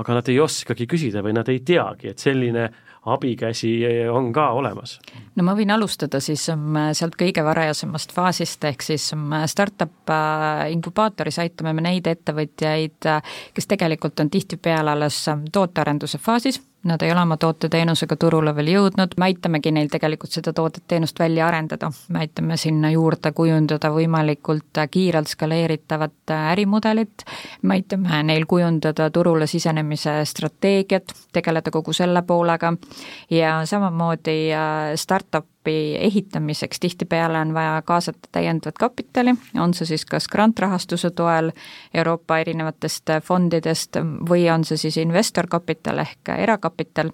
aga 0.00 0.16
nad 0.16 0.28
ei 0.32 0.38
oskagi 0.40 0.86
küsida 0.88 1.20
või 1.24 1.34
nad 1.36 1.48
ei 1.52 1.60
teagi, 1.66 2.12
et 2.12 2.22
selline 2.22 2.70
abikäsi 3.06 3.80
on 4.12 4.32
ka 4.32 4.50
olemas? 4.50 4.98
no 5.34 5.44
ma 5.44 5.54
võin 5.56 5.70
alustada 5.70 6.20
siis 6.20 6.48
ähm, 6.52 6.76
sealt 6.92 7.16
kõige 7.20 7.44
varajasemast 7.44 8.12
faasist, 8.12 8.64
ehk 8.64 8.82
siis 8.84 9.10
ähm, 9.16 9.34
startup 9.46 10.12
äh, 10.12 10.66
inkubaatoris 10.74 11.40
aitame 11.42 11.72
me 11.76 11.86
neid 11.88 12.06
ettevõtjaid, 12.10 12.98
äh, 13.08 13.38
kes 13.54 13.70
tegelikult 13.70 14.20
on 14.20 14.30
tihtipeale 14.30 14.96
alles 14.96 15.22
ähm, 15.28 15.46
tootearenduse 15.52 16.18
faasis 16.18 16.60
Nad 16.84 17.02
ei 17.02 17.12
ole 17.12 17.20
oma 17.20 17.36
toote-teenusega 17.36 18.16
turule 18.16 18.54
veel 18.56 18.70
jõudnud, 18.72 19.12
me 19.20 19.26
aitamegi 19.28 19.68
neil 19.76 19.90
tegelikult 19.92 20.32
seda 20.32 20.54
toodet-teenust 20.56 21.18
välja 21.20 21.44
arendada, 21.50 21.90
me 22.08 22.22
aitame 22.24 22.56
sinna 22.56 22.88
juurde 22.94 23.34
kujundada 23.36 23.90
võimalikult 23.92 24.80
kiirelt 24.90 25.28
skaleeritavat 25.28 26.32
ärimudelit, 26.36 27.26
me 27.62 27.76
aitame 27.76 28.22
neil 28.30 28.48
kujundada 28.48 29.10
turule 29.12 29.46
sisenemise 29.50 30.22
strateegiat, 30.24 31.12
tegeleda 31.36 31.70
kogu 31.70 31.92
selle 31.92 32.22
poolega. 32.24 32.72
Ja 33.30 33.60
samamoodi 33.68 34.38
äh, 34.56 34.94
startup 34.96 35.59
startup'i 35.60 35.96
ehitamiseks 35.96 36.80
tihtipeale 36.80 37.38
on 37.38 37.54
vaja 37.54 37.82
kaasata 37.82 38.28
täiendavat 38.32 38.78
kapitali, 38.78 39.34
on 39.58 39.74
see 39.74 39.86
siis 39.86 40.04
kas 40.04 40.28
grantrahastuse 40.28 41.10
toel 41.10 41.52
Euroopa 41.94 42.38
erinevatest 42.38 43.10
fondidest 43.22 43.96
või 44.28 44.48
on 44.50 44.64
see 44.64 44.76
siis 44.76 44.96
investorkapital 44.96 45.98
ehk 45.98 46.28
erakapital 46.38 47.10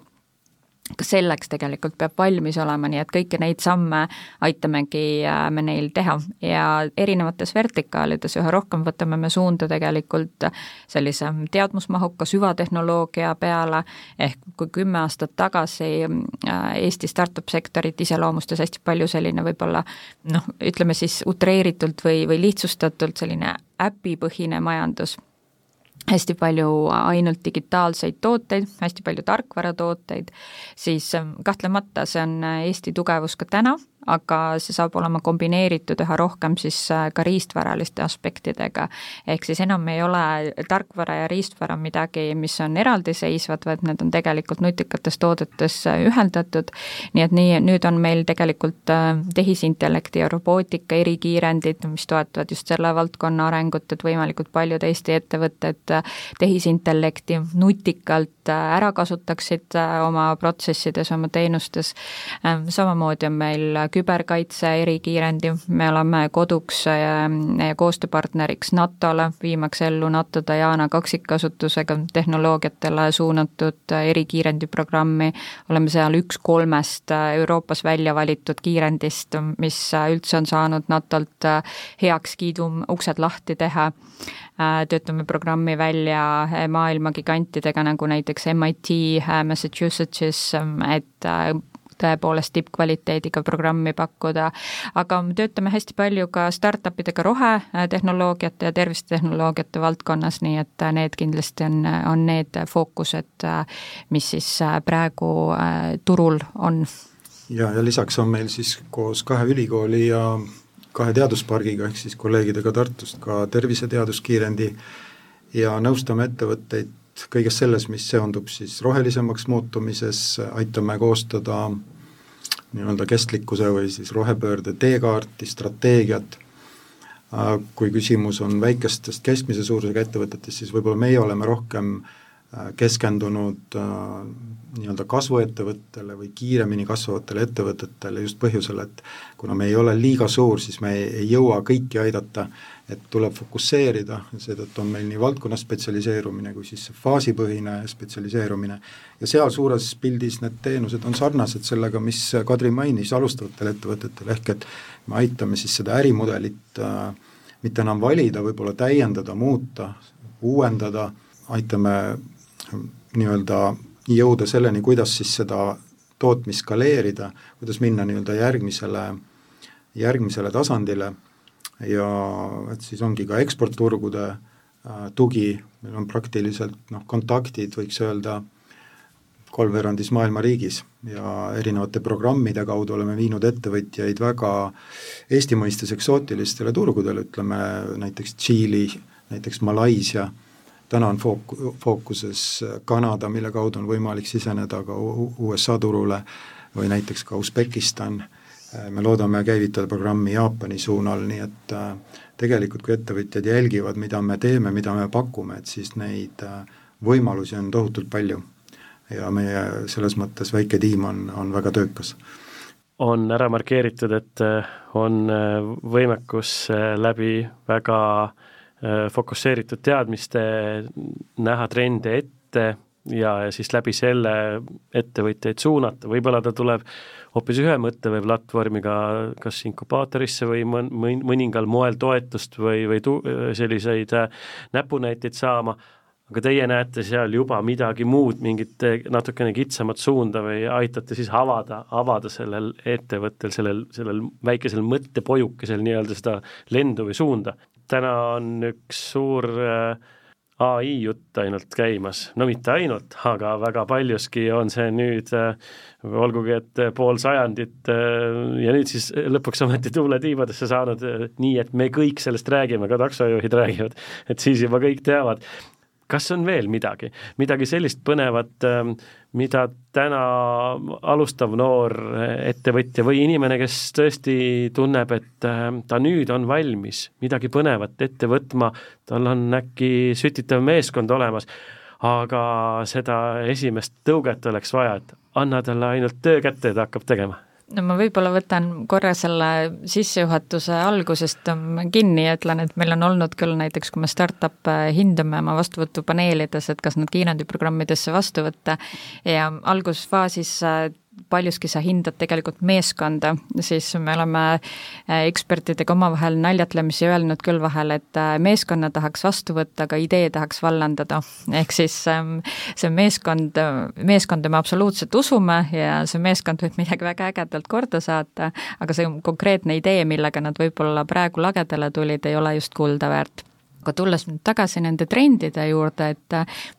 ka 0.97 1.03
selleks 1.03 1.49
tegelikult 1.51 1.97
peab 1.97 2.13
valmis 2.17 2.57
olema, 2.61 2.87
nii 2.87 3.01
et 3.01 3.11
kõiki 3.11 3.39
neid 3.41 3.59
samme 3.63 4.05
aitamegi 4.45 5.25
äh, 5.27 5.43
me 5.51 5.63
neil 5.65 5.89
teha. 5.93 6.17
Ja 6.41 6.67
erinevates 6.97 7.53
vertikaalides 7.55 8.37
üha 8.39 8.51
rohkem 8.53 8.85
võtame 8.87 9.19
me 9.19 9.29
suunda 9.33 9.67
tegelikult 9.67 10.47
sellise 10.87 11.33
teadmusmahuka 11.51 12.25
süvatehnoloogia 12.25 13.35
peale, 13.39 13.83
ehk 14.19 14.39
kui 14.57 14.71
kümme 14.79 15.01
aastat 15.03 15.35
tagasi 15.35 15.91
äh, 16.07 16.65
Eesti 16.77 17.07
startup 17.07 17.49
sektorit 17.49 18.01
iseloomustas 18.01 18.59
hästi 18.63 18.83
palju 18.85 19.07
selline 19.11 19.43
võib-olla 19.43 19.83
noh, 20.31 20.51
ütleme 20.61 20.95
siis 20.97 21.23
utreeritult 21.27 22.03
või, 22.05 22.25
või 22.29 22.41
lihtsustatult 22.47 23.17
selline 23.17 23.55
äpipõhine 23.83 24.61
majandus 24.63 25.17
hästi 26.11 26.37
palju 26.39 26.87
ainult 26.93 27.43
digitaalseid 27.45 28.21
tooteid, 28.21 28.67
hästi 28.81 29.03
palju 29.03 29.25
tarkvaratooteid, 29.27 30.31
siis 30.75 31.09
ähm, 31.15 31.35
kahtlemata 31.45 32.05
see 32.07 32.23
on 32.23 32.39
Eesti 32.47 32.93
tugevus 32.95 33.35
ka 33.35 33.45
täna 33.49 33.77
aga 34.07 34.39
see 34.63 34.75
saab 34.75 34.95
olema 34.99 35.19
kombineeritud 35.23 35.99
üha 36.03 36.17
rohkem 36.19 36.55
siis 36.59 36.77
äh, 36.95 37.07
ka 37.13 37.23
riistvaraliste 37.27 38.03
aspektidega. 38.03 38.87
ehk 39.27 39.45
siis 39.45 39.59
enam 39.63 39.87
ei 39.91 40.01
ole 40.03 40.53
tarkvara 40.69 41.15
ja 41.21 41.27
riistvara 41.27 41.75
midagi, 41.75 42.35
mis 42.35 42.59
on 42.61 42.77
eraldiseisvad, 42.77 43.65
vaid 43.65 43.83
need 43.87 44.01
on 44.01 44.11
tegelikult 44.11 44.61
nutikates 44.63 45.19
toodetes 45.19 45.79
äh, 45.87 46.05
ühendatud, 46.07 46.71
nii 47.13 47.25
et 47.25 47.35
nii, 47.35 47.59
nüüd 47.67 47.87
on 47.89 47.99
meil 48.01 48.23
tegelikult 48.27 48.93
äh, 48.93 49.19
tehisintellekti 49.35 50.23
ja 50.23 50.29
robootika 50.31 50.95
erikiirendid, 50.95 51.83
mis 51.91 52.07
toetavad 52.07 52.51
just 52.51 52.67
selle 52.67 52.93
valdkonna 52.95 53.47
arengut, 53.51 53.91
et 53.91 54.03
võimalikult 54.03 54.51
paljud 54.51 54.83
Eesti 54.87 55.17
ettevõtted 55.17 55.95
tehisintellekti 56.39 57.41
nutikalt 57.59 58.36
ära 58.53 58.91
kasutaksid 58.95 59.75
oma 60.05 60.29
protsessides, 60.39 61.11
oma 61.11 61.29
teenustes, 61.33 61.93
samamoodi 62.69 63.27
on 63.27 63.37
meil 63.39 63.79
küberkaitse 63.91 64.73
erikiirendi, 64.81 65.53
me 65.67 65.89
oleme 65.91 66.23
koduks 66.33 66.85
ja 66.87 67.27
koostööpartneriks 67.77 68.73
NATO-le, 68.77 69.29
viimaks 69.43 69.81
ellu 69.87 70.09
NATO 70.09 70.41
Diana 70.47 70.89
kaksikkasutusega 70.89 71.99
tehnoloogiatele 72.13 73.11
suunatud 73.11 73.95
erikiirendi 73.97 74.67
programmi, 74.67 75.31
oleme 75.69 75.89
seal 75.93 76.17
üks 76.19 76.39
kolmest 76.43 77.11
Euroopas 77.11 77.83
välja 77.83 78.15
valitud 78.15 78.61
kiirendist, 78.63 79.39
mis 79.57 79.79
üldse 79.93 80.37
on 80.41 80.49
saanud 80.49 80.87
NATO-lt 80.91 81.51
heakskiidu 82.01 82.71
uksed 82.93 83.19
lahti 83.19 83.55
teha 83.55 83.91
töötame 84.89 85.23
programmi 85.29 85.77
välja 85.77 86.47
maailma 86.67 87.11
gigantidega, 87.13 87.83
nagu 87.83 88.07
näiteks 88.09 88.49
MIT 88.53 88.89
Massachusettsis, 89.45 90.51
et 90.95 91.27
tõepoolest 92.01 92.53
tippkvaliteediga 92.53 93.43
programmi 93.43 93.93
pakkuda, 93.97 94.51
aga 94.95 95.21
me 95.25 95.33
töötame 95.37 95.71
hästi 95.73 95.95
palju 95.97 96.27
ka 96.33 96.47
startup 96.55 96.99
idega 96.99 97.25
rohetehnoloogiate 97.25 98.69
ja 98.69 98.73
tervisetehnoloogiate 98.73 99.81
valdkonnas, 99.81 100.41
nii 100.45 100.61
et 100.61 100.87
need 100.97 101.17
kindlasti 101.17 101.67
on, 101.67 101.81
on 102.11 102.25
need 102.29 102.61
fookused, 102.69 103.47
mis 104.13 104.31
siis 104.35 104.51
praegu 104.85 105.31
turul 106.05 106.39
on. 106.55 106.85
ja, 107.49 107.71
ja 107.71 107.83
lisaks 107.85 108.19
on 108.19 108.29
meil 108.29 108.47
siis 108.47 108.77
koos 108.91 109.23
kahe 109.23 109.45
ülikooli 109.45 110.07
ja 110.07 110.39
kahe 110.97 111.13
teaduspargiga, 111.13 111.87
ehk 111.89 111.99
siis 111.99 112.15
kolleegidega 112.19 112.73
Tartust 112.73 113.19
ka 113.21 113.43
terviseteaduskiirendi 113.53 114.71
ja 115.57 115.75
nõustame 115.83 116.25
ettevõtteid 116.29 116.89
kõiges 117.33 117.57
selles, 117.61 117.87
mis 117.89 118.05
seondub 118.09 118.49
siis 118.53 118.79
rohelisemaks 118.85 119.47
muutumises, 119.49 120.39
aitame 120.53 120.97
koostada 121.01 121.67
nii-öelda 122.77 123.07
kestlikkuse 123.09 123.71
või 123.73 123.89
siis 123.93 124.11
rohepöörde 124.13 124.73
teekaarti, 124.77 125.47
strateegiat, 125.49 126.37
kui 127.75 127.91
küsimus 127.91 128.41
on 128.45 128.59
väikestest 128.61 129.23
keskmise 129.25 129.65
suurusega 129.65 130.05
ettevõtetest, 130.05 130.61
siis 130.61 130.73
võib-olla 130.73 130.99
meie 131.01 131.19
oleme 131.19 131.45
rohkem 131.45 131.97
äh, 131.99 132.69
keskendunud 132.79 133.75
äh, 133.75 134.56
nii-öelda 134.77 135.05
kasvuettevõttele 135.09 136.17
või 136.17 136.31
kiiremini 136.35 136.85
kasvavatele 136.85 137.45
ettevõtetele 137.47 138.23
just 138.25 138.39
põhjusel, 138.41 138.81
et 138.83 139.03
kuna 139.37 139.55
me 139.57 139.67
ei 139.69 139.75
ole 139.75 139.95
liiga 139.97 140.27
suur, 140.27 140.61
siis 140.61 140.81
me 140.81 140.93
ei, 140.95 141.27
jõua 141.31 141.61
kõiki 141.65 142.01
aidata 142.01 142.47
et 142.87 143.01
tuleb 143.11 143.33
fokusseerida, 143.35 144.21
seetõttu 144.39 144.79
on 144.79 144.91
meil 144.93 145.07
nii 145.09 145.19
valdkonna 145.19 145.57
spetsialiseerumine 145.59 146.53
kui 146.55 146.63
siis 146.65 146.85
faasipõhine 146.95 147.81
spetsialiseerumine. 147.91 148.77
Ja 149.19 149.27
seal 149.27 149.51
suures 149.51 149.89
pildis 149.99 150.39
need 150.43 150.61
teenused 150.63 151.03
on 151.07 151.15
sarnased 151.17 151.67
sellega, 151.67 151.99
mis 151.99 152.21
Kadri 152.47 152.71
mainis 152.71 153.11
alustavatele 153.17 153.75
ettevõtetele, 153.75 154.37
ehk 154.37 154.53
et 154.55 154.67
me 155.07 155.19
aitame 155.19 155.59
siis 155.59 155.75
seda 155.81 155.97
ärimudelit 155.99 156.79
äh, 156.79 157.11
mitte 157.65 157.83
enam 157.83 157.99
valida, 158.01 158.43
võib-olla 158.45 158.71
täiendada, 158.77 159.35
muuta, 159.35 159.91
uuendada, 160.47 161.09
aitame 161.51 161.97
nii-öelda 163.17 163.61
jõuda 164.07 164.47
selleni, 164.47 164.81
kuidas 164.81 165.15
siis 165.17 165.33
seda 165.41 165.75
tootmist 166.19 166.65
skaleerida, 166.65 167.31
kuidas 167.59 167.79
minna 167.83 168.05
nii-öelda 168.07 168.37
järgmisele, 168.39 169.05
järgmisele 169.95 170.51
tasandile. 170.51 171.13
Ja 171.85 172.07
et 172.73 172.81
siis 172.81 173.03
ongi 173.05 173.27
ka 173.29 173.37
eksportturgude 173.43 174.25
äh, 174.31 175.09
tugi, 175.15 175.51
meil 175.85 175.99
on 176.01 176.07
praktiliselt 176.09 176.77
noh, 176.93 177.03
kontaktid, 177.09 177.75
võiks 177.77 178.01
öelda, 178.01 178.39
kolmveerandis 179.53 180.09
maailma 180.11 180.41
riigis. 180.41 180.81
Ja 181.07 181.51
erinevate 181.57 182.01
programmide 182.03 182.65
kaudu 182.67 182.97
oleme 182.97 183.15
viinud 183.17 183.45
ettevõtjaid 183.47 184.19
väga 184.21 184.51
Eesti 185.33 185.57
mõistes 185.59 185.93
eksootilistele 185.95 186.73
turgudele, 186.75 187.23
ütleme 187.27 187.59
näiteks 188.03 188.35
Tšiili, 188.35 188.87
näiteks 189.31 189.61
Malaisia, 189.65 190.27
täna 190.89 191.07
on 191.07 191.17
fook-, 191.17 191.75
fookuses 191.83 192.63
Kanada, 192.85 193.29
mille 193.29 193.51
kaudu 193.51 193.79
on 193.79 193.87
võimalik 193.87 194.27
siseneda 194.27 194.83
ka 194.83 194.95
USA 195.37 195.79
turule, 195.79 196.21
või 196.75 196.89
näiteks 196.91 197.23
ka 197.23 197.35
Usbekistan 197.35 198.23
Äh, 198.75 198.89
me 198.91 199.01
loodame 199.01 199.43
käivitada 199.43 199.87
programmi 199.87 200.33
Jaapani 200.33 200.77
suunal, 200.79 201.21
nii 201.23 201.39
et 201.39 201.73
äh, 201.73 201.93
tegelikult 202.37 202.83
kui 202.83 202.97
ettevõtjad 202.97 203.45
jälgivad, 203.47 203.95
mida 203.95 204.19
me 204.21 204.35
teeme, 204.37 204.73
mida 204.75 204.91
me 204.93 205.07
pakume, 205.11 205.61
et 205.61 205.71
siis 205.71 205.93
neid 205.95 206.43
äh, 206.43 206.65
võimalusi 207.03 207.55
on 207.55 207.71
tohutult 207.71 208.09
palju. 208.11 208.43
ja 209.07 209.29
meie 209.31 209.87
selles 209.87 210.17
mõttes 210.19 210.49
väike 210.51 210.77
tiim 210.83 211.05
on, 211.07 211.29
on 211.31 211.53
väga 211.53 211.71
töökas. 211.71 212.15
on 212.99 213.31
ära 213.31 213.47
markeeritud, 213.49 214.11
et 214.11 214.41
on 214.93 215.31
võimekus 215.93 216.67
läbi 216.97 217.47
väga 217.67 217.99
fokusseeritud 219.11 219.81
teadmiste 219.81 220.41
näha 221.41 221.67
trende 221.71 222.11
ette 222.19 222.65
ja, 223.09 223.31
ja 223.47 223.51
siis 223.51 223.71
läbi 223.73 223.93
selle 223.95 224.33
ettevõtjaid 224.95 225.61
suunata, 225.61 226.09
võib-olla 226.11 226.41
ta 226.43 226.53
tuleb 226.55 226.83
hoopis 227.35 227.61
ühe 227.61 227.75
mõtte 227.81 228.11
või 228.11 228.23
platvormiga 228.25 228.95
kas 229.41 229.59
inkubaatorisse 229.69 230.47
või 230.49 230.63
mõn-, 230.67 230.91
mõningal 231.25 231.69
moel 231.69 231.97
toetust 231.99 232.57
või, 232.61 232.85
või 232.89 233.03
tu-, 233.03 233.19
selliseid 233.57 234.13
äh, 234.17 234.29
näpunäiteid 234.77 235.37
saama, 235.37 235.77
aga 236.31 236.43
teie 236.43 236.65
näete 236.67 237.05
seal 237.07 237.31
juba 237.35 237.59
midagi 237.65 238.07
muud, 238.07 238.41
mingit 238.43 238.83
äh, 238.83 238.99
natukene 239.13 239.53
kitsamat 239.55 240.01
suunda 240.01 240.43
või 240.43 240.65
aitate 240.67 241.15
siis 241.15 241.31
avada, 241.31 241.85
avada 241.95 242.31
sellel 242.31 242.73
ettevõttel, 242.83 243.53
sellel, 243.55 243.85
sellel 243.95 244.25
väikesel 244.45 244.83
mõttepojukesel 244.83 245.83
nii-öelda 245.85 246.19
seda 246.19 246.37
lendu 246.75 247.07
või 247.07 247.17
suunda. 247.17 247.55
täna 247.87 248.13
on 248.35 248.59
üks 248.67 248.99
suur 249.13 249.47
äh, 249.47 249.95
ai 250.59 250.97
jutt 251.05 251.37
ainult 251.39 251.71
käimas, 251.77 252.25
no 252.35 252.47
mitte 252.49 252.73
ainult, 252.73 253.15
aga 253.29 253.53
väga 253.61 253.85
paljuski 253.87 254.49
on 254.51 254.73
see 254.73 254.89
nüüd 254.91 255.31
äh, 255.37 255.55
olgugi 256.03 256.57
et 256.57 256.83
pool 256.97 257.21
sajandit 257.21 257.87
ja 257.87 258.75
nüüd 258.75 258.91
siis 258.91 259.13
lõpuks 259.15 259.63
ometi 259.63 259.93
tuule 259.95 260.19
tiibadesse 260.19 260.67
saanud, 260.67 261.07
nii 261.39 261.55
et 261.63 261.71
me 261.71 261.87
kõik 261.93 262.19
sellest 262.19 262.51
räägime, 262.51 262.89
ka 262.91 262.99
taksojuhid 262.99 263.57
räägivad, 263.61 263.97
et 264.27 264.43
siis 264.43 264.65
juba 264.65 264.81
kõik 264.83 265.05
teavad 265.07 265.45
kas 266.11 266.31
on 266.35 266.45
veel 266.47 266.69
midagi, 266.71 267.09
midagi 267.41 267.67
sellist 267.69 268.01
põnevat, 268.07 268.53
ähm, 268.67 268.93
mida 269.37 269.67
täna 269.93 270.21
alustav 271.13 271.53
noor 271.59 271.93
ettevõtja 272.47 273.05
või 273.05 273.23
inimene, 273.25 273.59
kes 273.61 273.79
tõesti 273.97 274.37
tunneb, 274.75 275.11
et 275.17 275.47
ähm, 275.47 275.81
ta 275.87 275.99
nüüd 276.01 276.31
on 276.33 276.47
valmis 276.49 277.07
midagi 277.23 277.51
põnevat 277.53 277.99
ette 278.07 278.29
võtma, 278.31 278.71
tal 279.07 279.33
on 279.33 279.49
äkki 279.59 280.13
sütitav 280.17 280.63
meeskond 280.65 281.11
olemas, 281.11 281.49
aga 282.07 282.43
seda 282.89 283.17
esimest 283.49 283.97
tõuget 284.07 284.45
oleks 284.49 284.73
vaja, 284.73 285.01
et 285.01 285.17
anna 285.37 285.61
talle 285.65 285.97
ainult 285.97 286.21
töö 286.21 286.41
kätte 286.41 286.71
ja 286.71 286.77
ta 286.77 286.87
hakkab 286.87 287.05
tegema 287.09 287.46
no 287.75 287.83
ma 287.83 287.97
võib-olla 287.99 288.31
võtan 288.35 288.69
korra 288.89 289.13
selle 289.17 289.49
sissejuhatuse 289.89 290.75
algusest 290.75 291.49
kinni 291.93 292.27
ja 292.27 292.37
ütlen, 292.37 292.61
et 292.63 292.75
meil 292.79 292.95
on 292.95 293.03
olnud 293.09 293.35
küll 293.39 293.57
näiteks, 293.59 293.91
kui 293.91 294.03
me 294.03 294.11
startup'e 294.11 294.77
hindame 294.95 295.41
oma 295.43 295.57
vastuvõtupaneelides, 295.59 296.69
et 296.71 296.83
kas 296.83 296.99
nad 296.99 297.11
kiirendiprogrammidesse 297.11 298.13
vastu 298.15 298.45
võtta. 298.47 298.77
Ja 299.27 299.49
algusfaasis 299.73 300.53
äh, 300.67 300.87
paljuski 301.29 301.67
sa 301.67 301.81
hindad 301.83 302.17
tegelikult 302.17 302.61
meeskonda, 302.65 303.35
siis 303.59 303.89
me 303.99 304.13
oleme 304.15 304.43
äh, 304.53 305.25
ekspertidega 305.27 305.93
omavahel 305.93 306.37
naljatlemisi 306.41 307.07
öelnud 307.07 307.41
küll 307.45 307.61
vahel, 307.61 307.95
et 307.97 308.19
äh, 308.19 308.35
meeskonna 308.43 308.89
tahaks 308.93 309.25
vastu 309.25 309.55
võtta, 309.57 309.87
aga 309.87 309.99
idee 310.01 310.29
tahaks 310.33 310.61
vallandada. 310.63 311.21
ehk 311.51 311.75
siis 311.75 311.95
ähm, 312.11 312.39
see 312.75 312.91
meeskond, 312.93 313.59
meeskonda 314.03 314.49
me 314.49 314.57
absoluutselt 314.57 315.15
usume 315.15 315.59
ja 315.71 315.99
see 316.05 316.21
meeskond 316.21 316.63
võib 316.63 316.79
midagi 316.79 317.05
väga 317.05 317.31
ägedalt 317.33 317.67
korda 317.67 318.01
saata, 318.03 318.51
aga 318.79 318.93
see 318.93 319.09
konkreetne 319.23 319.77
idee, 319.81 320.05
millega 320.05 320.41
nad 320.41 320.57
võib-olla 320.59 321.05
praegu 321.05 321.41
lagedale 321.41 321.91
tulid, 321.91 322.25
ei 322.25 322.35
ole 322.35 322.57
just 322.59 322.73
kuulda 322.77 323.09
väärt 323.11 323.47
aga 323.87 323.93
tulles 323.95 324.25
nüüd 324.27 324.41
tagasi 324.43 324.81
nende 324.83 325.05
trendide 325.07 325.63
juurde, 325.69 326.09
et 326.11 326.35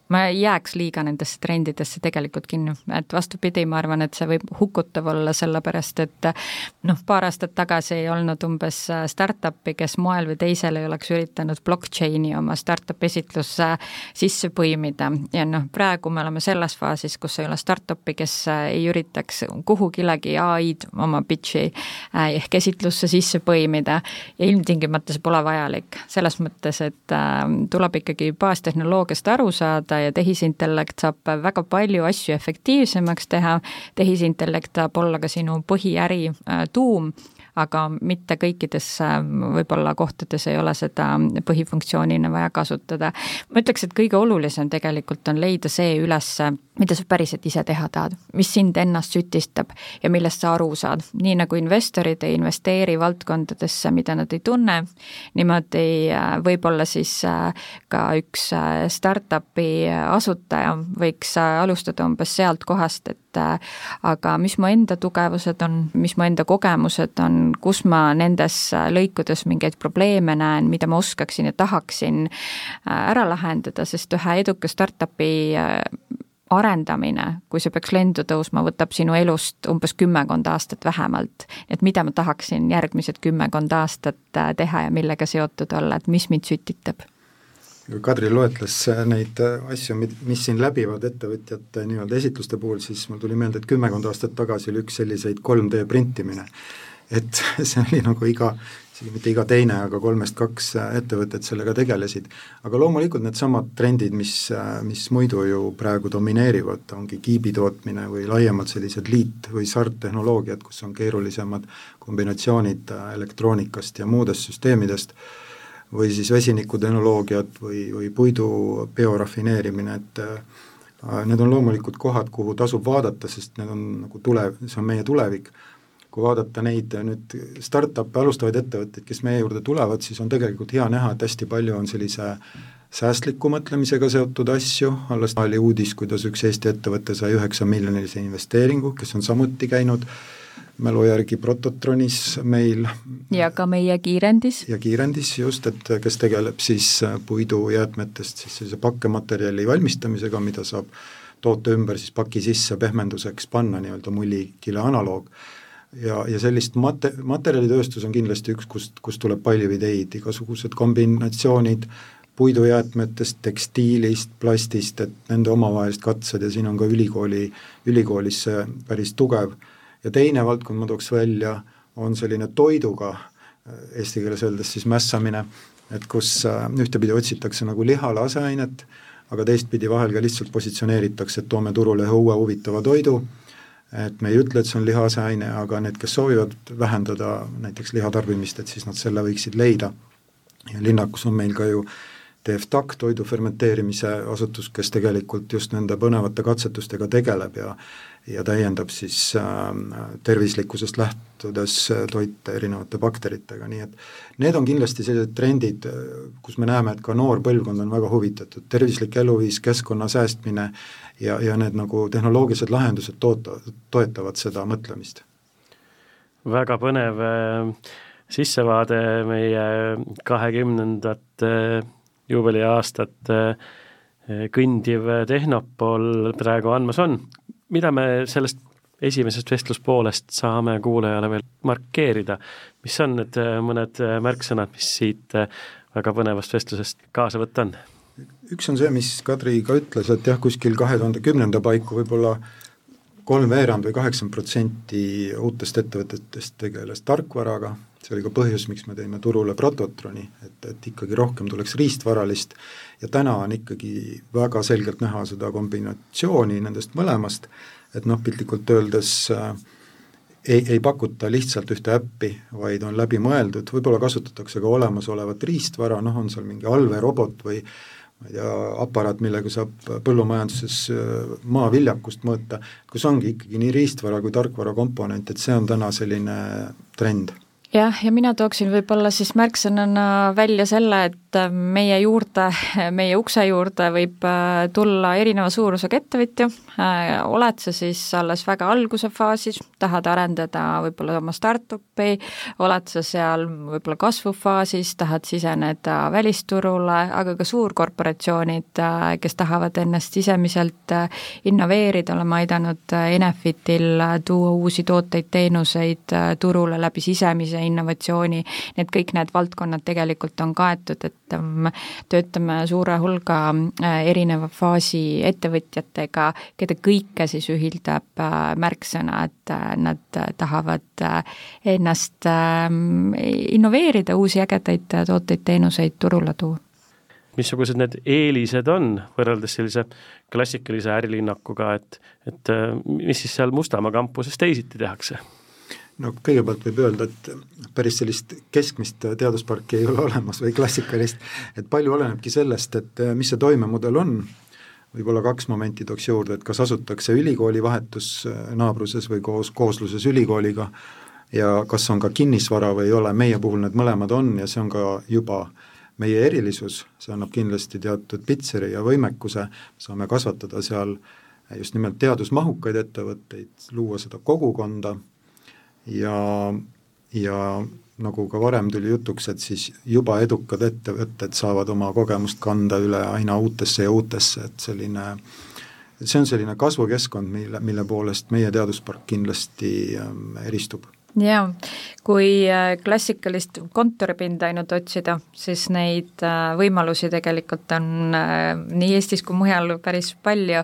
ma 0.09 0.25
ei 0.27 0.41
jääks 0.41 0.75
liiga 0.75 1.03
nendesse 1.03 1.39
trendidesse 1.41 2.01
tegelikult 2.01 2.47
kinni, 2.47 2.73
et 2.95 3.13
vastupidi, 3.13 3.67
ma 3.67 3.79
arvan, 3.79 4.03
et 4.03 4.15
see 4.17 4.29
võib 4.29 4.47
hukutav 4.61 5.07
olla, 5.13 5.33
sellepärast 5.37 6.01
et 6.05 6.29
noh, 6.89 7.01
paar 7.07 7.27
aastat 7.29 7.55
tagasi 7.59 7.95
ei 7.99 8.09
olnud 8.13 8.45
umbes 8.45 8.81
startup'i, 9.13 9.75
kes 9.79 9.99
moel 9.99 10.31
või 10.31 10.39
teisel 10.41 10.81
ei 10.81 10.87
oleks 10.89 11.11
üritanud 11.13 11.61
blockchain'i 11.65 12.35
oma 12.39 12.57
startup'i 12.57 13.07
esitlusse 13.07 13.69
sisse 14.15 14.51
põimida. 14.55 15.11
ja 15.33 15.45
noh, 15.45 15.69
praegu 15.73 16.11
me 16.11 16.23
oleme 16.25 16.41
selles 16.41 16.77
faasis, 16.79 17.19
kus 17.19 17.39
ei 17.39 17.47
ole 17.47 17.57
startup'i, 17.57 18.15
kes 18.15 18.37
ei 18.71 18.87
üritaks 18.89 19.45
kuhugilegi 19.65 20.39
ai-d 20.39 20.89
oma 20.97 21.23
pitch'i 21.29 21.67
äh, 21.69 22.35
ehk 22.41 22.55
esitlusse 22.55 23.09
sisse 23.09 23.41
põimida. 23.45 24.01
ja 24.39 24.47
ilmtingimata 24.47 25.13
see 25.13 25.23
pole 25.23 25.43
vajalik, 25.45 26.01
selles 26.09 26.41
mõttes, 26.41 26.81
et 26.85 27.13
äh, 27.13 27.45
tuleb 27.71 28.01
ikkagi 28.03 28.33
baastehnoloogiast 28.33 29.29
aru 29.29 29.51
saada, 29.53 29.98
ja 30.01 30.13
tehisintellekt 30.13 31.05
saab 31.05 31.33
väga 31.43 31.63
palju 31.63 32.05
asju 32.09 32.35
efektiivsemaks 32.35 33.29
teha, 33.29 33.59
tehisintellekt 33.99 34.77
saab 34.77 34.97
olla 34.97 35.19
ka 35.19 35.29
sinu 35.29 35.61
põhiäri 35.67 36.29
äh, 36.31 36.65
tuum, 36.73 37.13
aga 37.59 37.89
mitte 38.01 38.39
kõikides 38.41 38.89
äh, 39.05 39.19
võib-olla 39.59 39.95
kohtades 39.99 40.47
ei 40.51 40.59
ole 40.59 40.75
seda 40.79 41.11
põhifunktsioonina 41.45 42.31
vaja 42.33 42.51
kasutada. 42.51 43.13
ma 43.51 43.63
ütleks, 43.63 43.85
et 43.85 43.97
kõige 43.97 44.17
olulisem 44.17 44.71
tegelikult 44.71 45.29
on 45.29 45.41
leida 45.41 45.69
see 45.73 45.99
üles, 46.03 46.31
mida 46.79 46.95
sa 46.95 47.05
päriselt 47.09 47.47
ise 47.47 47.63
teha 47.67 47.89
tahad, 47.93 48.15
mis 48.39 48.51
sind 48.55 48.77
ennast 48.79 49.17
sütistab 49.17 49.73
ja 50.03 50.11
millest 50.11 50.45
sa 50.45 50.55
aru 50.55 50.71
saad. 50.79 51.03
nii 51.23 51.35
nagu 51.43 51.57
investorid 51.59 52.23
ei 52.23 52.35
investeeri 52.39 52.99
valdkondadesse, 53.01 53.91
mida 53.95 54.15
nad 54.15 54.33
ei 54.33 54.41
tunne, 54.45 54.79
niimoodi 55.35 55.87
äh, 56.15 56.37
võib-olla 56.45 56.87
siis 56.89 57.13
äh, 57.27 57.55
ka 57.89 58.05
üks 58.19 58.53
äh, 58.57 58.87
startup'i 58.93 59.89
asutaja 59.91 60.77
võiks 61.01 61.35
alustada 61.39 62.07
umbes 62.07 62.37
sealt 62.37 62.65
kohast, 62.69 63.09
et 63.09 63.39
aga 63.39 64.33
mis 64.41 64.57
mu 64.59 64.67
enda 64.67 64.97
tugevused 64.99 65.61
on, 65.63 65.77
mis 65.95 66.17
mu 66.19 66.25
enda 66.27 66.47
kogemused 66.49 67.21
on, 67.23 67.53
kus 67.61 67.85
ma 67.85 68.09
nendes 68.17 68.57
lõikudes 68.73 69.45
mingeid 69.47 69.77
probleeme 69.79 70.35
näen, 70.39 70.71
mida 70.71 70.89
ma 70.91 70.99
oskaksin 70.99 71.51
ja 71.51 71.53
tahaksin 71.53 72.27
ära 72.89 73.27
lahendada, 73.29 73.85
sest 73.87 74.17
ühe 74.17 74.41
eduka 74.43 74.71
startup'i 74.71 75.31
arendamine, 76.51 77.27
kui 77.49 77.61
see 77.61 77.73
peaks 77.73 77.93
lendu 77.93 78.25
tõusma, 78.29 78.63
võtab 78.67 78.95
sinu 78.97 79.15
elust 79.19 79.69
umbes 79.69 79.95
kümmekond 79.99 80.47
aastat 80.47 80.85
vähemalt. 80.85 81.47
et 81.69 81.83
mida 81.83 82.05
ma 82.05 82.13
tahaksin 82.13 82.71
järgmised 82.71 83.21
kümmekond 83.21 83.73
aastat 83.73 84.37
äh, 84.37 84.55
teha 84.57 84.83
ja 84.83 84.91
millega 84.91 85.27
seotud 85.27 85.73
olla, 85.73 85.97
et 85.97 86.09
mis 86.09 86.29
mind 86.31 86.49
sütitab? 86.49 87.07
Kadri 88.01 88.31
loetles 88.31 88.77
äh, 88.89 89.05
neid 89.09 89.41
äh, 89.41 89.71
asju, 89.73 89.97
mis 89.99 90.45
siin 90.45 90.61
läbivad 90.61 91.05
ettevõtjate 91.05 91.87
nii-öelda 91.89 92.17
esitluste 92.17 92.59
puhul, 92.61 92.83
siis 92.85 93.09
mul 93.09 93.21
tuli 93.23 93.37
meelde, 93.37 93.63
et 93.63 93.69
kümmekond 93.69 94.05
aastat 94.09 94.37
tagasi 94.37 94.71
oli 94.73 94.85
üks 94.85 95.01
selliseid 95.01 95.41
3D 95.45 95.87
printimine. 95.89 96.45
et 97.11 97.45
see 97.69 97.81
oli 97.87 98.03
nagu 98.05 98.25
iga 98.29 98.53
isegi 98.99 99.13
mitte 99.15 99.31
iga 99.31 99.45
teine, 99.47 99.77
aga 99.87 100.01
kolmest 100.03 100.35
kaks 100.35 100.73
äh, 100.75 100.97
ettevõtet 100.99 101.47
sellega 101.47 101.71
tegelesid. 101.77 102.27
aga 102.67 102.79
loomulikult 102.83 103.23
needsamad 103.23 103.71
trendid, 103.79 104.13
mis, 104.13 104.51
äh, 104.51 104.81
mis 104.83 105.05
muidu 105.15 105.45
ju 105.47 105.61
praegu 105.79 106.11
domineerivad, 106.11 106.83
ongi 106.97 107.21
kiibi 107.23 107.53
tootmine 107.55 108.09
või 108.11 108.27
laiemalt 108.27 108.69
sellised 108.75 109.07
liit- 109.07 109.51
või 109.55 109.69
SART-tehnoloogiad, 109.71 110.65
kus 110.67 110.83
on 110.83 110.95
keerulisemad 110.95 111.69
kombinatsioonid 112.03 112.91
äh, 112.91 113.15
elektroonikast 113.15 114.03
ja 114.03 114.07
muudest 114.07 114.51
süsteemidest, 114.51 115.15
või 115.95 116.11
siis 116.13 116.33
vesinikutehnoloogiad 116.35 117.63
või, 117.63 117.87
või 117.95 118.11
puidu 118.11 118.49
biorafineerimine, 118.95 119.95
et 119.95 120.21
need 121.25 121.41
on 121.41 121.49
loomulikult 121.49 121.97
kohad, 121.97 122.29
kuhu 122.35 122.53
tasub 122.59 122.85
vaadata, 122.85 123.31
sest 123.31 123.57
need 123.57 123.71
on 123.73 123.85
nagu 124.03 124.21
tule, 124.21 124.51
see 124.67 124.83
on 124.83 124.85
meie 124.91 125.07
tulevik 125.07 125.49
kui 126.11 126.25
vaadata 126.25 126.63
neid 126.65 126.95
nüüd 127.05 127.37
startup'e, 127.63 128.23
alustavaid 128.23 128.57
ettevõtteid, 128.63 129.05
kes 129.07 129.23
meie 129.27 129.43
juurde 129.43 129.61
tulevad, 129.65 130.03
siis 130.03 130.21
on 130.25 130.29
tegelikult 130.33 130.73
hea 130.73 130.89
näha, 130.89 131.13
et 131.15 131.23
hästi 131.27 131.47
palju 131.51 131.77
on 131.77 131.87
sellise 131.91 132.33
säästliku 132.91 133.51
mõtlemisega 133.53 134.09
seotud 134.11 134.49
asju, 134.55 134.93
alles 135.13 135.37
oli 135.37 135.61
uudis, 135.61 135.93
kuidas 135.95 136.25
üks 136.29 136.47
Eesti 136.49 136.73
ettevõte 136.73 137.15
sai 137.15 137.35
üheksa 137.37 137.69
miljonilise 137.69 138.21
investeeringu, 138.23 138.95
kes 138.97 139.15
on 139.19 139.27
samuti 139.27 139.69
käinud 139.69 140.07
mälu 140.79 141.05
järgi 141.05 141.37
Prototronis 141.37 142.39
meil. 142.43 142.87
ja 143.31 143.51
ka 143.51 143.67
meie 143.67 143.99
Kiirendis. 143.99 144.65
ja 144.69 144.79
Kiirendis 144.79 145.39
just, 145.39 145.67
et 145.67 145.93
kes 146.03 146.19
tegeleb 146.19 146.61
siis 146.61 147.01
puidujäätmetest 147.27 148.45
siis 148.45 148.59
sellise 148.59 148.77
pakkematerjali 148.77 149.67
valmistamisega, 149.67 150.41
mida 150.41 150.65
saab 150.65 150.87
toota 151.41 151.71
ümber 151.71 151.99
siis 151.99 152.11
paki 152.11 152.41
sisse 152.41 152.77
pehmenduseks 152.77 153.47
panna, 153.47 153.81
nii-öelda 153.81 154.11
mullikile 154.11 154.81
analoog 154.81 155.29
ja, 155.97 156.25
ja 156.29 156.41
sellist 156.41 156.77
mate-, 156.77 157.15
materjalitööstus 157.23 158.05
on 158.05 158.13
kindlasti 158.13 158.55
üks, 158.57 158.69
kust, 158.69 159.01
kust 159.05 159.21
tuleb 159.23 159.43
palju 159.45 159.71
ideid, 159.79 160.15
igasugused 160.21 160.77
kombinatsioonid 160.79 161.89
puidujäätmetest, 162.39 163.41
tekstiilist, 163.43 164.31
plastist, 164.39 165.01
et 165.03 165.31
nende 165.31 165.51
omavahelised 165.51 166.03
katsed 166.05 166.45
ja 166.45 166.51
siin 166.55 166.69
on 166.71 166.77
ka 166.79 166.87
ülikooli, 166.87 167.49
ülikoolis 167.91 168.45
see 168.47 168.63
päris 168.87 169.15
tugev. 169.19 169.57
ja 170.05 170.11
teine 170.15 170.45
valdkond 170.47 170.79
ma 170.79 170.87
tooks 170.87 171.11
välja, 171.13 171.57
on 171.97 172.15
selline 172.17 172.47
toiduga, 172.55 173.17
eesti 173.95 174.23
keeles 174.23 174.45
öeldes 174.47 174.71
siis 174.73 174.87
mässamine, 174.87 175.45
et 175.91 176.07
kus 176.07 176.47
äh, 176.47 176.69
ühtepidi 176.79 177.13
otsitakse 177.13 177.67
nagu 177.67 177.87
lihale 177.87 178.21
aseainet, 178.21 178.87
aga 179.35 179.45
teistpidi 179.45 179.91
vahel 179.91 180.15
ka 180.15 180.23
lihtsalt 180.23 180.53
positsioneeritakse, 180.53 181.41
et 181.41 181.49
toome 181.49 181.73
turule 181.73 182.07
ühe 182.07 182.23
uue 182.23 182.39
huvitava 182.39 182.83
toidu 182.83 183.19
et 183.93 184.21
me 184.21 184.29
ei 184.29 184.39
ütle, 184.43 184.61
et 184.61 184.69
see 184.69 184.79
on 184.81 184.85
liha 184.85 185.07
aseaine, 185.09 185.49
aga 185.63 185.81
need, 185.81 185.97
kes 186.01 186.19
soovivad 186.19 186.55
vähendada 186.79 187.47
näiteks 187.63 187.95
lihatarbimist, 187.97 188.61
et 188.61 188.69
siis 188.69 188.87
nad 188.87 188.99
selle 188.99 189.25
võiksid 189.25 189.57
leida. 189.57 189.93
ja 190.73 190.83
linnakus 190.85 191.25
on 191.27 191.35
meil 191.35 191.55
ka 191.55 191.65
ju 191.65 191.85
TFTAC, 192.45 192.97
toidu 192.99 193.25
fermenteerimise 193.25 194.09
asutus, 194.33 194.69
kes 194.69 194.91
tegelikult 194.91 195.53
just 195.53 195.73
nende 195.73 195.97
põnevate 195.97 196.43
katsetustega 196.43 197.09
tegeleb 197.09 197.57
ja 197.57 197.75
ja 198.29 198.45
täiendab 198.45 198.91
siis 198.93 199.33
äh, 199.37 199.45
tervislikkusest 200.23 200.99
lähtudes 201.01 201.91
äh, 201.91 202.05
toite 202.13 202.53
erinevate 202.59 202.99
bakteritega, 203.01 203.69
nii 203.69 203.81
et 203.87 203.95
need 204.43 204.59
on 204.59 204.67
kindlasti 204.69 205.07
sellised 205.07 205.33
trendid, 205.39 205.87
äh, 205.89 206.29
kus 206.45 206.59
me 206.61 206.69
näeme, 206.69 206.93
et 206.93 207.03
ka 207.05 207.17
noor 207.17 207.41
põlvkond 207.45 207.81
on 207.85 207.93
väga 207.93 208.11
huvitatud, 208.13 208.67
tervislik 208.69 209.17
eluviis, 209.17 209.61
keskkonna 209.65 210.11
säästmine 210.13 210.69
ja, 211.21 211.39
ja 211.43 211.57
need 211.61 211.77
nagu 211.79 212.07
tehnoloogilised 212.13 212.71
lahendused 212.71 213.19
toota, 213.21 213.59
toetavad 213.91 214.39
seda 214.41 214.65
mõtlemist. 214.69 215.25
väga 216.49 216.79
põnev 216.81 217.21
äh, 217.25 217.91
sissevaade 218.31 219.01
meie 219.29 219.67
kahekümnendat 220.25 221.45
äh, 221.45 221.83
juubeliaastat 222.29 223.35
äh, 223.35 223.69
kõndiv 224.53 225.07
Tehnopol 225.27 226.35
praegu 226.37 226.75
andmas 226.77 226.99
on 227.01 227.23
mida 227.73 227.93
me 227.93 228.27
sellest 228.29 228.61
esimesest 229.03 229.51
vestluspoolest 229.51 230.33
saame 230.35 230.79
kuulajale 230.83 231.31
veel 231.31 231.45
markeerida, 231.69 232.39
mis 232.83 232.97
on 233.01 233.15
need 233.21 233.39
mõned 233.65 234.01
märksõnad, 234.25 234.73
mis 234.75 234.89
siit 234.99 235.37
väga 235.95 236.15
põnevast 236.17 236.57
vestlusest 236.57 237.07
kaasa 237.15 237.41
võtta 237.41 237.67
on? 237.67 237.77
Üks 238.53 238.71
on 238.71 238.79
see, 238.81 238.91
mis 238.95 239.11
Kadri 239.27 239.61
ka 239.67 239.77
ütles, 239.79 240.09
et 240.13 240.27
jah, 240.27 240.39
kuskil 240.43 240.77
kahe 240.79 240.99
tuhande 240.99 241.23
kümnenda 241.25 241.61
paiku 241.65 242.01
võib-olla 242.01 242.37
kolmveerand 243.29 243.85
või 243.85 243.95
kaheksakümmend 243.97 244.35
protsenti 244.35 245.03
uutest 245.37 245.79
ettevõtetest 245.83 246.57
tegeles 246.61 247.05
tarkvaraga, 247.05 247.75
see 248.03 248.15
oli 248.17 248.25
ka 248.25 248.33
põhjus, 248.39 248.69
miks 248.73 248.87
me 248.89 248.97
tõime 248.97 249.21
turule 249.21 249.55
Prototroni, 249.59 250.25
et, 250.47 250.59
et 250.71 250.91
ikkagi 250.93 251.19
rohkem 251.19 251.51
tuleks 251.51 251.77
riistvaralist. 251.77 252.55
Ja 253.03 253.11
täna 253.13 253.37
on 253.43 253.53
ikkagi 253.53 254.23
väga 254.35 254.63
selgelt 254.65 255.05
näha 255.05 255.27
seda 255.29 255.53
kombinatsiooni 255.53 256.63
nendest 256.65 256.97
mõlemast, 256.99 257.51
et 257.95 258.09
noh, 258.09 258.21
piltlikult 258.25 258.71
öeldes 258.73 259.13
äh, 259.35 259.53
ei, 260.49 260.65
ei 260.69 260.81
pakuta 260.81 261.31
lihtsalt 261.31 261.71
ühte 261.75 261.93
äppi, 261.99 262.33
vaid 262.57 262.83
on 262.87 262.97
läbi 262.97 263.21
mõeldud, 263.23 263.69
võib-olla 263.75 264.01
kasutatakse 264.03 264.63
ka 264.65 264.73
olemasolevat 264.73 265.45
riistvara, 265.45 266.01
noh 266.05 266.17
on 266.17 266.33
seal 266.33 266.49
mingi 266.49 266.69
allveerobot 266.69 267.45
või 267.45 267.61
ma 268.19 268.31
ei 268.31 268.37
tea, 268.37 268.53
aparaat, 268.85 269.21
millega 269.25 269.51
saab 269.53 269.75
põllumajanduses 270.07 270.79
äh, 270.95 271.35
maaviljakust 271.45 272.25
mõõta, 272.29 272.63
kus 272.91 273.07
ongi 273.09 273.35
ikkagi 273.35 273.61
nii 273.63 273.75
riistvara 273.75 274.23
kui 274.25 274.35
tarkvara 274.35 274.75
komponent, 274.77 275.31
et 275.31 275.43
see 275.43 275.55
on 275.55 275.69
täna 275.71 275.93
selline 275.95 276.39
trend. 276.99 277.35
Jah, 277.69 277.93
ja 278.01 278.11
mina 278.15 278.31
tooksin 278.33 278.71
võib-olla 278.73 279.11
siis 279.13 279.35
märksõnana 279.37 280.33
välja 280.37 280.65
selle, 280.71 281.03
et 281.11 281.28
äh, 281.37 281.51
meie 281.51 281.99
juurde, 282.01 282.49
meie 282.99 283.17
ukse 283.19 283.45
juurde 283.49 283.91
võib 283.93 284.25
äh, 284.25 284.69
tulla 284.75 285.15
erineva 285.21 285.51
suurusega 285.53 285.99
ettevõtja, 286.01 286.49
äh, 286.81 287.11
oled 287.29 287.61
sa 287.61 287.73
siis 287.77 288.01
alles 288.17 288.45
väga 288.47 288.69
alguse 288.73 289.11
faasis, 289.13 289.61
tahad 289.79 290.09
arendada 290.09 290.63
võib-olla 290.87 291.19
oma 291.21 291.35
startup'i, 291.37 292.17
oled 292.65 292.89
sa 292.89 293.03
seal 293.05 293.47
võib-olla 293.49 293.99
kasvufaasis, 294.01 294.95
tahad 295.01 295.29
siseneda 295.29 295.99
välisturule, 296.15 296.99
aga 297.21 297.37
ka 297.39 297.47
suurkorporatsioonid, 297.47 298.83
kes 299.21 299.39
tahavad 299.39 299.77
ennast 299.83 300.17
sisemiselt 300.17 300.95
innoveerida, 301.49 302.15
oleme 302.15 302.41
aidanud 302.41 302.97
Enefitil 302.99 304.01
tuua 304.25 304.51
uusi 304.57 304.85
tooteid, 304.89 305.29
teenuseid 305.31 306.17
turule 306.41 306.81
läbi 306.81 307.03
sisemise 307.05 307.61
innovatsiooni, 307.67 308.43
need 308.79 308.93
kõik 308.95 309.15
need 309.17 309.33
valdkonnad 309.35 309.85
tegelikult 309.85 310.41
on 310.41 310.55
kaetud, 310.57 311.05
et 311.05 311.28
ähm, 311.37 311.69
töötame 312.09 312.61
suure 312.67 312.99
hulga 313.03 313.39
äh, 313.83 314.09
erineva 314.11 314.49
faasi 314.53 315.21
ettevõtjatega, 315.29 316.29
keda 316.59 316.77
kõike 316.85 317.29
siis 317.31 317.49
ühildab 317.55 318.23
äh, 318.23 318.37
märksõna, 318.61 319.25
et 319.29 319.55
äh, 319.55 319.75
nad 319.81 320.21
tahavad 320.39 321.05
ennast 321.65 322.27
ähm, 322.29 323.15
innoveerida, 323.19 324.17
uusi 324.17 324.43
ägedaid 324.45 324.89
tooteid, 325.07 325.45
teenuseid 325.45 325.99
turule 325.99 326.35
tuua 326.37 326.59
missugused 327.39 327.79
need 327.79 327.93
eelised 328.03 328.67
on 328.67 328.97
võrreldes 329.15 329.53
sellise 329.55 329.85
klassikalise 330.33 330.91
ärilinnakuga, 330.91 331.69
et, 331.79 332.01
et 332.27 332.51
mis 332.83 333.21
siis 333.23 333.37
seal 333.39 333.55
Mustamäe 333.55 333.95
kampuses 333.95 334.35
teisiti 334.41 334.81
tehakse? 334.81 335.21
No 335.99 336.13
kõigepealt 336.25 336.67
võib 336.69 336.83
öelda, 336.85 337.09
et 337.09 337.71
päris 337.75 337.99
sellist 338.01 338.35
keskmist 338.55 339.07
teadusparki 339.19 339.81
ei 339.81 339.87
ole 339.87 340.05
olemas 340.09 340.43
või 340.43 340.55
klassikalist, 340.57 341.23
et 341.57 341.71
palju 341.71 341.95
olenebki 341.97 342.31
sellest, 342.33 342.79
et 342.79 343.03
mis 343.19 343.33
see 343.33 343.41
toimemudel 343.41 343.99
on, 343.99 344.21
võib-olla 344.95 345.23
kaks 345.23 345.51
momenti 345.53 345.85
tooks 345.85 346.09
juurde, 346.09 346.39
et 346.39 346.45
kas 346.47 346.63
asutakse 346.65 347.13
ülikooli 347.13 347.63
vahetus 347.63 348.27
naabruses 348.57 349.11
või 349.11 349.21
koos, 349.25 349.51
koosluses 349.51 350.07
ülikooliga 350.09 350.71
ja 351.33 351.65
kas 351.69 351.91
on 351.91 352.01
ka 352.01 352.11
kinnisvara 352.11 352.73
või 352.77 352.89
ei 352.89 352.95
ole, 352.97 353.13
meie 353.13 353.39
puhul 353.39 353.61
need 353.67 353.77
mõlemad 353.77 354.13
on 354.17 354.33
ja 354.41 354.47
see 354.49 354.63
on 354.63 354.71
ka 354.73 354.85
juba 355.09 355.47
meie 355.99 356.23
erilisus, 356.27 356.85
see 357.03 357.13
annab 357.13 357.33
kindlasti 357.35 357.81
teatud 357.83 358.23
pitseri 358.27 358.73
ja 358.73 358.85
võimekuse, 358.87 359.49
saame 359.79 360.07
kasvatada 360.09 360.63
seal 360.63 360.95
just 361.57 361.75
nimelt 361.75 361.99
teadusmahukaid 361.99 362.77
ettevõtteid, 362.77 363.51
luua 363.73 363.99
seda 363.99 364.21
kogukonda 364.25 364.95
ja, 365.89 366.55
ja 367.13 367.39
nagu 367.99 368.29
ka 368.29 368.41
varem 368.41 368.71
tuli 368.71 368.93
jutuks, 368.93 369.29
et 369.29 369.43
siis 369.43 369.69
juba 369.87 370.21
edukad 370.23 370.63
ettevõtted 370.63 371.35
saavad 371.35 371.69
oma 371.75 371.91
kogemust 371.97 372.39
kanda 372.41 372.79
üle 372.83 373.01
aina 373.07 373.39
uutesse 373.39 373.87
ja 373.87 373.91
uutesse, 373.91 374.47
et 374.47 374.69
selline 374.69 375.15
see 376.05 376.21
on 376.21 376.29
selline 376.31 376.55
kasvukeskkond, 376.57 377.29
mille, 377.33 377.61
mille 377.61 377.85
poolest 377.85 378.31
meie 378.31 378.53
teaduspark 378.55 379.03
kindlasti 379.11 379.73
ähm, 379.99 380.37
eristub 380.47 380.87
jaa, 381.23 381.49
kui 382.09 382.47
äh, 382.49 382.79
klassikalist 382.81 383.59
kontoripinda 383.77 384.49
ainult 384.49 384.73
otsida, 384.73 385.19
siis 385.37 385.67
neid 385.73 386.23
äh, 386.25 386.55
võimalusi 386.57 387.11
tegelikult 387.13 387.69
on 387.77 388.15
äh, 388.17 388.55
nii 388.57 388.95
Eestis 388.97 389.21
kui 389.27 389.37
mujal 389.37 389.75
päris 389.85 390.15
palju. 390.25 390.63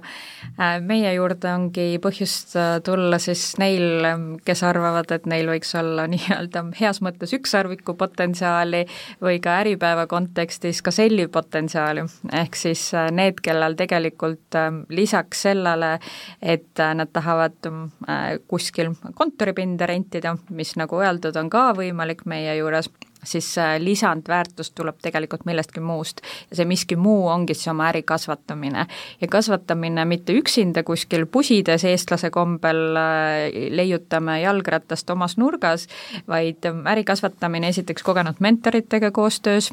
meie 0.84 1.10
juurde 1.14 1.48
ongi 1.50 1.98
põhjust 2.02 2.54
tulla 2.84 3.18
siis 3.20 3.42
neil, 3.58 4.06
kes 4.46 4.62
arvavad, 4.64 5.10
et 5.12 5.26
neil 5.28 5.48
võiks 5.50 5.74
olla 5.78 6.06
nii-öelda 6.12 6.64
heas 6.78 7.00
mõttes 7.04 7.34
ükssarviku 7.36 7.96
potentsiaali 7.98 8.84
või 9.22 9.40
ka 9.44 9.58
Äripäeva 9.62 10.06
kontekstis 10.10 10.80
ka 10.84 10.94
selli 10.94 11.26
potentsiaali, 11.28 12.06
ehk 12.40 12.56
siis 12.56 12.86
need, 13.12 13.40
kellel 13.44 13.76
tegelikult 13.76 14.58
lisaks 14.94 15.44
sellele, 15.48 15.96
et 16.40 16.84
nad 16.94 17.10
tahavad 17.12 17.70
kuskil 18.48 18.94
kontoripinda 19.18 19.88
rentida, 19.90 20.36
mis 20.50 20.74
nagu 20.76 21.00
öeldud, 21.00 21.36
on 21.36 21.50
ka 21.50 21.70
võimalik 21.76 22.24
meie 22.30 22.56
juures, 22.58 22.90
siis 23.24 23.48
lisandväärtus 23.78 24.70
tuleb 24.76 24.98
tegelikult 25.02 25.46
millestki 25.48 25.80
muust. 25.80 26.20
ja 26.50 26.56
see 26.56 26.66
miski 26.68 26.96
muu 26.96 27.26
ongi 27.28 27.54
siis 27.54 27.68
oma 27.72 27.88
äri 27.88 28.02
kasvatamine. 28.02 28.86
ja 29.20 29.28
kasvatamine 29.28 30.04
mitte 30.04 30.32
üksinda 30.32 30.82
kuskil 30.82 31.26
pusides 31.26 31.84
eestlase 31.84 32.30
kombel 32.30 32.96
äh, 32.96 33.48
leiutame 33.70 34.40
jalgratast 34.40 35.10
omas 35.10 35.36
nurgas, 35.36 35.88
vaid 36.28 36.64
äri 36.90 37.04
kasvatamine 37.04 37.68
esiteks 37.68 38.02
kogenud 38.02 38.40
mentoritega 38.40 39.10
koostöös, 39.10 39.72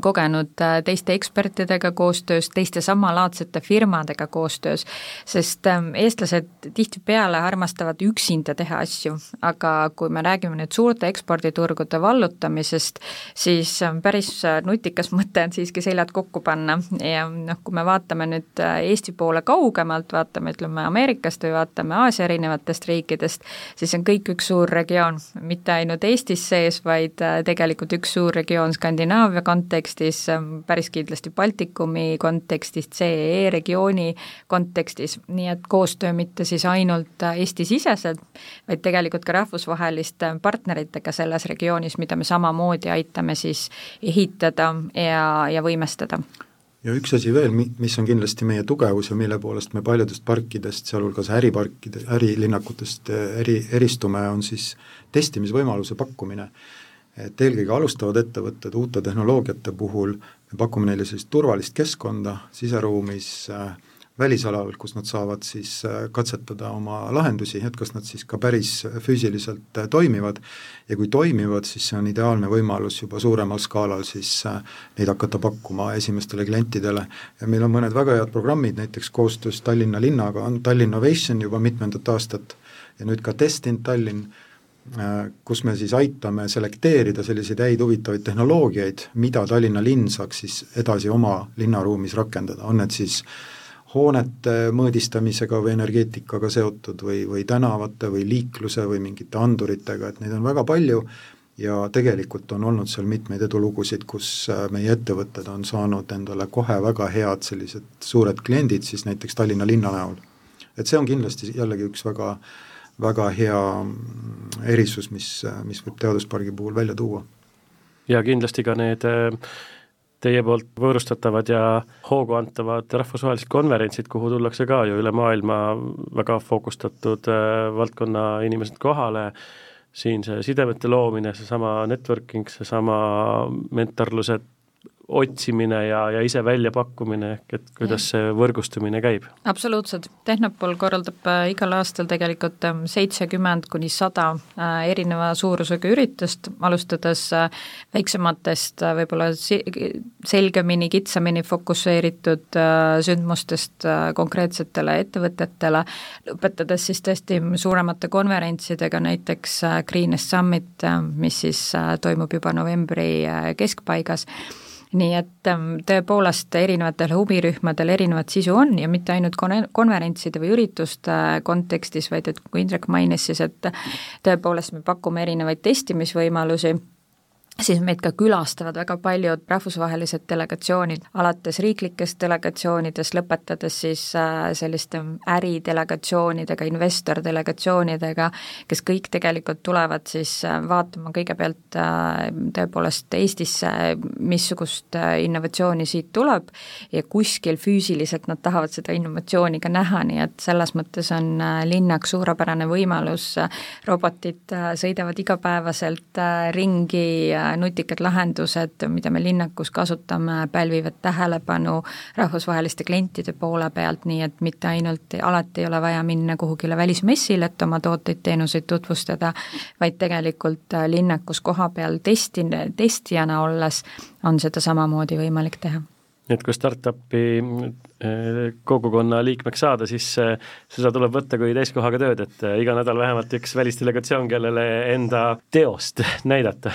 kogenud 0.00 0.60
äh, 0.60 0.82
teiste 0.84 1.12
ekspertidega 1.12 1.92
koostöös, 1.92 2.50
teiste 2.54 2.80
samalaadsete 2.80 3.60
firmadega 3.60 4.26
koostöös, 4.26 4.84
sest 5.24 5.66
ähm, 5.66 5.94
eestlased 5.94 6.48
tihtipeale 6.74 7.38
armastavad 7.38 8.02
üksinda 8.02 8.54
teha 8.54 8.78
asju, 8.78 9.16
aga 9.42 9.90
kui 9.96 10.08
me 10.08 10.22
räägime 10.22 10.58
nüüd 10.60 10.72
suurte 10.72 11.08
eksporditurgude 11.08 12.00
vallutamisest, 12.00 13.00
siis 13.34 13.82
ähm, 13.82 14.02
päris 14.04 14.44
äh, 14.44 14.60
nutikas 14.66 15.12
mõte 15.12 15.46
on 15.46 15.52
siiski 15.52 15.82
seljad 15.82 16.12
kokku 16.12 16.40
panna. 16.44 16.78
Ja 17.00 17.24
noh, 17.28 17.62
kui 17.64 17.74
me 17.74 17.86
vaatame 17.88 18.28
nüüd 18.28 18.60
äh, 18.60 18.82
Eesti 18.84 19.12
poole 19.16 19.42
kaugemalt, 19.42 20.12
vaatame 20.12 20.52
ütleme 20.52 20.84
Ameerikast 20.84 21.48
või 21.48 21.54
vaatame 21.56 21.96
Aasia 22.04 22.28
erinevatest 22.28 22.88
riikidest, 22.88 23.48
siis 23.80 23.96
on 23.96 24.04
kõik 24.04 24.28
üks 24.36 24.52
suur 24.52 24.68
regioon, 24.68 25.16
mitte 25.40 25.72
ainult 25.72 26.04
Eestis 26.04 26.44
sees, 26.48 26.82
vaid 26.84 27.16
tegelikult 27.44 27.96
üks 27.96 28.12
suur 28.12 28.34
regioon 28.34 28.76
Skandinaavia 28.76 29.40
kontekstis, 29.54 30.26
päris 30.66 30.90
kindlasti 30.90 31.30
Baltikumi 31.30 32.16
kontekstis, 32.20 32.88
CEE 32.90 33.50
regiooni 33.54 34.14
kontekstis, 34.50 35.18
nii 35.28 35.48
et 35.52 35.68
koostöö 35.68 36.12
mitte 36.12 36.44
siis 36.44 36.64
ainult 36.66 37.22
Eesti-siseselt, 37.30 38.22
vaid 38.68 38.82
tegelikult 38.82 39.24
ka 39.24 39.38
rahvusvaheliste 39.40 40.34
partneritega 40.42 41.12
selles 41.14 41.46
regioonis, 41.50 41.98
mida 42.02 42.16
me 42.16 42.26
samamoodi 42.26 42.90
aitame 42.90 43.36
siis 43.38 43.68
ehitada 44.02 44.72
ja, 44.94 45.24
ja 45.52 45.62
võimestada. 45.62 46.18
Ja 46.84 46.92
üks 46.92 47.14
asi 47.16 47.30
veel, 47.32 47.52
mis 47.54 47.94
on 47.96 48.04
kindlasti 48.04 48.44
meie 48.44 48.64
tugevus 48.68 49.08
ja 49.08 49.16
mille 49.16 49.38
poolest 49.40 49.72
me 49.72 49.80
paljudest 49.82 50.24
parkidest, 50.24 50.90
sealhulgas 50.90 51.30
äriparkide, 51.32 52.02
ärilinnakutest 52.12 53.08
eri, 53.40 53.62
eristume, 53.72 54.20
on 54.28 54.42
siis 54.44 54.74
testimisvõimaluse 55.14 55.96
pakkumine 55.96 56.50
et 57.16 57.40
eelkõige 57.40 57.72
alustavad 57.76 58.16
ettevõtted 58.24 58.74
uute 58.74 59.02
tehnoloogiate 59.02 59.72
puhul, 59.72 60.16
me 60.52 60.58
pakume 60.58 60.90
neile 60.90 61.06
sellist 61.06 61.30
turvalist 61.30 61.74
keskkonda 61.76 62.38
siseruumis 62.52 63.28
äh,, 63.50 63.74
välisalal, 64.18 64.72
kus 64.78 64.94
nad 64.94 65.04
saavad 65.04 65.42
siis 65.42 65.84
äh, 65.84 66.06
katsetada 66.12 66.70
oma 66.70 67.08
lahendusi, 67.14 67.58
et 67.66 67.76
kas 67.76 67.94
nad 67.94 68.06
siis 68.06 68.22
ka 68.24 68.38
päris 68.38 68.84
füüsiliselt 69.02 69.78
äh, 69.78 69.88
toimivad 69.90 70.38
ja 70.88 70.96
kui 70.96 71.08
toimivad, 71.08 71.66
siis 71.66 71.88
see 71.90 71.98
on 71.98 72.06
ideaalne 72.06 72.50
võimalus 72.50 73.00
juba 73.02 73.18
suuremal 73.22 73.58
skaalal 73.58 74.04
siis 74.06 74.30
äh, 74.46 74.60
neid 74.98 75.10
hakata 75.10 75.38
pakkuma 75.42 75.92
esimestele 75.98 76.46
klientidele. 76.46 77.06
ja 77.40 77.50
meil 77.50 77.66
on 77.66 77.74
mõned 77.74 77.94
väga 77.94 78.20
head 78.20 78.30
programmid, 78.30 78.78
näiteks 78.78 79.10
koostöös 79.10 79.60
Tallinna 79.62 80.00
linnaga 80.00 80.46
on 80.46 80.62
Tallinn 80.62 80.94
Innovation 80.94 81.42
juba 81.42 81.58
mitmendat 81.58 82.08
aastat 82.08 82.56
ja 82.98 83.06
nüüd 83.06 83.22
ka 83.22 83.32
Test 83.32 83.66
in 83.66 83.82
Tallinn 83.82 84.28
kus 85.44 85.64
me 85.64 85.76
siis 85.76 85.94
aitame 85.96 86.44
selekteerida 86.48 87.22
selliseid 87.24 87.60
häid 87.64 87.80
huvitavaid 87.80 88.22
tehnoloogiaid, 88.24 89.06
mida 89.14 89.46
Tallinna 89.48 89.82
linn 89.84 90.10
saaks 90.12 90.42
siis 90.44 90.58
edasi 90.76 91.08
oma 91.08 91.38
linnaruumis 91.56 92.14
rakendada, 92.14 92.66
on 92.68 92.82
need 92.82 92.92
siis 92.92 93.22
hoonete 93.94 94.72
mõõdistamisega 94.76 95.60
või 95.62 95.72
energeetikaga 95.72 96.50
seotud 96.50 97.04
või, 97.06 97.22
või 97.30 97.46
tänavate 97.48 98.10
või 98.12 98.26
liikluse 98.28 98.84
või 98.90 99.00
mingite 99.00 99.38
anduritega, 99.38 100.10
et 100.10 100.20
neid 100.20 100.34
on 100.36 100.44
väga 100.44 100.66
palju 100.68 101.00
ja 101.58 101.78
tegelikult 101.94 102.52
on 102.52 102.68
olnud 102.68 102.90
seal 102.90 103.06
mitmeid 103.08 103.42
edulugusid, 103.46 104.04
kus 104.10 104.50
äh, 104.52 104.66
meie 104.74 104.92
ettevõtted 104.92 105.48
on 105.48 105.64
saanud 105.64 106.12
endale 106.12 106.48
kohe 106.50 106.76
väga 106.82 107.08
head 107.14 107.46
sellised 107.46 107.88
suured 108.04 108.44
kliendid 108.44 108.84
siis 108.84 109.06
näiteks 109.08 109.38
Tallinna 109.38 109.66
linna 109.66 109.94
näol. 109.94 110.14
et 110.76 110.86
see 110.86 110.98
on 110.98 111.06
kindlasti 111.06 111.54
jällegi 111.54 111.88
üks 111.88 112.04
väga 112.04 112.32
äh, 112.32 112.54
väga 113.00 113.28
hea 113.34 113.60
erisus, 114.70 115.10
mis, 115.10 115.28
mis 115.64 115.82
võib 115.84 115.96
teaduspargi 116.00 116.52
puhul 116.56 116.74
välja 116.74 116.94
tuua. 116.94 117.24
ja 118.08 118.22
kindlasti 118.22 118.62
ka 118.62 118.74
need 118.78 119.04
äh, 119.08 119.32
teie 120.24 120.42
poolt 120.44 120.70
võõrustatavad 120.80 121.50
ja 121.52 121.64
hoogu 122.08 122.38
antavad 122.38 122.92
rahvusvahelised 122.92 123.50
konverentsid, 123.52 124.08
kuhu 124.08 124.30
tullakse 124.32 124.66
ka 124.68 124.84
ju 124.88 124.98
üle 125.00 125.12
maailma 125.12 125.58
väga 126.16 126.38
fookustatud 126.40 127.28
äh, 127.28 127.68
valdkonna 127.76 128.40
inimesed 128.46 128.78
kohale, 128.82 129.30
siin 129.94 130.24
see 130.26 130.42
sidemete 130.42 130.90
loomine, 130.90 131.34
seesama 131.34 131.84
networking, 131.90 132.48
seesama 132.50 132.96
mentorlused, 133.74 134.46
otsimine 135.08 135.86
ja, 135.86 136.10
ja 136.10 136.20
ise 136.24 136.40
väljapakkumine, 136.44 137.32
ehk 137.36 137.56
et 137.58 137.72
kuidas 137.76 138.06
see 138.12 138.30
võrgustumine 138.36 139.02
käib? 139.04 139.26
absoluutselt, 139.44 140.08
Tehnopol 140.24 140.78
korraldab 140.80 141.28
äh, 141.28 141.50
igal 141.52 141.76
aastal 141.76 142.08
tegelikult 142.08 142.64
ähm, 142.64 142.84
seitsekümmend 142.88 143.68
kuni 143.72 143.90
sada 143.92 144.30
äh, 144.56 144.86
erineva 144.88 145.32
suurusega 145.36 145.92
üritust, 145.92 146.48
alustades 146.64 147.26
äh, 147.36 147.50
väiksematest 147.96 148.86
võib-olla 148.96 149.28
selgemini, 149.36 150.88
kitsamini 150.92 151.44
fokusseeritud 151.44 152.56
sündmustest 153.04 153.84
konkreetsetele 154.16 154.96
ettevõtetele, 155.04 155.84
lõpetades 156.30 156.88
siis 156.88 157.02
tõesti 157.04 157.40
suuremate 157.60 158.08
konverentsidega, 158.12 159.00
näiteks 159.04 159.60
Greenest 159.88 160.32
Summit, 160.32 160.86
mis 161.14 161.40
siis 161.44 161.62
toimub 162.04 162.32
juba 162.32 162.54
novembri 162.56 163.08
keskpaigas 163.58 164.26
nii 164.94 165.14
et 165.18 165.50
ähm, 165.50 165.76
tõepoolest 165.86 166.54
erinevatel 166.58 167.14
huvirühmadel 167.16 167.94
erinevat 167.96 168.32
sisu 168.34 168.54
on 168.56 168.76
ja 168.78 168.88
mitte 168.90 169.14
ainult 169.14 169.36
kon-, 169.40 169.68
konverentside 169.72 170.42
või 170.42 170.54
ürituste 170.56 171.18
kontekstis, 171.46 172.10
vaid 172.12 172.30
et 172.30 172.40
kui 172.50 172.62
Indrek 172.62 172.88
mainis 172.88 173.26
siis, 173.30 173.42
et 173.44 173.70
tõepoolest 174.26 174.76
me 174.76 174.82
pakume 174.86 175.22
erinevaid 175.26 175.62
testimisvõimalusi 175.66 176.74
siis 177.62 177.78
meid 177.84 178.00
ka 178.02 178.10
külastavad 178.18 178.74
väga 178.76 178.96
paljud 179.02 179.44
rahvusvahelised 179.48 180.24
delegatsioonid, 180.28 181.04
alates 181.14 181.60
riiklikest 181.62 182.18
delegatsioonidest, 182.20 183.14
lõpetades 183.14 183.76
siis 183.84 184.02
äh, 184.18 184.48
selliste 184.58 184.98
äridelegatsioonidega, 185.30 186.66
investor-delegatsioonidega, 186.72 188.30
kes 188.70 188.82
kõik 188.90 189.06
tegelikult 189.14 189.62
tulevad 189.66 190.06
siis 190.10 190.32
äh, 190.48 190.58
vaatama 190.68 191.14
kõigepealt 191.14 191.78
äh, 191.78 192.26
tõepoolest 192.58 193.14
Eestisse, 193.14 193.70
missugust 194.18 194.98
innovatsiooni 194.98 195.86
siit 195.86 196.10
tuleb 196.12 196.50
ja 196.92 197.04
kuskil 197.06 197.56
füüsiliselt 197.60 198.26
nad 198.26 198.42
tahavad 198.42 198.74
seda 198.74 198.96
innovatsiooni 198.96 199.62
ka 199.62 199.70
näha, 199.70 200.02
nii 200.08 200.20
et 200.26 200.42
selles 200.42 200.74
mõttes 200.74 201.12
on 201.14 201.38
linnaks 201.70 202.16
suurepärane 202.16 202.66
võimalus, 202.66 203.36
robotid 203.86 204.54
sõidavad 204.80 205.18
igapäevaselt 205.22 206.22
ringi 206.54 207.06
nutikad 207.56 208.00
lahendused, 208.00 208.86
mida 208.88 209.10
me 209.10 209.22
linnakus 209.22 209.70
kasutame, 209.70 210.48
pälvivad 210.52 210.98
tähelepanu 211.02 211.82
rahvusvaheliste 212.16 212.84
klientide 212.84 213.32
poole 213.32 213.70
pealt, 213.70 214.04
nii 214.04 214.22
et 214.22 214.40
mitte 214.40 214.68
ainult 214.68 215.16
alati 215.22 215.60
ei 215.60 215.66
ole 215.66 215.80
vaja 215.80 216.02
minna 216.02 216.36
kuhugile 216.36 216.76
välismessile, 216.76 217.44
et 217.44 217.62
oma 217.62 217.80
tooteid-teenuseid 217.80 218.66
tutvustada, 218.66 219.32
vaid 219.80 219.98
tegelikult 219.98 220.78
linnakus 220.86 221.40
koha 221.40 221.68
peal 221.74 221.98
testi, 222.02 222.46
testijana 222.76 223.42
olles 223.42 223.82
on 224.24 224.40
seda 224.40 224.60
samamoodi 224.60 225.18
võimalik 225.18 225.60
teha. 225.60 225.82
Nii 226.24 226.38
et 226.38 226.42
kui 226.42 226.54
startup'i 226.56 227.22
eh, 228.00 228.38
kogukonna 228.64 229.18
liikmeks 229.24 229.60
saada, 229.60 229.88
siis 229.88 230.06
eh, 230.22 230.38
seda 230.72 230.92
tuleb 230.94 231.12
võtta 231.12 231.36
kui 231.40 231.52
täiskohaga 231.56 232.00
tööd, 232.00 232.24
et 232.24 232.44
iga 232.62 232.78
nädal 232.78 232.96
vähemalt 233.02 233.36
üks 233.36 233.52
välisdelegatsioon, 233.58 234.30
kellele 234.32 234.64
enda 234.94 235.26
teost 235.52 236.00
näidata 236.24 236.72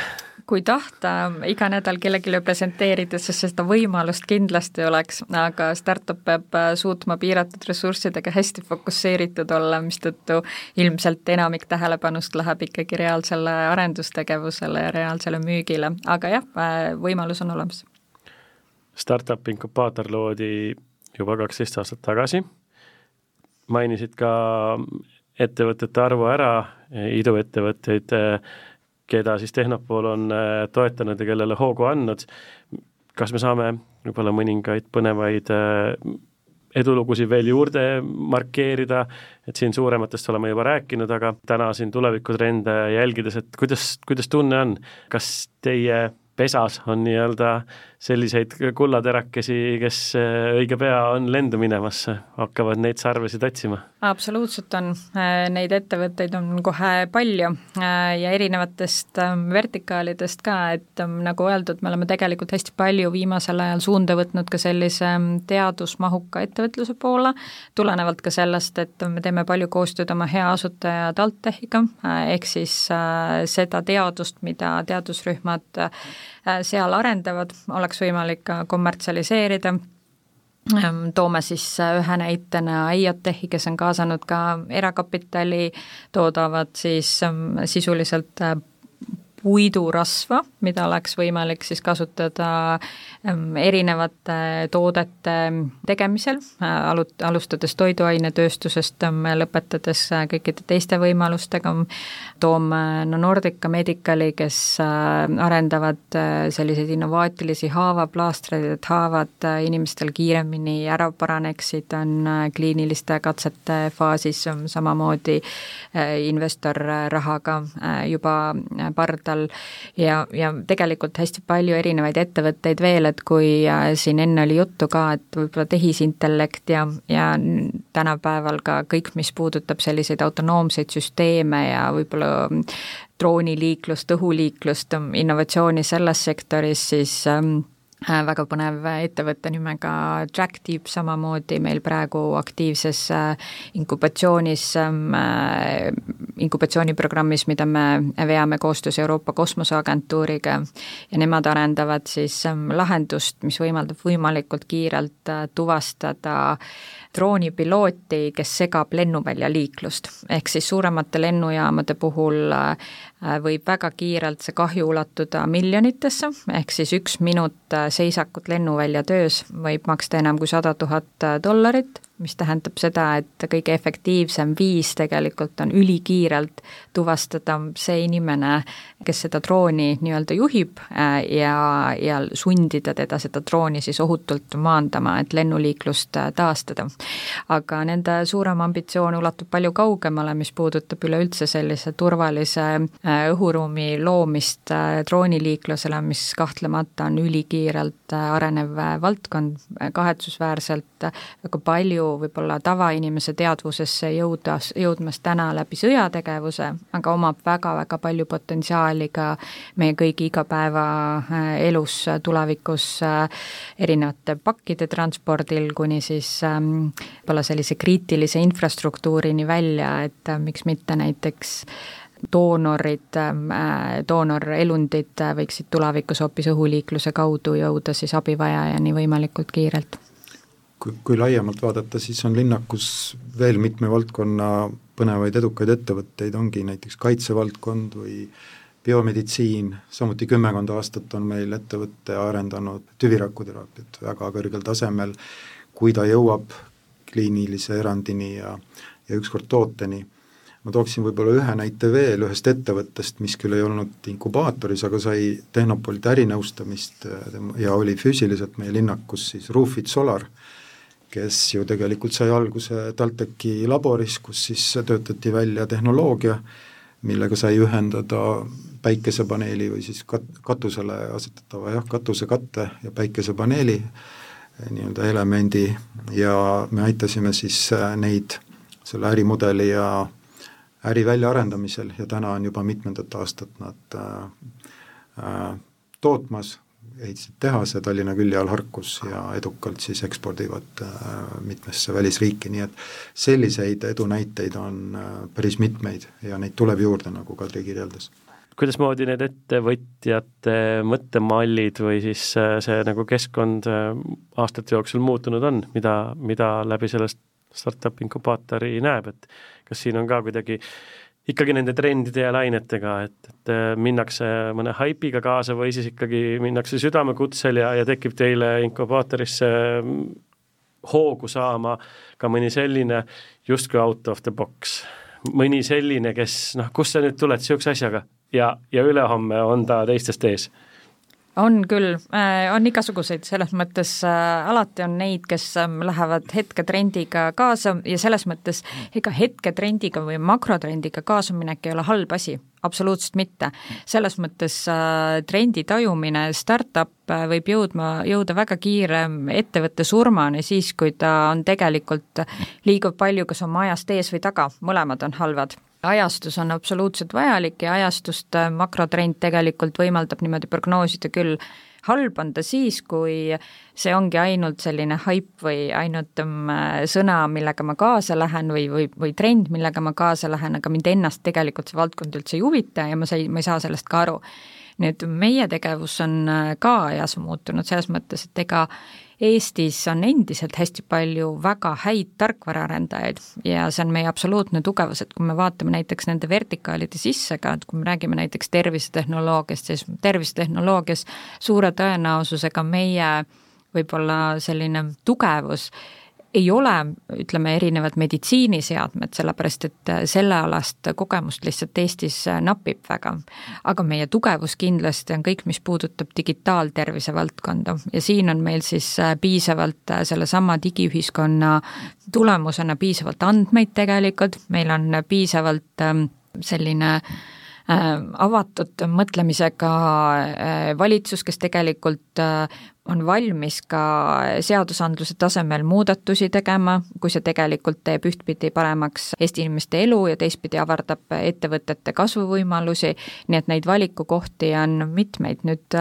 kui 0.50 0.64
tahta 0.66 1.12
iga 1.46 1.68
nädal 1.70 2.00
kellelegi 2.02 2.40
presenteerida, 2.42 3.20
siis 3.22 3.44
seda 3.44 3.62
võimalust 3.70 4.26
kindlasti 4.30 4.86
oleks, 4.88 5.22
aga 5.30 5.70
startup 5.78 6.24
peab 6.26 6.58
suutma 6.80 7.20
piiratud 7.22 7.68
ressurssidega 7.70 8.34
hästi 8.34 8.64
fokusseeritud 8.66 9.52
olla, 9.54 9.82
mistõttu 9.86 10.42
ilmselt 10.82 11.30
enamik 11.30 11.68
tähelepanust 11.70 12.36
läheb 12.40 12.66
ikkagi 12.70 12.98
reaalsele 13.04 13.54
arendustegevusele 13.76 14.88
ja 14.88 14.92
reaalsele 14.96 15.42
müügile, 15.44 15.94
aga 16.08 16.34
jah, 16.40 16.50
võimalus 16.98 17.44
on 17.46 17.54
olemas. 17.54 17.86
Startup 18.98 19.48
inkubaator 19.48 20.10
loodi 20.12 20.74
juba 21.20 21.38
kaksteist 21.44 21.78
aastat 21.78 22.02
tagasi, 22.10 22.42
mainisid 23.70 24.18
ka 24.18 24.32
ettevõtete 25.40 26.02
arvu 26.04 26.26
ära, 26.28 26.52
iduettevõtteid, 26.90 28.12
keda 29.10 29.38
siis 29.42 29.54
Tehnopool 29.56 30.06
on 30.14 30.32
äh, 30.32 30.64
toetanud 30.72 31.20
ja 31.20 31.30
kellele 31.32 31.58
hoogu 31.60 31.90
andnud, 31.90 32.26
kas 33.18 33.34
me 33.36 33.42
saame 33.42 33.74
võib-olla 34.06 34.34
mõningaid 34.36 34.88
põnevaid 34.94 35.52
äh, 35.54 36.18
edulugusid 36.80 37.30
veel 37.30 37.50
juurde 37.50 37.84
markeerida, 38.04 39.04
et 39.48 39.58
siin 39.58 39.74
suurematest 39.74 40.30
oleme 40.30 40.52
juba 40.52 40.68
rääkinud, 40.68 41.12
aga 41.12 41.34
täna 41.50 41.72
siin 41.74 41.92
tulevikutrende 41.92 42.76
jälgides, 42.94 43.40
et 43.42 43.60
kuidas, 43.60 43.96
kuidas 44.08 44.30
tunne 44.30 44.60
on, 44.62 44.76
kas 45.10 45.50
teie 45.66 46.10
pesas 46.40 46.80
on 46.88 47.04
nii-öelda 47.04 47.50
selliseid 48.00 48.54
kullaterakesi, 48.76 49.56
kes 49.82 49.98
äh, 50.16 50.54
õige 50.62 50.78
pea 50.80 51.00
on 51.18 51.28
lendu 51.34 51.60
minemas, 51.60 52.06
hakkavad 52.40 52.80
neid 52.80 53.02
sarvesid 53.02 53.44
otsima? 53.44 53.84
absoluutselt 54.00 54.72
on, 54.80 54.94
äh, 55.20 55.50
neid 55.52 55.74
ettevõtteid 55.76 56.36
on 56.40 56.62
kohe 56.64 57.10
palju 57.12 57.50
äh, 57.52 58.14
ja 58.22 58.32
erinevatest 58.32 59.20
ähm, 59.20 59.50
vertikaalidest 59.52 60.40
ka, 60.46 60.56
et 60.78 61.04
ähm, 61.04 61.18
nagu 61.26 61.44
öeldud, 61.44 61.82
me 61.84 61.92
oleme 61.92 62.08
tegelikult 62.08 62.56
hästi 62.56 62.72
palju 62.80 63.12
viimasel 63.12 63.60
ajal 63.60 63.84
suunda 63.84 64.16
võtnud 64.16 64.48
ka 64.48 64.62
sellise 64.62 65.04
ähm, 65.10 65.28
teadusmahuka 65.52 66.46
ettevõtluse 66.48 66.96
poole, 66.96 67.34
tulenevalt 67.76 68.24
ka 68.24 68.32
sellest, 68.32 68.80
et 68.80 69.08
me 69.12 69.20
teeme 69.26 69.44
palju 69.44 69.68
koostööd 69.68 70.16
oma 70.16 70.30
hea 70.32 70.48
asutaja 70.54 71.12
TalTechiga, 71.20 71.84
ehk 72.32 72.48
siis 72.48 72.78
seda 73.52 73.84
teadust, 73.84 74.40
mida 74.48 74.78
teadusrühmad 74.88 75.84
seal 76.62 76.94
arendavad, 76.94 77.54
oleks 77.76 78.02
võimalik 78.02 78.44
ka 78.48 78.64
kommertsialiseerida, 78.70 79.74
ehm, 80.78 81.04
toome 81.16 81.42
siis 81.46 81.66
ühe 81.84 82.18
näitena 82.22 82.90
IoTechi, 82.96 83.48
kes 83.52 83.68
on 83.68 83.78
kaasanud 83.78 84.26
ka 84.28 84.60
erakapitali, 84.70 85.72
toodavad 86.12 86.76
siis 86.80 87.18
ehm, 87.24 87.64
sisuliselt 87.66 88.44
puidurasva, 89.44 90.42
mida 90.66 90.86
oleks 90.88 91.16
võimalik 91.20 91.64
siis 91.68 91.82
kasutada 91.82 92.80
erinevate 93.24 94.68
toodete 94.72 95.36
tegemisel, 95.88 96.40
äh, 96.62 96.90
alu-, 96.92 97.08
alustades 97.24 97.76
toiduainetööstusest, 97.80 99.06
lõpetades 99.40 100.04
äh, 100.16 100.26
kõikide 100.32 100.66
teiste 100.68 101.00
võimalustega, 101.00 101.74
toome 102.40 102.82
no 103.06 103.20
Nordica 103.20 103.70
Medicali, 103.70 104.32
kes 104.38 104.60
äh, 104.84 105.26
arendavad 105.46 106.20
selliseid 106.56 106.90
innovaatilisi 106.96 107.72
haavaplaastreid, 107.74 108.66
et 108.78 108.90
haavad 108.92 109.48
inimestel 109.66 110.12
kiiremini 110.16 110.88
ära 110.90 111.12
paraneksid, 111.12 111.94
on 112.00 112.52
kliiniliste 112.56 113.20
katsete 113.24 113.80
faasis, 113.96 114.46
samamoodi 114.72 115.40
investorrahaga 116.30 117.60
juba 118.10 118.34
parda 118.96 119.30
aastal 119.30 119.48
ja, 119.98 120.28
ja 120.34 120.54
tegelikult 120.68 121.18
hästi 121.18 121.42
palju 121.48 121.76
erinevaid 121.76 122.18
ettevõtteid 122.18 122.82
veel, 122.82 123.09
et 123.10 123.24
kui 123.28 123.50
äh, 123.70 123.90
siin 124.00 124.20
enne 124.24 124.46
oli 124.48 124.60
juttu 124.60 124.88
ka, 124.92 125.06
et 125.18 125.40
võib-olla 125.40 125.66
tehisintellekt 125.70 126.70
ja, 126.74 126.86
ja 127.12 127.32
tänapäeval 127.94 128.62
ka 128.66 128.84
kõik, 128.90 129.14
mis 129.20 129.34
puudutab 129.36 129.84
selliseid 129.84 130.22
autonoomseid 130.26 130.94
süsteeme 130.94 131.66
ja 131.70 131.90
võib-olla 131.96 132.48
drooniliiklust, 133.20 134.16
õhuliiklust, 134.16 134.96
innovatsiooni 135.20 135.84
selles 135.84 136.24
sektoris, 136.30 136.86
siis 136.94 137.16
ähm, 137.28 137.60
Äh, 137.60 137.79
väga 138.08 138.46
põnev 138.48 138.86
ettevõte 139.04 139.52
nimega 139.52 139.92
Tractip, 140.32 140.88
samamoodi 140.88 141.60
meil 141.60 141.82
praegu 141.84 142.36
aktiivses 142.40 143.02
äh, 143.12 143.50
inkubatsioonis, 143.76 144.64
ähm, 144.80 145.14
äh, 145.14 145.90
inkubatsiooniprogrammis, 146.40 147.48
mida 147.52 147.66
me 147.66 148.14
veame 148.28 148.58
koostöös 148.58 149.00
Euroopa 149.00 149.34
Kosmoseagentuuriga. 149.34 150.62
Ja 151.12 151.18
nemad 151.18 151.46
arendavad 151.46 152.08
siis 152.08 152.46
ähm, 152.46 152.70
lahendust, 152.72 153.44
mis 153.44 153.60
võimaldab 153.60 154.00
võimalikult 154.06 154.66
kiirelt 154.70 155.34
tuvastada 155.56 156.58
droonipilooti, 157.18 158.32
kes 158.36 158.58
segab 158.58 158.94
lennuväljaliiklust. 158.94 160.08
ehk 160.30 160.48
siis 160.48 160.70
suuremate 160.70 161.22
lennujaamade 161.22 161.94
puhul 161.94 162.54
Äh, 163.20 163.36
võib 163.44 163.66
väga 163.68 163.90
kiirelt 164.00 164.46
see 164.46 164.56
kahju 164.56 164.86
ulatuda 164.94 165.42
miljonitesse, 165.52 166.30
ehk 166.56 166.72
siis 166.72 166.94
üks 166.96 167.18
minut 167.20 167.76
äh, 167.76 167.90
seisakut 167.92 168.48
lennuvälja 168.48 169.04
töös 169.04 169.42
võib 169.52 169.90
maksta 169.92 170.22
enam 170.22 170.40
kui 170.40 170.48
sada 170.48 170.72
tuhat 170.74 171.28
dollarit 171.44 172.00
mis 172.20 172.36
tähendab 172.36 172.76
seda, 172.80 173.06
et 173.22 173.46
kõige 173.52 173.74
efektiivsem 173.74 174.52
viis 174.60 174.92
tegelikult 175.00 175.62
on 175.64 175.72
ülikiirelt 175.72 176.62
tuvastada 176.94 177.56
see 177.80 178.04
inimene, 178.04 178.60
kes 179.08 179.24
seda 179.26 179.40
drooni 179.44 179.94
nii-öelda 180.02 180.36
juhib 180.36 180.82
äh, 180.92 181.22
ja, 181.38 181.54
ja 181.96 182.20
sundida 182.34 182.94
teda 182.98 183.20
seda 183.24 183.40
drooni 183.46 183.82
siis 183.82 184.02
ohutult 184.04 184.58
maandama, 184.60 185.20
et 185.24 185.34
lennuliiklust 185.34 186.20
äh, 186.20 186.32
taastada. 186.36 186.90
aga 187.56 187.84
nende 187.88 188.18
suurem 188.26 188.62
ambitsioon 188.68 189.16
ulatub 189.16 189.48
palju 189.52 189.72
kaugemale, 189.72 190.34
mis 190.36 190.52
puudutab 190.52 191.04
üleüldse 191.08 191.48
sellise 191.48 191.94
turvalise 191.96 192.68
äh, 192.76 193.30
õhuruumi 193.32 193.94
loomist 194.04 194.76
drooniliiklusele, 195.08 196.02
mis 196.02 196.34
kahtlemata 196.38 197.08
on 197.08 197.18
ülikiirelt 197.24 198.12
arenev 198.20 198.76
valdkond, 199.02 199.58
kahetsusväärselt 199.94 201.08
väga 201.44 201.60
palju 201.64 202.09
võib-olla 202.22 202.60
tavainimese 202.64 203.34
teadvusesse 203.38 204.12
jõudas, 204.16 204.72
jõudmas 204.76 205.20
täna 205.24 205.50
läbi 205.56 205.78
sõjategevuse, 205.80 206.72
aga 206.98 207.14
omab 207.14 207.40
väga-väga 207.46 208.00
palju 208.02 208.26
potentsiaali 208.30 209.10
ka 209.14 209.30
meie 209.82 209.96
kõigi 210.00 210.30
igapäevaelus 210.30 211.96
äh, 212.08 212.20
tulevikus 212.24 212.88
äh, 213.04 213.46
erinevate 213.80 214.36
pakkide 214.44 214.88
transpordil 214.88 215.72
kuni 215.76 216.02
siis 216.02 216.40
ähm, 216.48 216.90
võib-olla 217.22 217.44
sellise 217.44 217.76
kriitilise 217.76 218.42
infrastruktuurini 218.44 219.48
välja, 219.48 220.04
et 220.10 220.30
äh, 220.30 220.40
miks 220.40 220.66
mitte 220.66 220.96
näiteks 221.00 221.56
doonorid, 222.34 223.16
doonorelundid 224.08 225.24
võiksid 225.38 225.70
tulevikus 225.72 226.20
hoopis 226.20 226.50
õhuliikluse 226.52 227.14
kaudu 227.16 227.56
jõuda 227.56 227.96
siis 227.96 228.12
abivajajani 228.20 228.92
võimalikult 228.98 229.56
kiirelt 229.56 229.96
kui, 230.80 230.94
kui 231.04 231.18
laiemalt 231.18 231.62
vaadata, 231.62 232.00
siis 232.00 232.22
on 232.26 232.36
linnakus 232.38 233.18
veel 233.40 233.60
mitme 233.62 233.90
valdkonna 233.92 234.70
põnevaid 235.00 235.36
edukaid 235.40 235.74
ettevõtteid, 235.76 236.36
ongi 236.36 236.64
näiteks 236.68 236.98
kaitsevaldkond 237.00 237.96
või 238.00 238.24
biomeditsiin, 238.86 239.74
samuti 239.92 240.28
kümmekond 240.28 240.72
aastat 240.74 241.14
on 241.18 241.28
meil 241.30 241.52
ettevõte 241.56 242.16
arendanud 242.18 242.96
tüvirakuteraapiat 243.02 244.00
väga 244.02 244.30
kõrgel 244.36 244.64
tasemel, 244.66 245.14
kui 245.76 245.94
ta 245.96 246.06
jõuab 246.08 246.56
kliinilise 247.10 247.76
erandini 247.80 248.38
ja, 248.38 248.56
ja 249.10 249.20
ükskord 249.20 249.50
tooteni. 249.50 250.06
ma 250.64 250.72
tooksin 250.76 251.04
võib-olla 251.04 251.38
ühe 251.40 251.54
näite 251.56 251.88
veel 251.92 252.26
ühest 252.28 252.48
ettevõttest, 252.48 253.22
mis 253.24 253.38
küll 253.40 253.56
ei 253.56 253.62
olnud 253.64 254.08
inkubaatoris, 254.12 254.84
aga 254.84 255.00
sai 255.00 255.40
Tehnopolilt 255.56 256.06
ärinõustamist 256.12 257.08
ja 257.58 257.74
oli 257.74 257.96
füüsiliselt 257.96 258.58
meie 258.60 258.74
linnakus 258.74 259.30
siis 259.32 259.50
Roofit 259.56 259.88
Solar 259.88 260.26
kes 261.10 261.38
ju 261.56 261.66
tegelikult 261.66 262.14
sai 262.14 262.30
alguse 262.34 262.92
TalTechi 262.98 263.68
laboris, 263.68 264.20
kus 264.24 264.44
siis 264.50 264.66
töötati 264.86 265.34
välja 265.34 265.68
tehnoloogia, 265.68 266.38
millega 267.02 267.36
sai 267.40 267.58
ühendada 267.58 268.22
päikesepaneeli 268.82 269.70
või 269.74 269.82
siis 269.84 270.04
kat-, 270.08 270.40
katusele 270.46 270.98
asetatava 271.16 271.74
jah, 271.78 271.88
katusekatte 271.90 272.70
ja 272.84 272.92
päikesepaneeli 272.96 273.78
eh, 273.80 274.70
nii-öelda 274.70 275.08
elemendi 275.10 275.66
ja 276.16 276.68
me 276.72 276.86
aitasime 276.88 277.34
siis 277.34 277.72
eh, 277.76 277.90
neid 278.00 278.40
selle 278.84 279.10
ärimudeli 279.12 279.70
ja 279.70 280.08
äri 280.86 281.06
väljaarendamisel 281.06 281.92
ja 281.98 282.06
täna 282.06 282.32
on 282.32 282.46
juba 282.46 282.64
mitmendat 282.64 283.16
aastat 283.16 283.50
nad 283.60 283.96
äh, 283.96 284.24
äh, 285.24 285.60
tootmas 286.02 286.60
ehitasid 287.00 287.36
tehase 287.40 287.82
Tallinna 287.82 288.16
külje 288.18 288.38
all 288.40 288.52
Harkus 288.52 289.00
ja 289.08 289.24
edukalt 289.38 289.80
siis 289.84 290.04
ekspordivad 290.08 290.84
äh, 290.86 291.20
mitmesse 291.46 291.94
välisriiki, 291.94 292.52
nii 292.54 292.66
et 292.66 292.82
selliseid 293.14 293.86
edunäiteid 293.92 294.58
on 294.60 294.98
äh, 295.00 295.12
päris 295.36 295.60
mitmeid 295.60 296.10
ja 296.24 296.38
neid 296.42 296.58
tuleb 296.60 296.84
juurde, 296.84 297.14
nagu 297.14 297.36
Kadri 297.40 297.64
kirjeldas. 297.64 298.10
Kuidasmoodi 298.60 299.06
need 299.08 299.22
ettevõtjate 299.24 300.56
mõttemallid 300.84 301.80
või 301.84 302.02
siis 302.04 302.26
äh, 302.40 302.58
see 302.64 302.84
nagu 302.88 303.08
keskkond 303.08 303.70
aastate 303.70 304.76
jooksul 304.76 305.04
muutunud 305.04 305.44
on, 305.44 305.64
mida, 305.74 305.96
mida 306.20 306.60
läbi 306.68 306.92
sellest 306.92 307.22
startup 307.56 308.02
inkubaatori 308.04 308.78
näeb, 308.84 309.08
et 309.10 309.30
kas 309.66 309.86
siin 309.86 309.98
on 309.98 310.08
ka 310.10 310.20
kuidagi 310.26 310.60
äh, 310.60 310.99
ikkagi 311.30 311.54
nende 311.54 311.76
trendide 311.78 312.24
ja 312.24 312.32
lainetega, 312.34 312.96
et, 313.06 313.30
et 313.30 313.52
äh, 313.54 313.74
minnakse 313.78 314.28
mõne 314.58 314.74
haipiga 314.78 315.22
kaasa 315.24 315.56
või 315.58 315.74
siis 315.76 315.92
ikkagi 315.92 316.40
minnakse 316.42 316.80
südamekutsel 316.82 317.62
ja, 317.62 317.74
ja 317.80 317.88
tekib 317.88 318.16
teile 318.18 318.56
inkubaatorisse 318.66 319.50
mm, 319.82 320.08
hoogu 320.94 321.30
saama 321.30 321.76
ka 322.18 322.32
mõni 322.32 322.50
selline 322.54 323.04
justkui 323.48 323.82
out 323.82 324.08
of 324.08 324.24
the 324.26 324.34
box, 324.34 324.82
mõni 325.34 325.62
selline, 325.66 326.14
kes 326.18 326.56
noh, 326.60 326.72
kust 326.74 326.96
sa 326.96 327.04
nüüd 327.04 327.20
tuled 327.20 327.42
niisuguse 327.42 327.76
asjaga? 327.76 328.06
Ja, 328.34 328.54
ja 328.72 328.84
ülehomme 328.86 329.42
on 329.42 329.66
ta 329.66 329.82
teistest 329.90 330.26
ees 330.30 330.50
on 331.36 331.62
küll, 331.68 331.96
äh, 332.14 332.50
on 332.54 332.68
igasuguseid, 332.68 333.24
selles 333.28 333.54
mõttes 333.58 334.00
äh, 334.08 334.50
alati 334.50 334.84
on 334.86 334.98
neid, 335.00 335.26
kes 335.30 335.46
ähm, 335.62 335.80
lähevad 335.86 336.30
hetketrendiga 336.36 337.30
kaasa 337.38 337.78
ja 337.86 338.00
selles 338.02 338.26
mõttes 338.30 338.64
ega 338.96 339.14
hetketrendiga 339.14 340.04
või 340.06 340.20
makrotrendiga 340.22 341.04
kaasaminek 341.06 341.66
ei 341.66 341.76
ole 341.76 341.86
halb 341.88 342.16
asi, 342.18 342.40
absoluutselt 342.64 343.16
mitte. 343.20 343.52
selles 343.86 344.20
mõttes 344.20 344.58
äh, 344.72 345.22
trendi 345.28 345.64
tajumine, 345.64 346.30
startup 346.34 346.92
võib 347.30 347.48
jõudma, 347.50 348.04
jõuda 348.06 348.36
väga 348.38 348.58
kiire 348.58 349.06
ettevõtte 349.34 349.84
surmani 349.84 350.44
siis, 350.46 350.74
kui 350.74 350.92
ta 350.92 351.32
on 351.32 351.46
tegelikult, 351.46 352.26
liigub 352.66 352.98
palju 352.98 353.26
kas 353.26 353.42
oma 353.48 353.68
ajast 353.68 353.96
ees 353.96 354.14
või 354.14 354.22
taga, 354.24 354.50
mõlemad 354.62 355.08
on 355.08 355.18
halvad 355.22 355.58
ajastus 355.84 356.38
on 356.38 356.52
absoluutselt 356.52 357.14
vajalik 357.14 357.62
ja 357.62 357.74
ajastust 357.74 358.36
äh, 358.36 358.52
makrotrend 358.52 359.20
tegelikult 359.20 359.80
võimaldab 359.80 360.22
niimoodi 360.22 360.50
prognoosida 360.52 361.12
küll, 361.14 361.38
halb 361.88 362.20
on 362.20 362.34
ta 362.36 362.44
siis, 362.44 362.82
kui 362.84 363.38
see 363.78 363.96
ongi 363.96 364.20
ainult 364.20 364.60
selline 364.64 364.98
haip 365.06 365.44
või 365.44 365.70
ainult 365.76 366.20
um, 366.24 366.52
sõna, 366.90 367.22
millega 367.32 367.64
ma 367.64 367.76
kaasa 367.80 368.18
lähen 368.20 368.52
või, 368.54 368.68
või, 368.72 368.88
või 369.00 369.16
trend, 369.18 369.52
millega 369.54 369.82
ma 369.82 369.94
kaasa 369.98 370.32
lähen, 370.32 370.60
aga 370.60 370.72
mind 370.74 370.92
ennast 370.92 371.24
tegelikult 371.24 371.72
see 371.72 371.80
valdkond 371.80 372.20
üldse 372.20 372.38
ei 372.38 372.44
huvita 372.44 372.90
ja 372.90 373.00
ma 373.00 373.08
sai, 373.10 373.30
ma 373.32 373.40
ei 373.40 373.48
saa 373.48 373.60
sellest 373.64 373.88
ka 373.90 374.06
aru. 374.06 374.22
nüüd 374.80 375.04
meie 375.12 375.48
tegevus 375.52 375.98
on 376.04 376.30
äh, 376.32 376.56
ka 376.60 376.76
ajas 376.92 377.18
muutunud 377.20 377.68
selles 377.68 377.90
mõttes, 377.92 378.28
et 378.28 378.44
ega 378.46 378.68
Eestis 379.20 379.82
on 379.92 380.04
endiselt 380.08 380.56
hästi 380.56 380.86
palju 380.88 381.34
väga 381.44 381.74
häid 381.84 382.14
tarkvaraarendajaid 382.22 383.18
ja 383.44 383.66
see 383.68 383.84
on 383.84 383.92
meie 383.92 384.08
absoluutne 384.08 384.62
tugevus, 384.64 385.02
et 385.04 385.12
kui 385.14 385.26
me 385.28 385.36
vaatame 385.36 385.74
näiteks 385.76 386.08
nende 386.08 386.30
vertikaalide 386.32 386.98
sisse 387.02 387.38
ka, 387.38 387.58
et 387.58 387.66
kui 387.68 387.82
me 387.82 387.88
räägime 387.90 388.16
näiteks 388.16 388.50
tervisetehnoloogiast, 388.56 389.72
siis 389.74 389.84
tervisetehnoloogias 390.02 391.04
suure 391.40 391.74
tõenäosusega 391.76 392.64
meie 392.64 393.10
võib-olla 393.76 394.40
selline 394.40 394.86
tugevus 395.06 395.68
ei 396.34 396.52
ole, 396.52 396.86
ütleme, 397.18 397.56
erinevad 397.56 397.96
meditsiiniseadmed, 397.98 399.14
sellepärast 399.18 399.66
et 399.66 399.90
äh, 399.90 400.02
sellealast 400.06 400.92
kogemust 400.96 401.46
lihtsalt 401.46 401.78
Eestis 401.82 402.20
äh, 402.28 402.42
napib 402.42 402.84
väga. 402.90 403.16
aga 403.64 403.84
meie 403.84 404.08
tugevus 404.08 404.56
kindlasti 404.56 405.14
on 405.14 405.24
kõik, 405.26 405.46
mis 405.50 405.60
puudutab 405.60 406.14
digitaaltervise 406.18 407.14
valdkonda 407.14 407.76
ja 407.94 408.02
siin 408.02 408.30
on 408.30 408.44
meil 408.46 408.62
siis 408.62 408.92
äh, 409.00 409.16
piisavalt 409.22 409.96
sellesama 410.04 410.60
digiühiskonna 410.64 411.60
tulemusena 412.14 412.76
piisavalt 412.76 413.24
andmeid 413.24 413.74
tegelikult, 413.74 414.38
meil 414.50 414.70
on 414.72 415.02
piisavalt 415.08 415.82
ähm, 415.82 416.08
selline 416.42 417.00
avatud 418.18 418.82
mõtlemisega 418.90 419.68
valitsus, 420.78 421.22
kes 421.22 421.38
tegelikult 421.38 422.18
on 422.90 423.06
valmis 423.06 423.62
ka 423.70 423.82
seadusandluse 424.46 425.16
tasemel 425.20 425.64
muudatusi 425.68 426.30
tegema, 426.34 426.80
kui 427.02 427.12
see 427.14 427.24
tegelikult 427.26 427.82
teeb 427.88 428.06
ühtpidi 428.10 428.52
paremaks 428.56 429.12
Eesti 429.20 429.46
inimeste 429.46 429.84
elu 429.86 430.00
ja 430.12 430.18
teistpidi 430.20 430.60
avardab 430.62 431.16
ettevõtete 431.20 431.94
kasvuvõimalusi, 431.98 432.94
nii 433.28 433.40
et 433.40 433.52
neid 433.52 433.68
valikukohti 433.70 434.52
on 434.60 434.90
mitmeid, 434.94 435.44
nüüd 435.48 435.78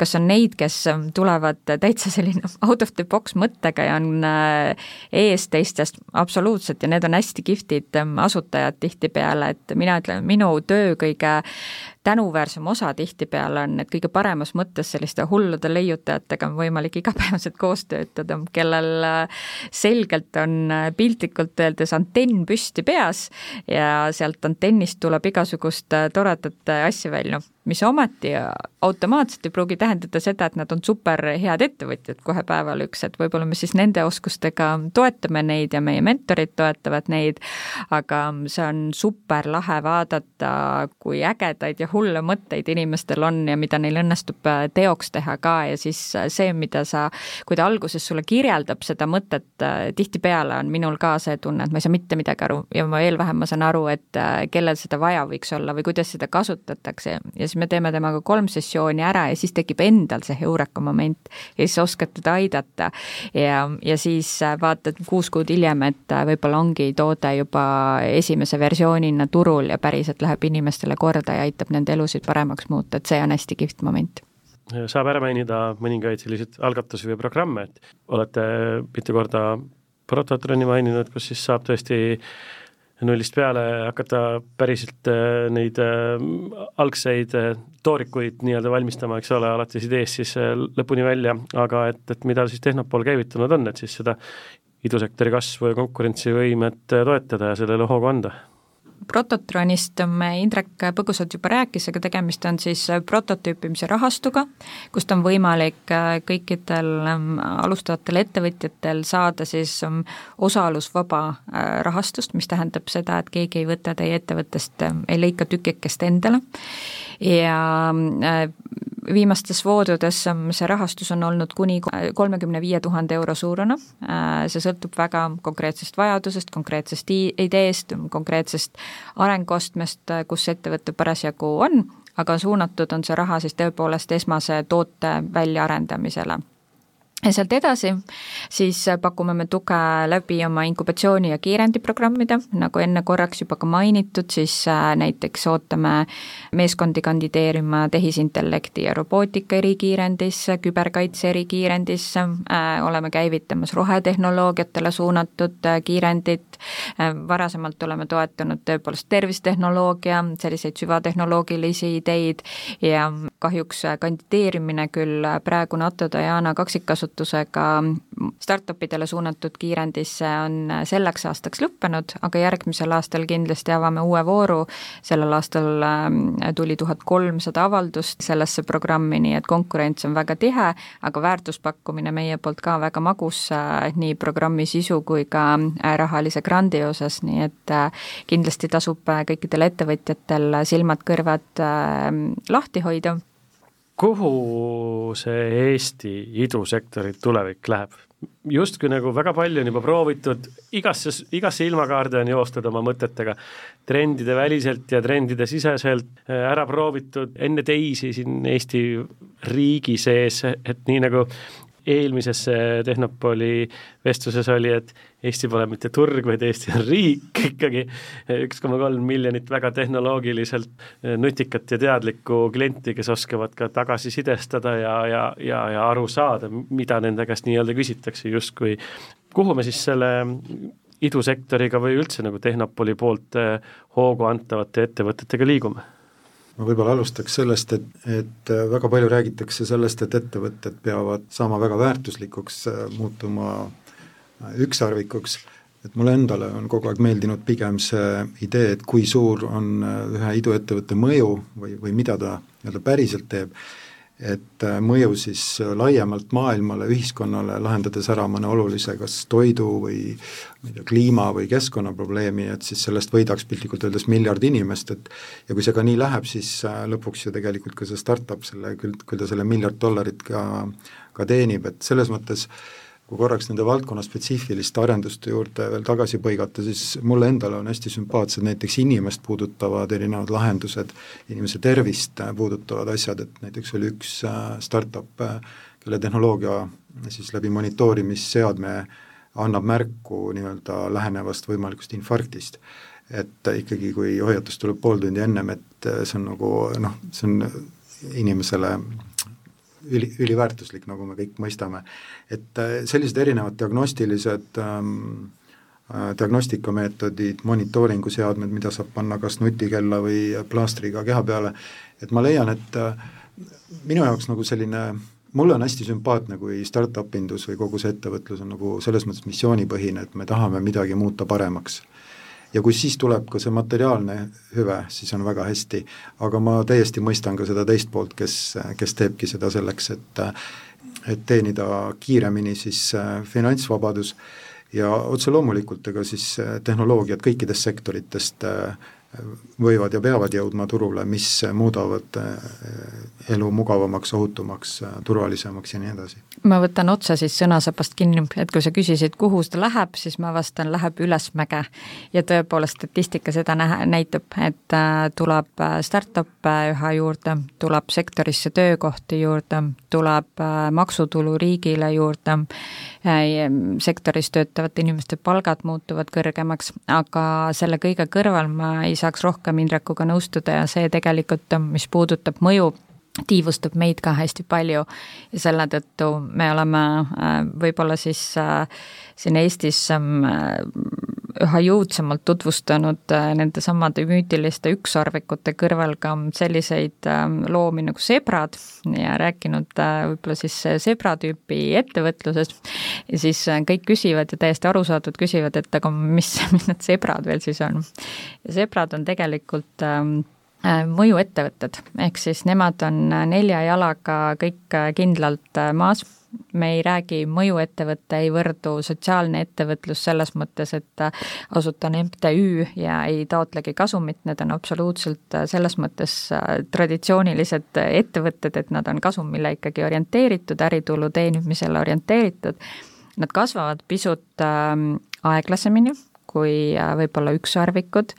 kas 0.00 0.16
on 0.18 0.28
neid, 0.30 0.56
kes 0.60 0.82
tulevad 1.16 1.62
täitsa 1.70 2.12
selline 2.12 2.44
out 2.66 2.82
of 2.82 2.94
the 2.96 3.04
box 3.04 3.36
mõttega 3.38 3.86
ja 3.88 3.96
on 4.00 4.24
äh, 4.26 4.90
ees 5.12 5.48
teistest, 5.52 6.00
absoluutselt, 6.12 6.82
ja 6.82 6.92
need 6.92 7.06
on 7.06 7.16
hästi 7.18 7.44
kihvtid 7.46 8.00
asutajad 8.24 8.80
tihtipeale, 8.80 9.54
et 9.54 9.76
mina 9.78 9.98
ütlen, 10.00 10.24
minu 10.26 10.52
töö 10.66 10.94
kõige 11.00 11.40
tänuväärsem 12.04 12.66
osa 12.66 12.94
tihtipeale 12.94 13.60
on, 13.66 13.80
et 13.80 13.90
kõige 13.92 14.08
paremas 14.12 14.54
mõttes 14.56 14.92
selliste 14.94 15.26
hullude 15.28 15.68
leiutajatega 15.72 16.48
on 16.48 16.56
võimalik 16.56 16.96
igapäevaselt 17.00 17.58
koos 17.60 17.84
töötada, 17.84 18.38
kellel 18.52 19.04
äh, 19.04 19.42
selgelt 19.70 20.36
on 20.40 20.72
äh, 20.72 20.88
piltlikult 20.96 21.60
öeldes 21.60 21.92
antenn 21.96 22.46
püsti 22.48 22.84
peas 22.86 23.28
ja 23.68 24.08
sealt 24.16 24.44
antennist 24.48 25.00
tuleb 25.00 25.28
igasugust 25.32 25.92
äh, 25.92 26.08
toredat 26.14 26.76
asja 26.80 27.12
välja 27.12 27.42
mis 27.70 27.82
ometi 27.86 28.34
automaatselt 28.82 29.46
ei 29.46 29.50
pruugi 29.50 29.76
tähendada 29.76 30.20
seda, 30.20 30.46
et 30.46 30.56
nad 30.56 30.72
on 30.72 30.80
super 30.84 31.20
head 31.40 31.62
ettevõtjad 31.64 32.22
kohe 32.24 32.42
päeval 32.48 32.86
üks, 32.86 33.04
et 33.04 33.16
võib-olla 33.20 33.46
me 33.48 33.58
siis 33.58 33.74
nende 33.76 34.04
oskustega 34.06 34.70
toetame 34.96 35.42
neid 35.44 35.74
ja 35.76 35.82
meie 35.84 36.00
mentorid 36.04 36.54
toetavad 36.56 37.10
neid, 37.12 37.42
aga 37.92 38.22
see 38.48 38.64
on 38.64 38.80
super 38.96 39.48
lahe 39.52 39.80
vaadata, 39.84 40.52
kui 40.98 41.20
ägedaid 41.26 41.80
ja 41.80 41.88
hulle 41.92 42.22
mõtteid 42.24 42.70
inimestel 42.72 43.22
on 43.26 43.42
ja 43.48 43.56
mida 43.60 43.78
neil 43.78 44.00
õnnestub 44.00 44.48
äh, 44.48 44.64
teoks 44.74 45.12
teha 45.12 45.36
ka 45.42 45.54
ja 45.72 45.76
siis 45.80 46.00
äh, 46.16 46.30
see, 46.32 46.54
mida 46.56 46.84
sa, 46.88 47.08
kui 47.46 47.58
ta 47.60 47.68
alguses 47.68 48.06
sulle 48.06 48.24
kirjeldab 48.26 48.84
seda 48.86 49.08
mõtet, 49.10 49.50
äh, 49.64 49.90
tihtipeale 49.96 50.56
on 50.62 50.72
minul 50.72 50.96
ka 51.00 51.18
see 51.20 51.36
tunne, 51.36 51.68
et 51.68 51.74
ma 51.74 51.80
ei 51.80 51.84
saa 51.84 51.92
mitte 51.92 52.16
midagi 52.16 52.48
aru 52.48 52.62
ja 52.74 52.86
ma 52.88 53.02
veel 53.04 53.20
vähem 53.20 53.42
ma 53.44 53.48
saan 53.50 53.64
aru, 53.66 53.86
et 53.92 54.20
kellel 54.52 54.78
seda 54.80 54.96
vaja 55.00 55.26
võiks 55.28 55.52
olla 55.56 55.76
või 55.76 55.84
kuidas 55.86 56.14
seda 56.16 56.30
kasutatakse 56.32 57.18
ja 57.18 57.20
siis 57.44 57.59
me 57.60 57.68
teeme 57.70 57.92
temaga 57.92 58.22
kolm 58.24 58.48
sessiooni 58.50 59.04
ära 59.04 59.26
ja 59.30 59.36
siis 59.38 59.54
tekib 59.56 59.82
endal 59.84 60.24
see 60.26 60.38
heureka 60.40 60.82
moment 60.84 61.30
ja 61.30 61.66
siis 61.66 61.78
oskad 61.82 62.14
teda 62.16 62.36
aidata. 62.40 62.90
ja, 63.34 63.66
ja 63.82 63.98
siis 64.00 64.32
äh, 64.46 64.56
vaatad 64.60 65.00
kuus 65.06 65.30
kuud 65.30 65.50
hiljem, 65.52 65.84
et 65.90 66.16
äh, 66.16 66.24
võib-olla 66.32 66.62
ongi 66.64 66.92
toode 66.96 67.34
juba 67.36 67.64
esimese 68.08 68.58
versioonina 68.58 69.26
turul 69.30 69.70
ja 69.70 69.78
päriselt 69.78 70.22
läheb 70.22 70.44
inimestele 70.50 70.96
korda 70.98 71.38
ja 71.38 71.46
aitab 71.48 71.70
nende 71.74 71.94
elusid 71.96 72.26
paremaks 72.26 72.68
muuta, 72.68 72.98
et 72.98 73.06
see 73.06 73.20
on 73.22 73.36
hästi 73.36 73.58
kihvt 73.62 73.86
moment 73.86 74.24
saab 74.90 75.08
ära 75.10 75.20
mainida 75.22 75.58
mõningaid 75.82 76.22
selliseid 76.22 76.60
algatusi 76.62 77.08
või 77.10 77.18
programme, 77.18 77.66
et 77.66 77.94
olete 78.08 78.42
mitu 78.94 79.16
korda 79.16 79.44
Prototroni 80.10 80.66
maininud, 80.66 81.06
kus 81.14 81.28
siis 81.30 81.42
saab 81.46 81.62
tõesti 81.68 82.18
nullist 83.06 83.34
peale 83.36 83.62
hakata 83.86 84.40
päriselt 84.60 85.08
äh, 85.10 85.48
neid 85.52 85.78
äh, 85.80 86.20
algseid 86.82 87.34
äh, 87.38 87.52
toorikuid 87.86 88.44
nii-öelda 88.44 88.72
valmistama, 88.72 89.20
eks 89.20 89.32
ole, 89.36 89.48
alates 89.48 89.86
ideest 89.86 90.20
siis 90.20 90.34
lõpuni 90.76 91.06
välja, 91.06 91.32
aga 91.56 91.86
et, 91.94 92.02
et 92.12 92.28
mida 92.28 92.44
siis 92.50 92.60
Tehnopool 92.60 93.06
käivitunud 93.08 93.56
on, 93.56 93.70
et 93.70 93.80
siis 93.80 93.94
seda 94.02 94.18
idusektori 94.84 95.32
kasvu 95.32 95.72
ja 95.72 95.78
konkurentsivõimet 95.78 96.84
toetada 96.90 97.54
ja 97.54 97.60
sellele 97.62 97.88
hoogu 97.88 98.12
anda 98.12 98.34
Prototronist 99.08 100.00
me 100.06 100.28
Indrek 100.42 100.84
põgusalt 100.96 101.32
juba 101.34 101.50
rääkis, 101.52 101.88
aga 101.90 102.02
tegemist 102.04 102.44
on 102.46 102.58
siis 102.62 102.82
prototüüpimise 103.06 103.88
rahastuga, 103.90 104.44
kust 104.92 105.10
on 105.14 105.24
võimalik 105.24 105.92
äh, 105.94 106.20
kõikidel 106.26 106.90
ähm, 107.08 107.38
alustavatel 107.40 108.20
ettevõtjatel 108.22 109.02
saada 109.08 109.46
siis 109.48 109.78
ähm, 109.86 110.02
osalusvaba 110.38 111.22
äh, 111.28 111.68
rahastust, 111.86 112.34
mis 112.38 112.48
tähendab 112.50 112.92
seda, 112.92 113.18
et 113.18 113.30
keegi 113.34 113.62
ei 113.62 113.70
võta 113.72 113.96
teie 113.98 114.20
ettevõttest, 114.20 114.76
ähm, 114.86 115.04
ei 115.08 115.20
lõika 115.22 115.48
tükikest 115.48 116.04
endale. 116.06 116.42
Ja 117.20 117.58
äh, 117.90 118.44
viimastes 119.14 119.64
voodudes 119.64 120.24
see 120.50 120.66
rahastus 120.66 121.12
on 121.12 121.22
olnud 121.24 121.54
kuni 121.56 121.80
kolmekümne 122.14 122.60
viie 122.60 122.80
tuhande 122.80 123.14
euro 123.14 123.34
suurune, 123.34 123.76
see 124.46 124.62
sõltub 124.62 124.96
väga 124.98 125.24
konkreetsest 125.42 125.96
vajadusest, 125.98 126.50
konkreetsest 126.50 127.10
ideest, 127.10 127.96
konkreetsest 128.10 128.78
arenguastmest, 129.16 130.16
kus 130.28 130.48
ettevõte 130.48 130.92
parasjagu 130.92 131.56
on, 131.66 131.84
aga 132.16 132.38
suunatud 132.38 132.92
on 132.92 133.04
see 133.04 133.16
raha 133.16 133.40
siis 133.40 133.56
tõepoolest 133.56 134.12
esmase 134.12 134.64
toote 134.68 135.20
väljaarendamisele 135.34 136.40
ja 137.24 137.32
sealt 137.32 137.52
edasi 137.52 137.94
siis 138.50 138.86
pakume 139.00 139.34
me 139.34 139.46
tuge 139.46 139.74
läbi 140.06 140.44
oma 140.44 140.62
inkubatsiooni- 140.62 141.30
ja 141.30 141.38
kiirendiprogrammide, 141.38 142.38
nagu 142.52 142.78
enne 142.78 143.02
korraks 143.02 143.40
juba 143.40 143.56
ka 143.56 143.66
mainitud, 143.66 144.30
siis 144.30 144.68
äh, 144.68 144.96
näiteks 144.96 145.46
ootame 145.46 146.06
meeskondi 146.52 147.00
kandideerima 147.00 147.88
tehisintellekti 147.88 148.82
ja 148.82 148.94
robootika 148.94 149.56
erikiirendisse, 149.56 150.58
küberkaitse 150.58 151.30
erikiirendisse, 151.30 152.20
äh, 152.20 152.86
oleme 152.86 153.10
käivitamas 153.10 153.74
rohetehnoloogiatele 153.74 154.90
suunatud 154.90 155.66
äh, 155.66 155.82
kiirendit, 155.84 156.58
varasemalt 157.28 157.82
oleme 157.82 158.06
toetanud 158.06 158.60
tõepoolest 158.64 159.06
tervisetehnoloogia, 159.08 160.24
selliseid 160.38 160.76
süvatehnoloogilisi 160.76 161.96
ideid. 161.96 162.42
Ja 162.82 163.12
kahjuks 163.38 163.82
kandideerimine 164.00 164.88
küll 164.88 165.24
praegu 165.44 165.76
NATO 165.76 166.08
Diana 166.12 166.54
kaksikasutusele 166.54 167.09
kasutusega 167.10 167.82
startup 168.40 168.82
idele 168.82 169.06
suunatud 169.06 169.50
kiirendisse 169.58 170.26
on 170.44 170.70
selleks 170.84 171.26
aastaks 171.26 171.60
lõppenud, 171.62 172.14
aga 172.22 172.38
järgmisel 172.38 172.92
aastal 172.92 173.26
kindlasti 173.26 173.72
avame 173.72 174.00
uue 174.00 174.22
vooru, 174.24 174.66
sellel 175.02 175.32
aastal 175.32 175.82
ähm, 175.82 176.36
tuli 176.54 176.76
tuhat 176.76 177.02
kolmsada 177.04 177.64
avaldust 177.64 178.20
sellesse 178.22 178.62
programmi, 178.62 179.20
nii 179.20 179.34
et 179.38 179.46
konkurents 179.46 180.04
on 180.04 180.14
väga 180.14 180.36
tihe, 180.36 180.74
aga 181.02 181.22
väärtuspakkumine 181.22 182.12
meie 182.12 182.36
poolt 182.38 182.60
ka 182.60 182.78
väga 182.80 183.00
magus, 183.00 183.48
äh, 183.52 183.90
nii 183.96 184.14
programmi 184.14 184.66
sisu 184.66 185.02
kui 185.02 185.24
ka 185.24 185.54
äh, 185.56 185.96
rahalise 185.96 186.42
grandi 186.42 186.84
osas, 186.84 187.22
nii 187.22 187.48
et 187.48 187.74
äh, 187.74 187.90
kindlasti 188.26 188.68
tasub 188.68 189.00
kõikidel 189.04 189.66
ettevõtjatel 189.66 190.60
silmad-kõrvad 190.68 191.64
lahti 192.50 192.80
hoida 192.84 193.16
kuhu 194.00 195.12
see 195.18 195.48
Eesti 195.70 196.12
idusektori 196.44 197.12
tulevik 197.20 197.68
läheb? 197.68 197.98
justkui 198.52 198.90
nagu 198.92 199.14
väga 199.16 199.32
palju 199.32 199.62
on 199.62 199.68
juba 199.70 199.80
proovitud, 199.80 200.48
igasse, 200.76 201.12
igasse 201.36 201.64
ilmakaarde 201.64 202.20
on 202.20 202.28
joostud 202.28 202.66
oma 202.68 202.82
mõtetega, 202.84 203.32
trendide 203.88 204.36
väliselt 204.36 204.92
ja 204.92 205.00
trendide 205.04 205.46
siseselt 205.48 206.10
äh, 206.26 206.42
ära 206.50 206.66
proovitud 206.68 207.36
enne 207.40 207.64
teisi 207.64 208.12
siin 208.16 208.44
Eesti 208.50 208.82
riigi 209.54 209.96
sees, 210.00 210.42
et 210.44 210.84
nii 210.88 211.00
nagu 211.06 211.24
eelmises 211.86 212.42
Tehnopoli 212.84 213.68
vestluses 214.04 214.48
oli, 214.52 214.72
et 214.74 214.92
Eesti 215.24 215.50
pole 215.52 215.66
mitte 215.68 215.90
turg, 215.92 216.24
vaid 216.24 216.42
Eesti 216.46 216.72
on 216.72 216.84
riik 216.86 217.40
ikkagi, 217.50 217.84
üks 218.46 218.62
koma 218.62 218.78
kolm 218.80 219.04
miljonit 219.06 219.50
väga 219.52 219.72
tehnoloogiliselt 219.76 220.86
nutikat 221.20 221.76
ja 221.76 221.80
teadlikku 221.82 222.42
klienti, 222.54 222.94
kes 222.96 223.12
oskavad 223.12 223.54
ka 223.56 223.68
tagasisidestada 223.74 224.74
ja, 224.80 224.96
ja, 225.10 225.24
ja, 225.44 225.62
ja 225.76 225.86
aru 225.90 226.08
saada, 226.08 226.50
mida 226.50 227.00
nende 227.04 227.28
käest 227.28 227.48
nii-öelda 227.48 227.76
küsitakse 227.76 228.32
justkui. 228.32 228.76
kuhu 229.34 229.54
me 229.54 229.62
siis 229.66 229.84
selle 229.84 230.10
idusektoriga 231.00 231.80
või 231.80 231.96
üldse 232.00 232.24
nagu 232.24 232.40
Tehnopoli 232.42 232.94
poolt 232.94 233.38
hoogu 233.96 234.28
antavate 234.28 234.88
ettevõtetega 234.88 235.48
liigume? 235.48 235.99
Ma 236.60 236.66
võib-olla 236.68 236.92
alustaks 236.92 237.38
sellest, 237.40 237.72
et, 237.72 237.86
et 238.20 238.52
äh, 238.52 238.66
väga 238.68 238.90
palju 238.92 239.08
räägitakse 239.08 239.64
sellest, 239.68 240.04
et 240.04 240.16
ettevõtted 240.18 240.76
peavad 240.84 241.24
saama 241.32 241.60
väga 241.62 241.78
väärtuslikuks, 241.80 242.60
äh, 242.68 242.82
muutuma 242.98 243.54
äh, 243.64 244.58
ükssarvikuks, 244.66 245.38
et 245.88 245.96
mulle 245.96 246.12
endale 246.18 246.50
on 246.52 246.68
kogu 246.68 246.90
aeg 246.90 247.00
meeldinud 247.00 247.46
pigem 247.48 247.78
see 247.80 248.24
idee, 248.44 248.74
et 248.76 248.82
kui 248.84 249.06
suur 249.08 249.46
on 249.48 249.70
ühe 250.18 250.34
iduettevõtte 250.42 250.98
mõju 250.98 251.30
või, 251.62 251.78
või 251.80 251.94
mida 251.96 252.18
ta 252.20 252.36
nii-öelda 252.42 252.82
päriselt 252.84 253.30
teeb 253.32 253.54
et 254.20 254.64
äh, 254.66 254.78
mõju 254.84 255.14
siis 255.18 255.42
äh, 255.64 255.70
laiemalt 255.76 256.34
maailmale, 256.36 256.88
ühiskonnale, 256.92 257.56
lahendades 257.62 258.10
ära 258.12 258.26
mõne 258.28 258.50
olulise 258.52 258.96
kas 259.00 259.22
toidu 259.32 259.68
või 259.86 260.00
ma 260.12 260.68
ei 260.68 260.74
tea, 260.76 260.84
kliima 260.90 261.30
või 261.36 261.46
keskkonnaprobleemi, 261.50 262.50
et 262.52 262.66
siis 262.66 262.84
sellest 262.84 263.14
võidaks 263.14 263.46
piltlikult 263.48 263.86
öeldes 263.88 264.04
miljard 264.12 264.44
inimest, 264.44 264.92
et 264.92 265.08
ja 265.48 265.56
kui 265.56 265.64
see 265.64 265.76
ka 265.76 265.84
nii 265.86 265.96
läheb, 266.00 266.28
siis 266.28 266.52
äh, 266.68 266.84
lõpuks 266.92 267.26
ju 267.26 267.34
tegelikult 267.36 267.78
ka 267.78 267.88
see 267.88 268.00
startup 268.00 268.44
selle, 268.48 268.74
küll, 268.80 268.98
küll 269.06 269.22
ta 269.22 269.30
selle 269.30 269.48
miljard 269.48 269.80
dollarit 269.80 270.20
ka, 270.26 270.44
ka 271.16 271.28
teenib, 271.28 271.70
et 271.72 271.80
selles 271.86 272.12
mõttes 272.12 272.44
äh, 272.46 272.89
kui 273.10 273.18
korraks 273.18 273.48
nende 273.50 273.64
valdkonna 273.66 274.04
spetsiifiliste 274.06 274.78
arenduste 274.84 275.32
juurde 275.32 275.64
veel 275.72 275.82
tagasi 275.82 276.20
põigata, 276.22 276.62
siis 276.62 276.94
mulle 277.02 277.26
endale 277.32 277.58
on 277.58 277.66
hästi 277.66 277.90
sümpaatsed 277.90 278.44
näiteks 278.46 278.76
inimest 278.84 279.24
puudutavad 279.26 279.90
erinevad 279.96 280.30
lahendused, 280.30 280.92
inimese 281.34 281.58
tervist 281.58 282.22
puudutavad 282.38 282.92
asjad, 282.94 283.24
et 283.24 283.40
näiteks 283.42 283.74
oli 283.74 283.90
üks 283.90 284.12
äh, 284.30 284.52
startup, 284.62 285.10
äh, 285.26 285.40
kelle 285.82 285.98
tehnoloogia 285.98 286.60
siis 287.08 287.34
läbi 287.34 287.50
monitoorimisseadme 287.50 288.76
annab 289.42 289.66
märku 289.66 290.22
nii-öelda 290.36 290.78
lähenevast 290.94 291.50
võimalikust 291.50 291.98
infarktist. 291.98 292.62
et 293.10 293.48
ikkagi, 293.58 293.90
kui 293.92 294.18
hoiatus 294.22 294.58
tuleb 294.62 294.78
pool 294.78 295.00
tundi 295.02 295.18
ennem, 295.18 295.48
et 295.50 295.86
see 296.06 296.14
on 296.14 296.28
nagu 296.30 296.50
noh, 296.78 296.92
see 297.10 297.26
on 297.26 297.40
inimesele 298.22 298.76
üli, 299.88 300.10
üliväärtuslik, 300.18 300.86
nagu 300.90 301.06
me 301.06 301.16
kõik 301.18 301.38
mõistame. 301.42 301.84
et 302.30 302.58
äh, 302.58 302.80
sellised 302.84 303.18
erinevad 303.18 303.58
diagnostilised 303.58 304.58
ähm, 304.58 305.30
äh, 305.94 306.10
diagnostikameetodid, 306.18 307.44
monitooringuseadmed, 307.44 308.50
mida 308.50 308.70
saab 308.70 308.92
panna 308.94 309.18
kas 309.18 309.40
nutikella 309.40 310.00
või 310.04 310.20
plaastriga 310.48 311.04
keha 311.04 311.22
peale, 311.22 311.54
et 312.02 312.10
ma 312.10 312.22
leian, 312.22 312.48
et 312.48 312.76
äh, 312.76 313.08
minu 313.84 314.04
jaoks 314.04 314.28
nagu 314.28 314.44
selline 314.44 314.84
mulle 315.32 315.54
on 315.54 315.62
hästi 315.62 315.84
sümpaatne, 315.84 316.38
kui 316.38 316.64
startup 316.64 317.14
indus 317.14 317.46
või 317.48 317.56
kogu 317.56 317.78
see 317.78 317.94
ettevõtlus 317.94 318.40
on 318.42 318.54
nagu 318.56 318.78
selles 318.82 319.06
mõttes 319.06 319.26
missioonipõhine, 319.26 320.02
et 320.02 320.14
me 320.14 320.26
tahame 320.26 320.60
midagi 320.60 320.98
muuta 320.98 321.26
paremaks 321.26 321.82
ja 322.54 322.62
kui 322.62 322.74
siis 322.74 322.96
tuleb 322.98 323.28
ka 323.30 323.38
see 323.38 323.52
materiaalne 323.54 324.16
hüve, 324.56 324.80
siis 324.88 325.12
on 325.14 325.24
väga 325.24 325.46
hästi, 325.46 325.84
aga 326.26 326.40
ma 326.42 326.56
täiesti 326.66 327.02
mõistan 327.04 327.38
ka 327.38 327.46
seda 327.46 327.64
teist 327.68 327.90
poolt, 327.92 328.16
kes, 328.18 328.56
kes 328.76 328.96
teebki 328.98 329.30
seda 329.30 329.50
selleks, 329.50 329.90
et 329.96 330.24
et 331.08 331.20
teenida 331.26 331.66
kiiremini 332.00 332.54
siis 332.54 332.94
äh, 332.94 333.22
finantsvabadus. 333.24 334.14
Ja 334.72 334.90
otse 334.92 335.30
loomulikult 335.30 335.86
ega 335.88 336.04
siis 336.04 336.34
äh, 336.40 336.58
tehnoloogiad 336.64 337.22
kõikidest 337.24 337.66
sektoritest 337.66 338.44
äh, 338.44 338.90
võivad 339.60 339.94
ja 339.94 340.00
peavad 340.00 340.34
jõudma 340.34 340.66
turule, 340.70 341.02
mis 341.04 341.26
muudavad 341.52 342.16
eh, 342.20 343.32
elu 343.34 343.50
mugavamaks, 343.50 344.12
ohutumaks, 344.14 344.74
turvalisemaks 345.04 345.74
ja 345.74 345.80
nii 345.82 345.90
edasi. 345.90 346.20
ma 346.46 346.60
võtan 346.62 346.88
otsa 346.92 347.16
siis 347.18 347.34
sõnasabast 347.38 347.96
kinni, 347.98 348.22
et 348.36 348.50
kui 348.54 348.62
sa 348.62 348.70
küsisid, 348.70 349.16
kuhu 349.18 349.42
ta 349.50 349.60
läheb, 349.60 349.98
siis 349.98 350.18
ma 350.22 350.30
vastan, 350.34 350.70
läheb 350.72 351.00
ülesmäge. 351.02 351.64
ja 352.12 352.22
tõepoolest 352.22 352.78
statistika 352.78 353.32
seda 353.32 353.54
näha, 353.58 353.84
näitab, 353.86 354.30
et 354.38 354.76
äh, 354.78 355.10
tuleb 355.16 355.60
äh, 355.60 355.80
startup'e 355.82 356.54
üha 356.70 356.92
juurde, 356.92 357.36
tuleb 357.58 357.90
sektorisse 357.90 358.50
töökohti 358.50 359.20
juurde, 359.20 359.62
tuleb 359.90 360.40
äh, 360.40 360.70
maksutulu 360.70 361.38
riigile 361.38 361.92
juurde, 361.92 362.38
sektoris 363.80 364.30
töötavate 364.30 364.82
inimeste 364.84 365.16
palgad 365.16 365.64
muutuvad 365.64 366.10
kõrgemaks, 366.12 366.72
aga 366.86 367.22
selle 367.56 367.78
kõige 367.80 368.04
kõrval 368.12 368.50
ma 368.52 368.72
ei 368.84 368.96
saaks 369.00 369.24
rohkem 369.24 369.58
Indrekuga 369.62 370.06
nõustuda 370.08 370.60
ja 370.60 370.68
see 370.70 370.88
tegelikult, 370.92 371.58
mis 371.72 371.88
puudutab 371.88 372.40
mõju, 372.44 372.72
tiivustab 373.28 373.76
meid 373.78 374.00
ka 374.04 374.14
hästi 374.18 374.44
palju 374.48 374.84
ja 375.32 375.42
selle 375.42 375.66
tõttu 375.70 376.12
me 376.20 376.50
oleme 376.52 376.82
äh, 377.00 377.38
võib-olla 377.64 377.96
siis 378.00 378.22
äh, 378.40 378.66
siin 379.18 379.36
Eestis 379.40 379.78
ähm, 379.94 380.22
üha 381.40 381.60
jõudsamalt 381.62 382.24
tutvustanud 382.28 383.14
äh, 383.16 383.30
nende 383.38 383.62
samade 383.64 384.04
müütiliste 384.08 384.72
ükssarvikute 384.76 385.54
kõrval 385.58 385.96
ka 386.00 386.14
selliseid 386.36 387.10
ähm, 387.10 387.40
loomi 387.48 387.84
nagu 387.88 388.02
sebrad 388.02 388.58
ja 388.96 389.16
rääkinud 389.20 389.76
võib-olla 389.76 390.38
siis 390.38 390.56
sebra 390.82 391.16
tüüpi 391.20 391.74
ettevõtlusest 391.80 392.72
ja 393.12 393.22
siis 393.26 393.42
kõik 393.68 393.86
küsivad 393.92 394.32
ja 394.32 394.40
täiesti 394.40 394.70
arusaadavad 394.70 395.20
küsivad, 395.20 395.56
et 395.60 395.80
aga 395.80 395.92
mis, 395.92 396.36
mis 396.54 396.70
need 396.70 396.84
sebrad 396.86 397.28
veel 397.28 397.42
siis 397.44 397.60
on. 397.66 397.82
ja 398.46 398.60
sebrad 398.62 398.96
on 398.96 399.06
tegelikult 399.08 399.88
Äh, 399.90 400.24
mõjuettevõtted, 400.64 401.78
ehk 402.04 402.18
siis 402.20 402.44
nemad 402.44 402.82
on 402.84 403.08
nelja 403.30 403.62
jalaga 403.64 404.16
kõik 404.40 404.76
kindlalt 404.96 405.60
äh, 405.60 405.70
maas, 405.72 406.04
me 406.52 406.74
ei 406.76 406.82
räägi 406.82 407.24
mõjuettevõte, 407.26 408.20
ei 408.22 408.30
võrdu 408.32 408.76
sotsiaalne 408.86 409.40
ettevõtlus 409.46 410.02
selles 410.04 410.34
mõttes, 410.38 410.74
et 410.76 411.04
asutan 411.56 411.96
MTÜ 412.04 412.66
ja 412.78 413.00
ei 413.10 413.24
taotlegi 413.30 413.74
kasumit, 413.74 414.20
need 414.28 414.42
on 414.44 414.54
absoluutselt 414.54 415.38
selles 415.50 415.76
mõttes 415.82 416.14
traditsioonilised 416.70 417.82
ettevõtted, 417.86 418.56
et 418.56 418.70
nad 418.70 418.88
on 418.88 419.00
kasumile 419.02 419.56
ikkagi 419.56 419.84
orienteeritud, 419.86 420.60
äritulu 420.68 421.10
teenimisele 421.10 421.80
orienteeritud, 421.80 422.60
nad 423.20 423.34
kasvavad 423.34 423.82
pisut 423.88 424.44
ähm, 424.44 424.94
aeglasemini 425.22 425.96
kui 426.30 426.74
äh, 426.78 426.92
võib-olla 427.00 427.34
ükssarvikud, 427.36 428.14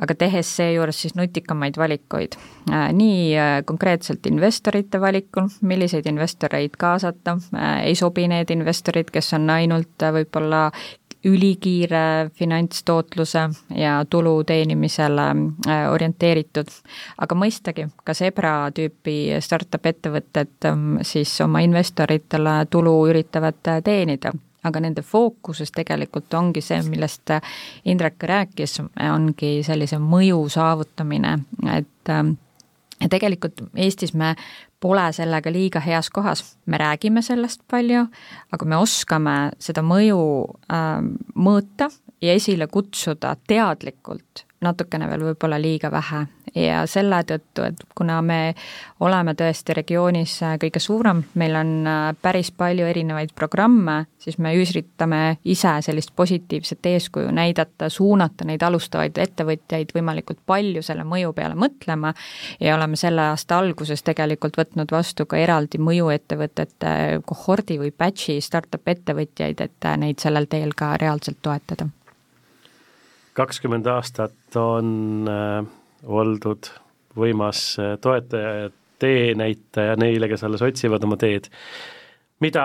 aga 0.00 0.16
tehes 0.18 0.54
seejuures 0.60 1.02
siis 1.04 1.16
nutikamaid 1.18 1.78
valikuid. 1.80 2.38
Äh, 2.70 2.88
nii 2.96 3.26
äh, 3.36 3.58
konkreetselt 3.68 4.26
investorite 4.30 5.00
valikul, 5.02 5.50
milliseid 5.60 6.08
investoreid 6.10 6.78
kaasata, 6.80 7.36
ei 7.84 7.94
sobi 7.98 8.26
need 8.30 8.50
investorid, 8.54 9.12
kes 9.12 9.34
on 9.36 9.50
ainult 9.52 10.08
võib-olla 10.20 10.68
ülikiire 11.28 12.30
finantstootluse 12.32 13.42
ja 13.76 13.98
tulu 14.08 14.38
teenimisele 14.48 15.26
orienteeritud. 15.92 16.72
aga 17.20 17.36
mõistagi, 17.36 17.90
ka 18.04 18.14
Zebra 18.16 18.54
tüüpi 18.72 19.36
startup 19.44 19.84
ettevõtted 19.86 20.70
ähm, 20.70 21.02
siis 21.04 21.34
oma 21.44 21.60
investoritele 21.60 22.62
tulu 22.72 22.94
üritavad 23.12 23.60
teenida 23.84 24.32
aga 24.64 24.80
nende 24.80 25.02
fookuses 25.02 25.72
tegelikult 25.72 26.34
ongi 26.34 26.60
see, 26.64 26.82
millest 26.88 27.32
Indrek 27.84 28.22
rääkis, 28.22 28.80
ongi 29.12 29.60
sellise 29.66 29.98
mõju 30.02 30.44
saavutamine, 30.52 31.38
et 31.76 32.14
ja 33.00 33.08
tegelikult 33.08 33.62
Eestis 33.76 34.12
me 34.14 34.34
pole 34.80 35.06
sellega 35.12 35.52
liiga 35.52 35.80
heas 35.84 36.10
kohas, 36.10 36.44
me 36.66 36.78
räägime 36.80 37.22
sellest 37.22 37.62
palju, 37.70 38.06
aga 38.52 38.68
me 38.68 38.78
oskame 38.80 39.36
seda 39.60 39.84
mõju 39.84 40.20
äh, 40.72 41.00
mõõta 41.34 41.90
ja 42.20 42.36
esile 42.36 42.68
kutsuda 42.72 43.36
teadlikult 43.48 44.44
natukene 44.64 45.08
veel 45.08 45.24
võib-olla 45.30 45.58
liiga 45.60 45.90
vähe. 45.92 46.26
Ja 46.54 46.80
selle 46.90 47.20
tõttu, 47.24 47.62
et 47.62 47.82
kuna 47.94 48.16
me 48.26 48.54
oleme 49.06 49.36
tõesti 49.38 49.74
regioonis 49.76 50.32
äh, 50.42 50.56
kõige 50.60 50.80
suurem, 50.82 51.22
meil 51.38 51.54
on 51.54 51.70
äh, 51.86 52.00
päris 52.22 52.50
palju 52.50 52.88
erinevaid 52.90 53.30
programme, 53.38 54.00
siis 54.18 54.40
me 54.42 54.52
üritame 54.58 55.20
ise 55.44 55.76
sellist 55.86 56.10
positiivset 56.16 56.88
eeskuju 56.90 57.30
näidata, 57.36 57.88
suunata 57.88 58.48
neid 58.48 58.64
alustavaid 58.66 59.20
ettevõtjaid 59.22 59.94
võimalikult 59.94 60.42
palju 60.46 60.82
selle 60.82 61.06
mõju 61.06 61.30
peale 61.38 61.54
mõtlema 61.54 62.12
ja 62.60 62.74
oleme 62.74 62.98
selle 62.98 63.30
aasta 63.30 63.60
alguses 63.62 64.02
tegelikult 64.02 64.58
võtnud 64.58 64.90
vastu 64.90 65.28
ka 65.30 65.38
eraldi 65.38 65.78
mõjuettevõtete 65.78 67.22
kohordi 67.30 67.78
või 67.78 67.94
batch'i 67.94 68.40
startup 68.42 68.90
ettevõtjaid, 68.90 69.62
et 69.62 69.86
äh, 69.86 69.96
neid 70.02 70.18
sellel 70.18 70.50
teel 70.50 70.74
ka 70.74 70.96
reaalselt 70.98 71.38
toetada 71.46 71.86
kakskümmend 73.40 73.88
aastat 73.88 74.58
on 74.60 75.28
äh, 75.30 75.64
oldud 76.04 76.68
võimas 77.18 77.62
äh, 77.80 77.94
toetaja 78.02 78.52
ja 78.64 78.68
teenäitaja 79.00 79.96
neile, 80.00 80.28
kes 80.28 80.44
alles 80.44 80.62
otsivad 80.66 81.04
oma 81.06 81.16
teed. 81.20 81.48
mida 82.40 82.64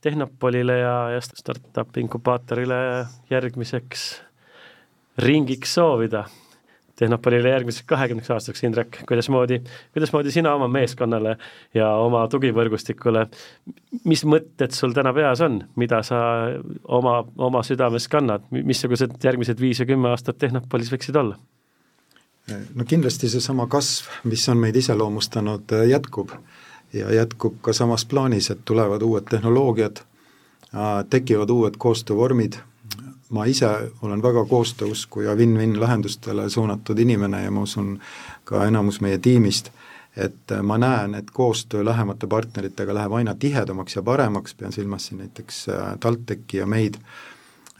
Tehnopolile 0.00 0.78
ja, 0.78 0.96
ja 1.14 1.20
startup 1.22 1.96
inkubaatorile 1.96 3.06
järgmiseks 3.30 4.10
ringiks 5.18 5.74
soovida? 5.74 6.24
Tehnopolile 7.00 7.48
järgmiseks 7.54 7.86
kahekümneks 7.88 8.30
aastaks, 8.34 8.60
Indrek, 8.66 8.98
kuidasmoodi, 9.08 9.60
kuidasmoodi 9.96 10.32
sina 10.34 10.52
oma 10.54 10.68
meeskonnale 10.68 11.36
ja 11.74 11.88
oma 11.96 12.26
tugivõrgustikule, 12.28 13.24
mis 14.04 14.24
mõtted 14.28 14.76
sul 14.76 14.92
täna 14.96 15.14
peas 15.16 15.40
on, 15.46 15.62
mida 15.80 16.02
sa 16.06 16.20
oma, 16.84 17.22
oma 17.38 17.64
südames 17.64 18.08
kannad, 18.12 18.44
missugused 18.52 19.16
järgmised 19.24 19.60
viis 19.60 19.80
ja 19.80 19.88
kümme 19.88 20.12
aastat 20.12 20.38
Tehnopolis 20.44 20.92
võiksid 20.92 21.16
olla? 21.16 21.40
no 22.74 22.84
kindlasti 22.84 23.28
seesama 23.30 23.66
kasv, 23.70 24.08
mis 24.28 24.48
on 24.48 24.58
meid 24.60 24.76
iseloomustanud, 24.76 25.72
jätkub. 25.88 26.34
Ja 26.92 27.12
jätkub 27.14 27.60
ka 27.62 27.72
samas 27.72 28.02
plaanis, 28.04 28.48
et 28.50 28.64
tulevad 28.66 29.02
uued 29.06 29.28
tehnoloogiad, 29.30 30.00
tekivad 31.10 31.50
uued 31.54 31.76
koostöövormid 31.78 32.58
ma 33.30 33.44
ise 33.46 33.68
olen 34.02 34.22
väga 34.22 34.44
koostööusku 34.50 35.20
ja 35.26 35.34
win-win 35.38 35.76
lahendustele 35.80 36.48
suunatud 36.50 36.98
inimene 36.98 37.44
ja 37.44 37.50
ma 37.50 37.62
usun 37.62 37.98
ka 38.44 38.64
enamus 38.66 39.00
meie 39.00 39.18
tiimist, 39.18 39.70
et 40.16 40.54
ma 40.62 40.78
näen, 40.78 41.14
et 41.14 41.30
koostöö 41.30 41.84
lähemate 41.84 42.26
partneritega 42.26 42.94
läheb 42.94 43.12
aina 43.12 43.34
tihedamaks 43.34 43.96
ja 43.96 44.02
paremaks, 44.02 44.54
pean 44.54 44.72
silmas 44.72 45.06
siin 45.06 45.22
näiteks 45.22 45.68
äh, 45.68 45.92
TalTechi 46.00 46.58
ja 46.58 46.66
meid, 46.66 46.98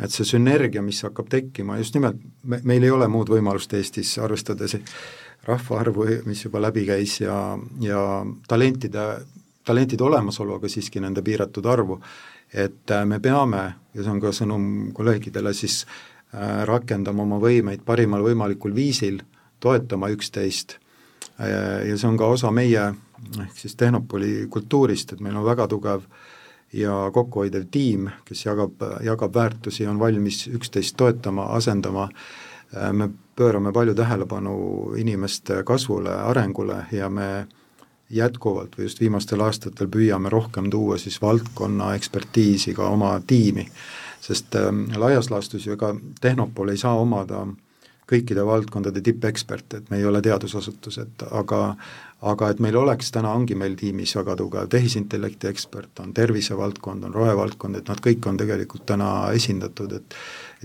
et 0.00 0.14
see 0.14 0.24
sünergia, 0.24 0.82
mis 0.82 1.02
hakkab 1.02 1.28
tekkima, 1.28 1.78
just 1.78 1.94
nimelt 1.98 2.22
me, 2.42 2.60
meil 2.64 2.86
ei 2.86 2.94
ole 2.94 3.08
muud 3.10 3.32
võimalust 3.32 3.74
Eestis, 3.74 4.14
arvestades 4.22 4.78
rahvaarvu, 5.48 6.06
mis 6.28 6.44
juba 6.44 6.62
läbi 6.62 6.86
käis 6.86 7.20
ja, 7.20 7.58
ja 7.82 8.00
talentide, 8.48 9.06
talentide 9.66 10.04
olemasolu, 10.04 10.60
aga 10.60 10.70
siiski 10.70 11.02
nende 11.02 11.24
piiratud 11.26 11.66
arvu, 11.66 11.98
et 12.52 12.90
äh, 12.90 13.04
me 13.06 13.20
peame, 13.20 13.62
ja 13.94 14.02
see 14.02 14.12
on 14.12 14.20
ka 14.22 14.32
sõnum 14.34 14.64
kolleegidele, 14.94 15.52
siis 15.54 15.84
äh, 16.34 16.62
rakendama 16.68 17.24
oma 17.26 17.40
võimeid 17.42 17.84
parimal 17.86 18.24
võimalikul 18.26 18.74
viisil, 18.74 19.20
toetama 19.60 20.10
üksteist. 20.14 20.78
Äh, 21.38 21.86
ja 21.90 21.96
see 21.96 22.08
on 22.10 22.18
ka 22.18 22.30
osa 22.30 22.50
meie 22.54 22.90
ehk 23.44 23.56
siis 23.56 23.76
Tehnopoli 23.76 24.46
kultuurist, 24.50 25.12
et 25.12 25.20
meil 25.20 25.36
on 25.36 25.46
väga 25.46 25.68
tugev 25.70 26.06
ja 26.72 26.94
kokkuhoidev 27.12 27.66
tiim, 27.70 28.08
kes 28.24 28.46
jagab, 28.46 28.80
jagab 29.04 29.34
väärtusi, 29.34 29.86
on 29.90 29.98
valmis 30.00 30.46
üksteist 30.48 30.96
toetama, 30.96 31.50
asendama, 31.56 32.08
me 32.94 33.08
pöörame 33.36 33.72
palju 33.74 33.96
tähelepanu 33.98 34.52
inimeste 34.96 35.64
kasvule, 35.66 36.14
arengule 36.30 36.84
ja 36.94 37.08
me 37.10 37.48
jätkuvalt 38.10 38.76
või 38.78 38.88
just 38.88 39.00
viimastel 39.00 39.40
aastatel 39.40 39.88
püüame 39.88 40.28
rohkem 40.32 40.70
tuua 40.70 40.98
siis 40.98 41.20
valdkonna 41.22 41.94
ekspertiisi 41.94 42.74
ka 42.74 42.88
oma 42.90 43.14
tiimi, 43.26 43.66
sest 44.20 44.56
äh, 44.58 44.70
laias 44.96 45.30
laastus 45.30 45.66
ju 45.66 45.78
ega 45.78 45.94
Tehnopol 46.20 46.74
ei 46.74 46.80
saa 46.80 46.94
omada 46.98 47.46
kõikide 48.10 48.42
valdkondade 48.46 49.00
tippeksperte, 49.06 49.76
et 49.76 49.90
me 49.90 50.00
ei 50.00 50.06
ole 50.06 50.22
teadusasutused, 50.22 51.26
aga 51.30 51.60
aga 52.20 52.50
et 52.52 52.58
meil 52.60 52.76
oleks, 52.76 53.08
täna 53.14 53.30
ongi 53.32 53.54
meil 53.56 53.78
tiimis 53.80 54.12
väga 54.18 54.34
tugev 54.36 54.66
tehisintellekti 54.68 55.48
ekspert, 55.48 56.02
on 56.02 56.10
tervisevaldkond, 56.12 57.06
on 57.08 57.14
rohevaldkond, 57.14 57.78
et 57.80 57.88
nad 57.88 58.02
kõik 58.04 58.26
on 58.28 58.36
tegelikult 58.36 58.84
täna 58.92 59.30
esindatud, 59.36 59.94
et 59.96 60.04
et 60.04 60.16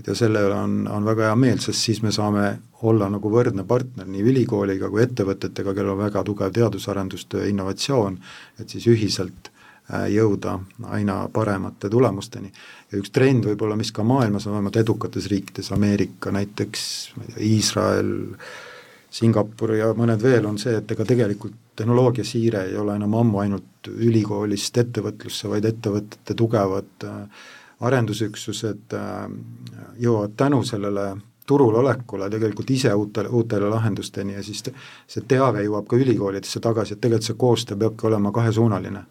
ja 0.04 0.14
selle 0.14 0.42
üle 0.44 0.56
on, 0.56 0.78
on 0.92 1.04
väga 1.06 1.30
hea 1.30 1.36
meel, 1.40 1.60
sest 1.62 1.88
siis 1.88 2.02
me 2.04 2.12
saame 2.12 2.46
olla 2.86 3.08
nagu 3.12 3.30
võrdne 3.32 3.64
partner 3.68 4.08
nii 4.08 4.24
ülikooliga 4.30 4.90
kui 4.92 5.02
ettevõtetega, 5.06 5.72
kellel 5.74 5.94
on 5.94 6.02
väga 6.04 6.22
tugev 6.26 6.52
teadus-arendustöö, 6.56 7.46
innovatsioon, 7.50 8.18
et 8.60 8.72
siis 8.72 8.86
ühiselt 8.92 9.48
äh, 9.48 10.08
jõuda 10.12 10.58
aina 10.92 11.22
paremate 11.32 11.90
tulemusteni. 11.92 12.52
ja 12.92 13.00
üks 13.00 13.10
trend 13.10 13.48
võib-olla, 13.48 13.76
mis 13.76 13.92
ka 13.92 14.04
maailmas 14.04 14.46
on 14.46 14.58
vähemalt 14.58 14.76
edukates 14.76 15.30
riikides, 15.32 15.72
Ameerika 15.72 16.30
näiteks, 16.30 16.88
ma 17.16 17.24
ei 17.24 17.32
tea, 17.32 17.44
Iisrael, 17.56 18.16
Singapur 19.16 19.72
ja 19.72 19.94
mõned 19.96 20.20
veel, 20.20 20.44
on 20.44 20.58
see, 20.60 20.76
et 20.76 20.90
ega 20.92 21.04
tegelikult 21.08 21.54
tehnoloogiasiire 21.76 22.66
ei 22.68 22.76
ole 22.76 22.96
enam 22.96 23.14
ammu 23.16 23.40
ainult 23.40 23.88
ülikoolist 23.88 24.76
ettevõtlusse, 24.82 25.48
vaid 25.48 25.64
ettevõtete 25.64 26.36
tugevad 26.36 27.08
äh, 27.08 27.46
arendusüksused 27.80 28.94
äh, 28.94 29.30
jõuavad 30.00 30.36
tänu 30.36 30.62
sellele 30.64 31.16
turul 31.46 31.74
olekule 31.74 32.30
tegelikult 32.30 32.70
ise 32.70 32.94
uutele, 32.94 33.28
uutele 33.28 33.68
lahendusteni 33.70 34.34
ja 34.34 34.42
siis 34.42 34.64
see 35.06 35.24
teave 35.28 35.62
jõuab 35.64 35.86
ka 35.88 35.96
ülikoolidesse 35.96 36.60
tagasi, 36.60 36.94
et 36.94 37.00
tegelikult 37.00 37.28
see 37.28 37.38
koostöö 37.38 37.76
peabki 37.76 38.06
olema 38.06 38.32
kahesuunaline. 38.32 39.04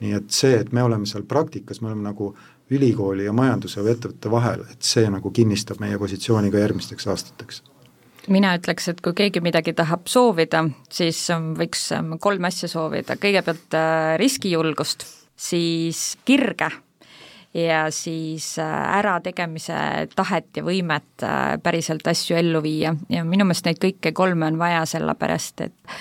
nii 0.00 0.12
et 0.12 0.30
see, 0.34 0.56
et 0.58 0.72
me 0.72 0.82
oleme 0.82 1.06
seal 1.06 1.22
praktikas, 1.22 1.80
me 1.80 1.86
oleme 1.86 2.02
nagu 2.02 2.32
ülikooli 2.70 3.24
ja 3.24 3.32
majanduse 3.32 3.80
või 3.80 3.92
ettevõtte 3.94 4.30
vahel, 4.30 4.64
et 4.72 4.82
see 4.82 5.06
nagu 5.10 5.30
kinnistab 5.30 5.78
meie 5.80 5.98
positsiooni 5.98 6.50
ka 6.50 6.58
järgmisteks 6.58 7.06
aastateks. 7.06 7.62
Mina 8.28 8.54
ütleks, 8.58 8.88
et 8.88 9.00
kui 9.04 9.14
keegi 9.14 9.40
midagi 9.44 9.72
tahab 9.72 10.08
soovida, 10.08 10.64
siis 10.90 11.20
võiks 11.30 11.86
kolme 12.20 12.48
asja 12.48 12.68
soovida, 12.68 13.16
kõigepealt 13.20 13.76
äh, 13.78 14.16
riskijulgust, 14.18 15.06
siis 15.36 16.16
kirge 16.24 16.70
ja 17.54 17.90
siis 17.90 18.58
äh, 18.58 18.98
ärategemise 18.98 19.76
tahet 20.16 20.56
ja 20.56 20.64
võimet 20.66 21.22
äh, 21.22 21.54
päriselt 21.62 22.06
asju 22.10 22.36
ellu 22.36 22.62
viia. 22.64 22.94
Ja 23.08 23.24
minu 23.24 23.46
meelest 23.46 23.68
neid 23.68 23.80
kõiki 23.82 24.12
kolme 24.16 24.50
on 24.50 24.58
vaja, 24.58 24.84
sellepärast 24.90 25.64
et 25.68 25.96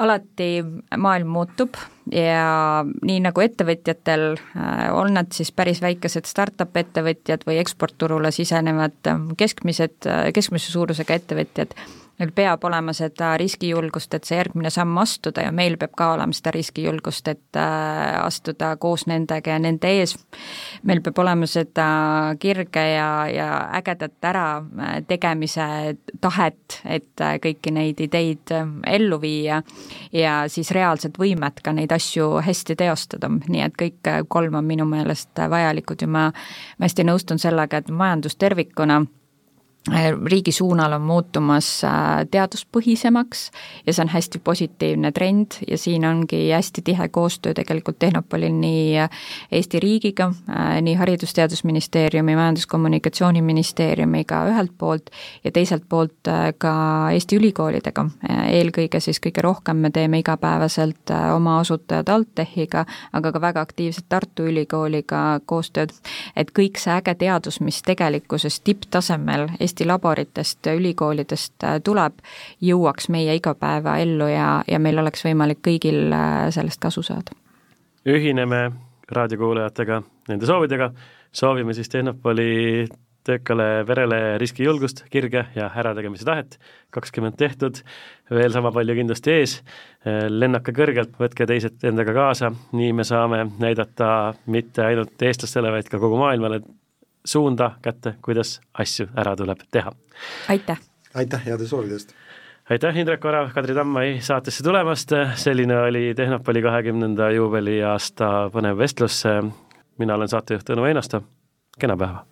alati 0.00 0.62
maailm 0.96 1.32
muutub 1.34 1.76
ja 2.14 2.82
nii 2.86 3.20
nagu 3.22 3.42
ettevõtjatel, 3.44 4.26
äh, 4.58 4.84
on 4.96 5.14
nad 5.18 5.30
siis 5.36 5.52
päris 5.54 5.82
väikesed 5.82 6.26
startup 6.26 6.76
ettevõtjad 6.76 7.46
või 7.46 7.60
eksportturule 7.62 8.34
sisenevad 8.34 9.14
keskmised, 9.38 10.10
keskmise 10.34 10.72
suurusega 10.74 11.20
ettevõtjad, 11.20 11.76
neil 12.20 12.32
peab 12.36 12.64
olema 12.68 12.92
seda 12.96 13.32
riskijulgust, 13.40 14.14
et 14.14 14.28
see 14.28 14.38
järgmine 14.38 14.70
samm 14.72 14.98
astuda 15.00 15.46
ja 15.46 15.52
meil 15.54 15.76
peab 15.80 15.94
ka 15.98 16.10
olema 16.14 16.36
seda 16.36 16.52
riskijulgust, 16.54 17.28
et 17.32 17.58
äh, 17.58 18.20
astuda 18.20 18.74
koos 18.80 19.06
nendega 19.10 19.54
ja 19.54 19.58
nende 19.62 19.88
ees. 20.00 20.16
meil 20.86 21.00
peab 21.04 21.18
olema 21.18 21.48
seda 21.50 21.86
kirge 22.40 22.84
ja, 22.94 23.10
ja 23.32 23.48
ägedat 23.80 24.28
ära 24.30 24.46
tegemise 25.08 25.96
tahet, 26.20 26.80
et 26.84 27.24
kõiki 27.42 27.72
neid 27.74 28.00
ideid 28.00 28.52
ellu 28.86 29.20
viia 29.20 29.62
ja 30.12 30.34
siis 30.48 30.70
reaalset 30.76 31.18
võimet 31.18 31.62
ka 31.64 31.72
neid 31.72 31.92
asju 31.92 32.40
hästi 32.44 32.76
teostada, 32.76 33.30
nii 33.30 33.64
et 33.64 33.78
kõik 33.80 34.12
kolm 34.28 34.60
on 34.60 34.66
minu 34.66 34.86
meelest 34.88 35.40
vajalikud 35.50 36.02
ja 36.04 36.10
ma, 36.10 36.28
ma 36.78 36.88
hästi 36.88 37.06
nõustun 37.08 37.40
sellega, 37.40 37.80
et 37.80 37.90
majandus 37.90 38.36
tervikuna 38.36 39.00
Äh, 39.00 39.19
riigi 40.26 40.52
suunal 40.52 40.92
on 40.92 41.00
muutumas 41.00 41.84
äh, 41.84 41.90
teaduspõhisemaks 42.30 43.50
ja 43.86 43.94
see 43.94 44.02
on 44.04 44.08
hästi 44.12 44.38
positiivne 44.44 45.12
trend 45.12 45.46
ja 45.68 45.78
siin 45.80 46.04
ongi 46.04 46.50
hästi 46.52 46.82
tihe 46.84 47.08
koostöö 47.08 47.54
tegelikult 47.56 47.98
Tehnopolil 47.98 48.52
nii 48.52 48.98
äh, 48.98 49.10
Eesti 49.52 49.80
riigiga, 49.80 50.32
nii 50.80 50.94
Haridus-Teadusministeeriumi, 50.94 52.36
Majandus-Kommunikatsiooniministeeriumiga 52.36 54.44
ühelt 54.52 54.72
poolt 54.78 55.10
ja 55.44 55.52
teiselt 55.52 55.82
poolt 55.88 56.28
ka 56.58 56.74
Eesti 57.12 57.36
ülikoolidega. 57.36 58.04
eelkõige 58.48 59.00
siis 59.00 59.20
kõige 59.20 59.42
rohkem 59.42 59.76
me 59.76 59.90
teeme 59.90 60.18
igapäevaselt 60.18 61.10
oma 61.34 61.58
asutajad 61.60 62.08
AltTechiga, 62.08 62.84
aga 63.12 63.32
ka 63.32 63.40
väga 63.40 63.60
aktiivselt 63.60 64.08
Tartu 64.08 64.42
Ülikooliga 64.52 65.40
koostööd, 65.46 65.90
et 66.36 66.50
kõik 66.58 66.78
see 66.78 66.92
äge 66.94 67.14
teadus, 67.14 67.60
mis 67.60 67.82
tegelikkuses 67.82 68.60
tipptasemel 68.60 69.48
Eesti 69.70 69.86
laboritest, 69.86 70.66
ülikoolidest 70.74 71.62
äh, 71.62 71.76
tuleb, 71.86 72.18
jõuaks 72.64 73.06
meie 73.14 73.36
igapäevaellu 73.38 74.26
ja, 74.32 74.48
ja 74.66 74.80
meil 74.82 74.98
oleks 74.98 75.22
võimalik 75.22 75.62
kõigil 75.62 76.10
äh, 76.10 76.48
sellest 76.50 76.82
kasu 76.82 77.06
saada. 77.06 77.36
ühineme 78.08 78.70
raadiokuulajatega 79.10 80.00
nende 80.28 80.46
soovidega, 80.48 80.90
soovime 81.32 81.74
siis 81.74 81.88
Tehnopoli 81.88 82.88
töökale 83.24 83.84
verele 83.86 84.38
riskijulgust, 84.42 85.04
kirge 85.12 85.44
ja 85.54 85.68
ärategemise 85.76 86.24
tahet, 86.26 86.56
kakskümmend 86.90 87.36
tehtud, 87.38 87.82
veel 88.32 88.50
sama 88.50 88.72
palju 88.74 88.96
kindlasti 88.98 89.36
ees, 89.36 89.56
äh, 90.02 90.26
lennake 90.32 90.74
kõrgelt, 90.74 91.14
võtke 91.20 91.46
teised 91.46 91.86
endaga 91.86 92.16
kaasa, 92.16 92.50
nii 92.74 92.90
me 92.96 93.06
saame 93.06 93.44
näidata 93.62 94.34
mitte 94.50 94.88
ainult 94.88 95.22
eestlastele, 95.30 95.70
vaid 95.78 95.92
ka 95.92 96.02
kogu 96.02 96.18
maailmale, 96.18 96.64
suunda 97.24 97.72
kätte, 97.82 98.14
kuidas 98.22 98.60
asju 98.74 99.08
ära 99.16 99.36
tuleb 99.36 99.66
teha. 99.70 99.92
aitäh! 100.48 100.78
aitäh 101.14 101.46
heade 101.46 101.66
soovide 101.66 101.98
eest! 101.98 102.14
aitäh, 102.70 102.96
Indrek 102.96 103.24
Orav, 103.24 103.50
Kadri 103.54 103.74
Tammai 103.74 104.20
saatesse 104.20 104.64
tulemast, 104.64 105.12
selline 105.34 105.78
oli 105.80 106.14
Tehnopoli 106.16 106.62
kahekümnenda 106.62 107.30
juubeliaasta 107.36 108.50
põnev 108.54 108.78
vestlus, 108.78 109.22
mina 109.98 110.14
olen 110.14 110.28
saatejuht 110.28 110.68
Tõnu 110.70 110.88
Einasto, 110.90 111.24
kena 111.78 111.96
päeva! 111.96 112.29